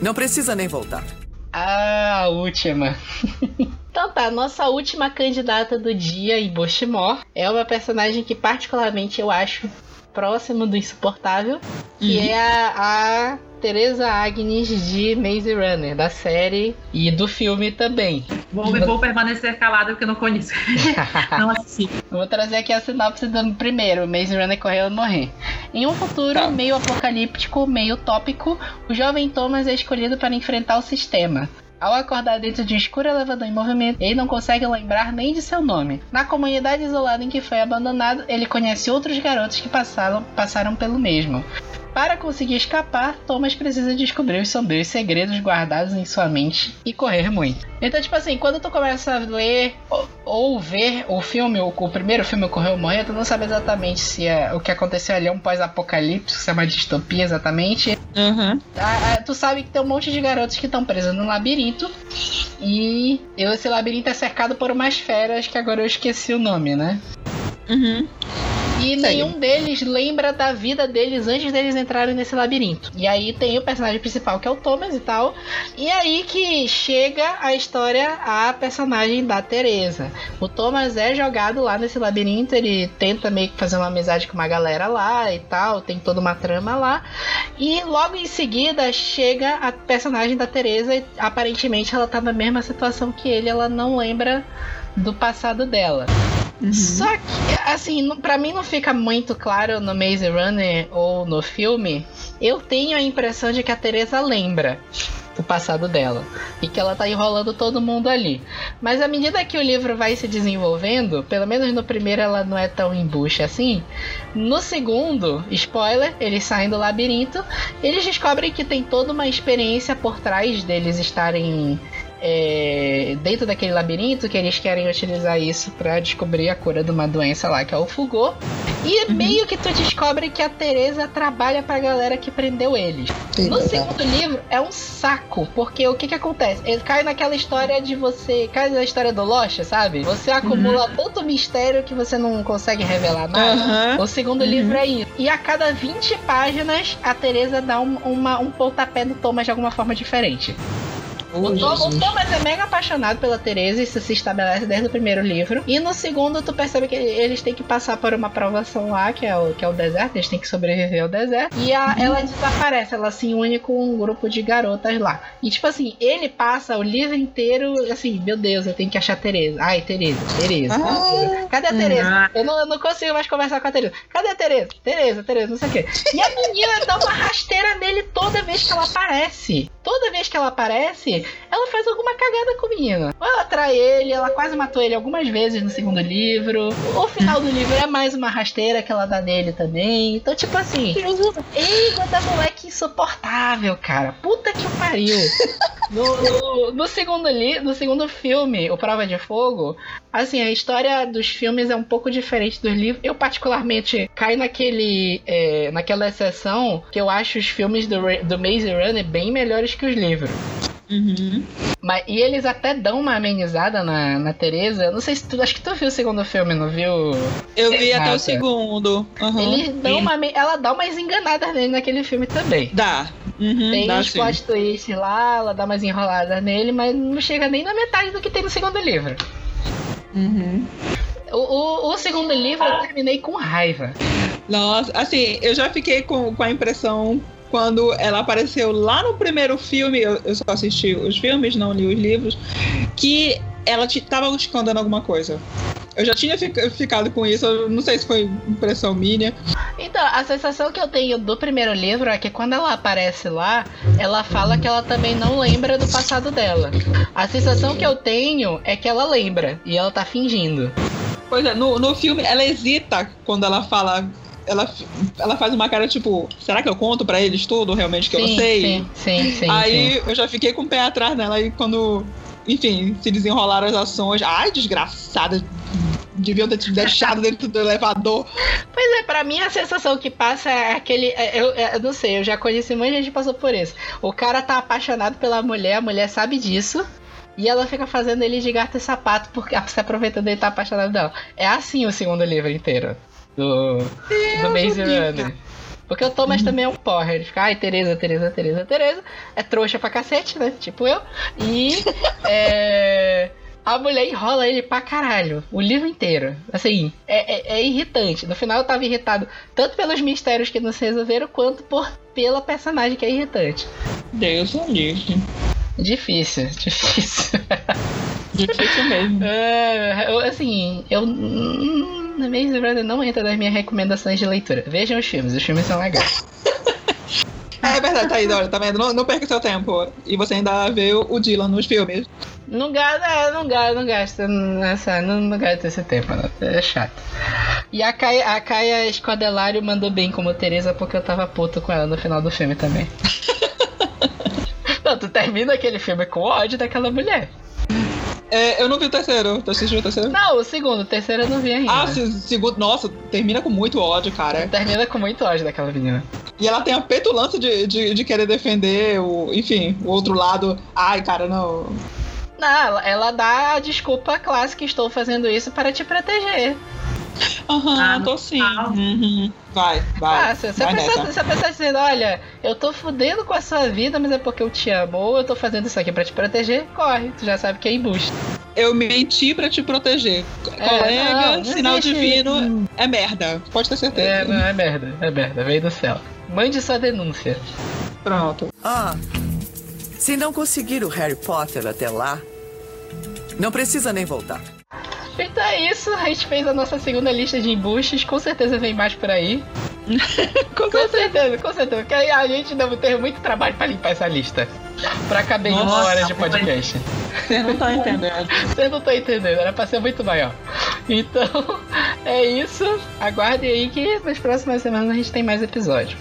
[0.00, 1.02] não precisa nem voltar.
[1.50, 2.96] Ah, a última.
[3.90, 9.30] então tá, nossa última candidata do dia em Bushmore é uma personagem que particularmente eu
[9.30, 9.70] acho
[10.12, 11.60] próximo do insuportável,
[11.98, 18.22] que é a, a Teresa Agnes de Maze Runner, da série e do filme também.
[18.52, 20.52] Vou, vou permanecer calada porque eu não conheço.
[21.38, 21.88] não assisti.
[22.10, 25.30] Vou trazer aqui a sinopse do primeiro, Maze Runner correu morrer.
[25.72, 26.50] Em um futuro Tá.
[26.50, 31.48] meio apocalíptico, meio utópico, o jovem Thomas é escolhido para enfrentar o sistema.
[31.80, 35.40] Ao acordar dentro de um escuro elevador em movimento, ele não consegue lembrar nem de
[35.40, 36.02] seu nome.
[36.12, 40.98] Na comunidade isolada em que foi abandonado, ele conhece outros garotos que passaram, passaram pelo
[40.98, 41.42] mesmo.
[41.94, 47.30] Para conseguir escapar, Thomas precisa descobrir os sombrios segredos guardados em sua mente e correr
[47.30, 47.64] muito.
[47.80, 51.88] Então, tipo assim, quando tu começa a ler ou, ou ver o filme, o, o
[51.88, 55.32] primeiro filme Correu Morrer, tu não sabe exatamente se é, o que aconteceu ali é
[55.32, 57.96] um pós-apocalipse, se é uma distopia exatamente.
[58.16, 58.58] Uhum.
[58.76, 61.88] Ah, ah, tu sabe que tem um monte de garotos que estão presos num labirinto.
[62.60, 67.00] E esse labirinto é cercado por umas feras que agora eu esqueci o nome, né?
[67.68, 68.06] Uhum.
[68.80, 72.90] E nenhum deles lembra da vida deles antes deles entrarem nesse labirinto.
[72.96, 75.34] E aí tem o personagem principal, que é o Thomas e tal.
[75.76, 80.10] E aí que chega a história a personagem da Teresa.
[80.40, 84.34] O Thomas é jogado lá nesse labirinto, ele tenta meio que fazer uma amizade com
[84.34, 87.02] uma galera lá e tal, tem toda uma trama lá.
[87.58, 92.60] E logo em seguida chega a personagem da Teresa e aparentemente ela tá na mesma
[92.60, 94.44] situação que ele, ela não lembra
[94.96, 96.06] do passado dela.
[96.72, 102.06] Só que, assim, pra mim não fica muito claro no Maze Runner ou no filme.
[102.40, 104.80] Eu tenho a impressão de que a Teresa lembra
[105.36, 106.24] do passado dela
[106.62, 108.40] e que ela tá enrolando todo mundo ali.
[108.80, 112.56] Mas à medida que o livro vai se desenvolvendo, pelo menos no primeiro ela não
[112.56, 113.82] é tão embuste assim.
[114.34, 117.44] No segundo, spoiler, eles saem do labirinto,
[117.82, 121.78] eles descobrem que tem toda uma experiência por trás deles estarem
[122.20, 127.06] é, dentro daquele labirinto que eles querem utilizar isso pra descobrir a cura de uma
[127.06, 128.34] doença lá que é o Fugor.
[128.84, 133.08] E meio que tu descobre que a Teresa trabalha pra galera que prendeu eles.
[133.38, 136.60] No segundo livro é um saco, porque o que que acontece?
[136.66, 140.02] Ele cai naquela história de você, cai na história do Lost, sabe?
[140.02, 143.52] Você acumula tanto mistério que você não consegue revelar nada.
[143.52, 143.96] Aham.
[144.00, 145.10] O segundo livro é isso.
[145.18, 149.50] E a cada 20 páginas, a Teresa dá um, uma, um pontapé no Thomas de
[149.50, 150.54] alguma forma diferente.
[151.34, 155.20] O, Tom- o Thomas é mega apaixonado pela Teresa, isso se estabelece desde o primeiro
[155.20, 155.62] livro.
[155.66, 159.26] E no segundo, tu percebe que eles têm que passar por uma provação lá, que
[159.26, 161.56] é o, que é o deserto, eles têm que sobreviver ao deserto.
[161.58, 165.20] E a- ela desaparece, ela se une com um grupo de garotas lá.
[165.42, 169.14] E tipo assim, ele passa o livro inteiro, assim, meu Deus, eu tenho que achar
[169.14, 169.58] a Teresa.
[169.62, 170.74] Ai, Teresa, Teresa.
[170.76, 171.46] Ah.
[171.50, 172.30] Cadê a Teresa?
[172.34, 173.92] Eu não, eu não consigo mais conversar com a Teresa.
[174.08, 174.68] Cadê a Teresa?
[174.82, 175.86] Teresa, Teresa, não sei o quê.
[176.14, 179.70] E a menina dá uma rasteira nele toda vez que ela aparece.
[179.84, 181.24] Toda vez que ela aparece,
[181.54, 183.14] ela faz alguma cagada com o menino.
[183.18, 186.68] Ou ela trai ele, ela quase matou ele algumas vezes no segundo livro.
[186.96, 190.16] O final do livro é mais uma rasteira que ela dá nele também.
[190.16, 190.92] Então, tipo assim,
[191.54, 194.16] Eita, da moleque insuportável, cara.
[194.20, 195.16] Puta que pariu.
[195.90, 199.76] No, no, no segundo li, no segundo filme, O Prova de Fogo,
[200.12, 203.00] assim, a história dos filmes é um pouco diferente dos livros.
[203.04, 208.72] Eu, particularmente, caio naquele, é, naquela exceção que eu acho os filmes do, do Maze
[208.72, 210.30] Runner bem melhores que os livros.
[210.90, 211.42] Uhum.
[211.80, 214.84] Mas, e eles até dão uma amenizada na, na Teresa.
[214.84, 215.40] Eu não sei se tu.
[215.40, 217.12] Acho que tu viu o segundo filme, não viu?
[217.56, 218.16] Eu vi até Nada.
[218.16, 219.06] o segundo.
[219.20, 219.40] Uhum.
[219.40, 222.70] Eles dão uma, ela dá umas enganadas nele naquele filme também.
[222.72, 223.08] Dá.
[223.40, 224.18] Uhum, Tem dá uns sim.
[224.18, 228.20] plot twists lá, ela dá umas enroladas nele, mas não chega nem na metade do
[228.20, 229.16] que tem no segundo livro.
[230.14, 230.64] Uhum.
[231.32, 233.92] O, o, o segundo livro eu terminei com raiva.
[234.48, 237.20] Nossa, assim, eu já fiquei com, com a impressão
[237.54, 241.86] quando ela apareceu lá no primeiro filme, eu, eu só assisti os filmes, não li
[241.86, 242.36] os livros,
[242.96, 245.40] que ela te, tava escondendo alguma coisa.
[245.94, 249.32] Eu já tinha fica- ficado com isso, eu não sei se foi impressão minha.
[249.78, 253.64] Então, a sensação que eu tenho do primeiro livro é que quando ela aparece lá,
[254.00, 256.72] ela fala que ela também não lembra do passado dela.
[257.14, 260.72] A sensação que eu tenho é que ela lembra e ela tá fingindo.
[261.30, 264.10] Pois é, no, no filme ela hesita quando ela fala.
[264.46, 264.72] Ela,
[265.18, 268.26] ela faz uma cara tipo, será que eu conto pra eles tudo realmente que eu
[268.26, 268.60] sim, sei?
[268.60, 269.50] sim, sim, sim.
[269.50, 270.02] Aí sim.
[270.06, 272.04] eu já fiquei com o pé atrás dela e quando,
[272.46, 274.20] enfim, se desenrolaram as ações.
[274.22, 275.42] Ai, desgraçada.
[276.16, 278.26] Deviam ter te deixado dentro do elevador.
[278.72, 281.06] Pois é, pra mim a sensação que passa é aquele.
[281.08, 283.74] é- Eu, eu não sei, eu já conheci muita gente que passou por isso.
[284.00, 286.86] O cara tá apaixonado pela mulher, a mulher sabe disso.
[287.36, 290.92] E ela fica fazendo ele de gato e sapato porque se aproveitando ele tá apaixonado
[290.92, 291.12] dela.
[291.36, 292.96] É assim o segundo livro inteiro.
[293.36, 294.82] Do, do Maze.
[294.82, 295.34] Runner.
[295.86, 297.14] Porque o Thomas também é um porra.
[297.14, 299.02] Ele fica, ai, Tereza, Tereza, Tereza, Tereza.
[299.36, 300.52] É trouxa pra cacete, né?
[300.58, 301.00] Tipo eu.
[301.38, 301.74] E.
[302.24, 303.30] é,
[303.66, 305.42] A mulher enrola ele pra caralho.
[305.52, 306.34] O livro inteiro.
[306.52, 308.26] Assim, é, é- é irritante.
[308.26, 312.40] No final eu tava irritado tanto pelos mistérios que não se resolveram, quanto por, pela
[312.40, 313.66] personagem que é irritante.
[314.12, 315.16] Deus o livre.
[315.78, 317.40] Difícil, difícil.
[318.32, 319.22] Difícil mesmo.
[319.24, 321.02] É, assim, eu.
[322.16, 324.64] Hum, Maze Runner não entra nas minhas recomendações de leitura.
[324.66, 326.24] Vejam os filmes, os filmes são legais.
[327.64, 328.78] É verdade, tá aí, olha, tá vendo?
[328.78, 329.90] Não, não perca seu tempo.
[330.04, 332.06] E você ainda vê o Dylan nos filmes.
[332.46, 336.30] Não gasta, é, não gasta, não gasta nessa, não, não gasta esse tempo, não.
[336.46, 336.92] É chato.
[337.72, 341.72] E a Caia, a Caia Escodelário mandou bem como Teresa porque eu tava puto com
[341.72, 342.86] ela no final do filme também.
[344.84, 347.30] não, tu termina aquele filme com ódio daquela mulher.
[348.34, 349.40] É, eu não vi o terceiro.
[349.42, 350.10] Tu assistiu o terceiro?
[350.10, 351.72] Não, o segundo, o terceiro eu não vi ainda.
[351.72, 352.58] Ah, se- segundo.
[352.58, 354.48] Nossa, termina com muito ódio, cara.
[354.48, 356.02] Termina com muito ódio daquela menina.
[356.40, 359.30] E ela tem a petulância de, de, de querer defender o.
[359.32, 360.58] Enfim, o outro lado.
[360.74, 361.66] Ai, cara, não.
[362.36, 366.56] Não, ela, ela dá a desculpa clássica, estou fazendo isso para te proteger.
[367.48, 368.42] Aham, Ah, tô sim.
[368.42, 369.32] Uhum.
[369.52, 370.30] Vai, vai.
[370.30, 373.34] Ah, se, se, a vai pessoa, se a pessoa dizendo, olha, eu tô fudendo com
[373.34, 375.92] a sua vida, mas é porque eu te amo, ou eu tô fazendo isso aqui
[375.92, 377.12] pra te proteger, corre.
[377.18, 378.12] Tu já sabe que é embuste.
[378.56, 380.24] Eu menti pra te proteger.
[380.44, 383.42] Colega, não, não sinal existe divino é merda.
[383.52, 384.08] Pode ter certeza.
[384.08, 386.00] É, não, é merda, é merda, veio do céu.
[386.28, 387.36] Mande sua denúncia.
[388.02, 388.48] Pronto.
[388.62, 388.94] Ah,
[389.98, 392.18] se não conseguir o Harry Potter até lá,
[393.38, 394.40] não precisa nem voltar.
[395.18, 398.94] É isso, a gente fez a nossa segunda lista de embustes, com certeza vem mais
[398.94, 399.42] por aí.
[400.56, 403.90] Com Com certeza, com certeza, porque aí a gente deve ter muito trabalho pra limpar
[403.90, 404.48] essa lista.
[405.08, 406.76] Pra caber em uma hora de podcast.
[407.26, 408.28] Vocês não estão entendendo.
[408.48, 410.34] Vocês não estão entendendo, era pra ser muito maior.
[410.88, 411.60] Então,
[412.04, 412.64] é isso.
[413.00, 415.96] Aguardem aí que nas próximas semanas a gente tem mais episódio.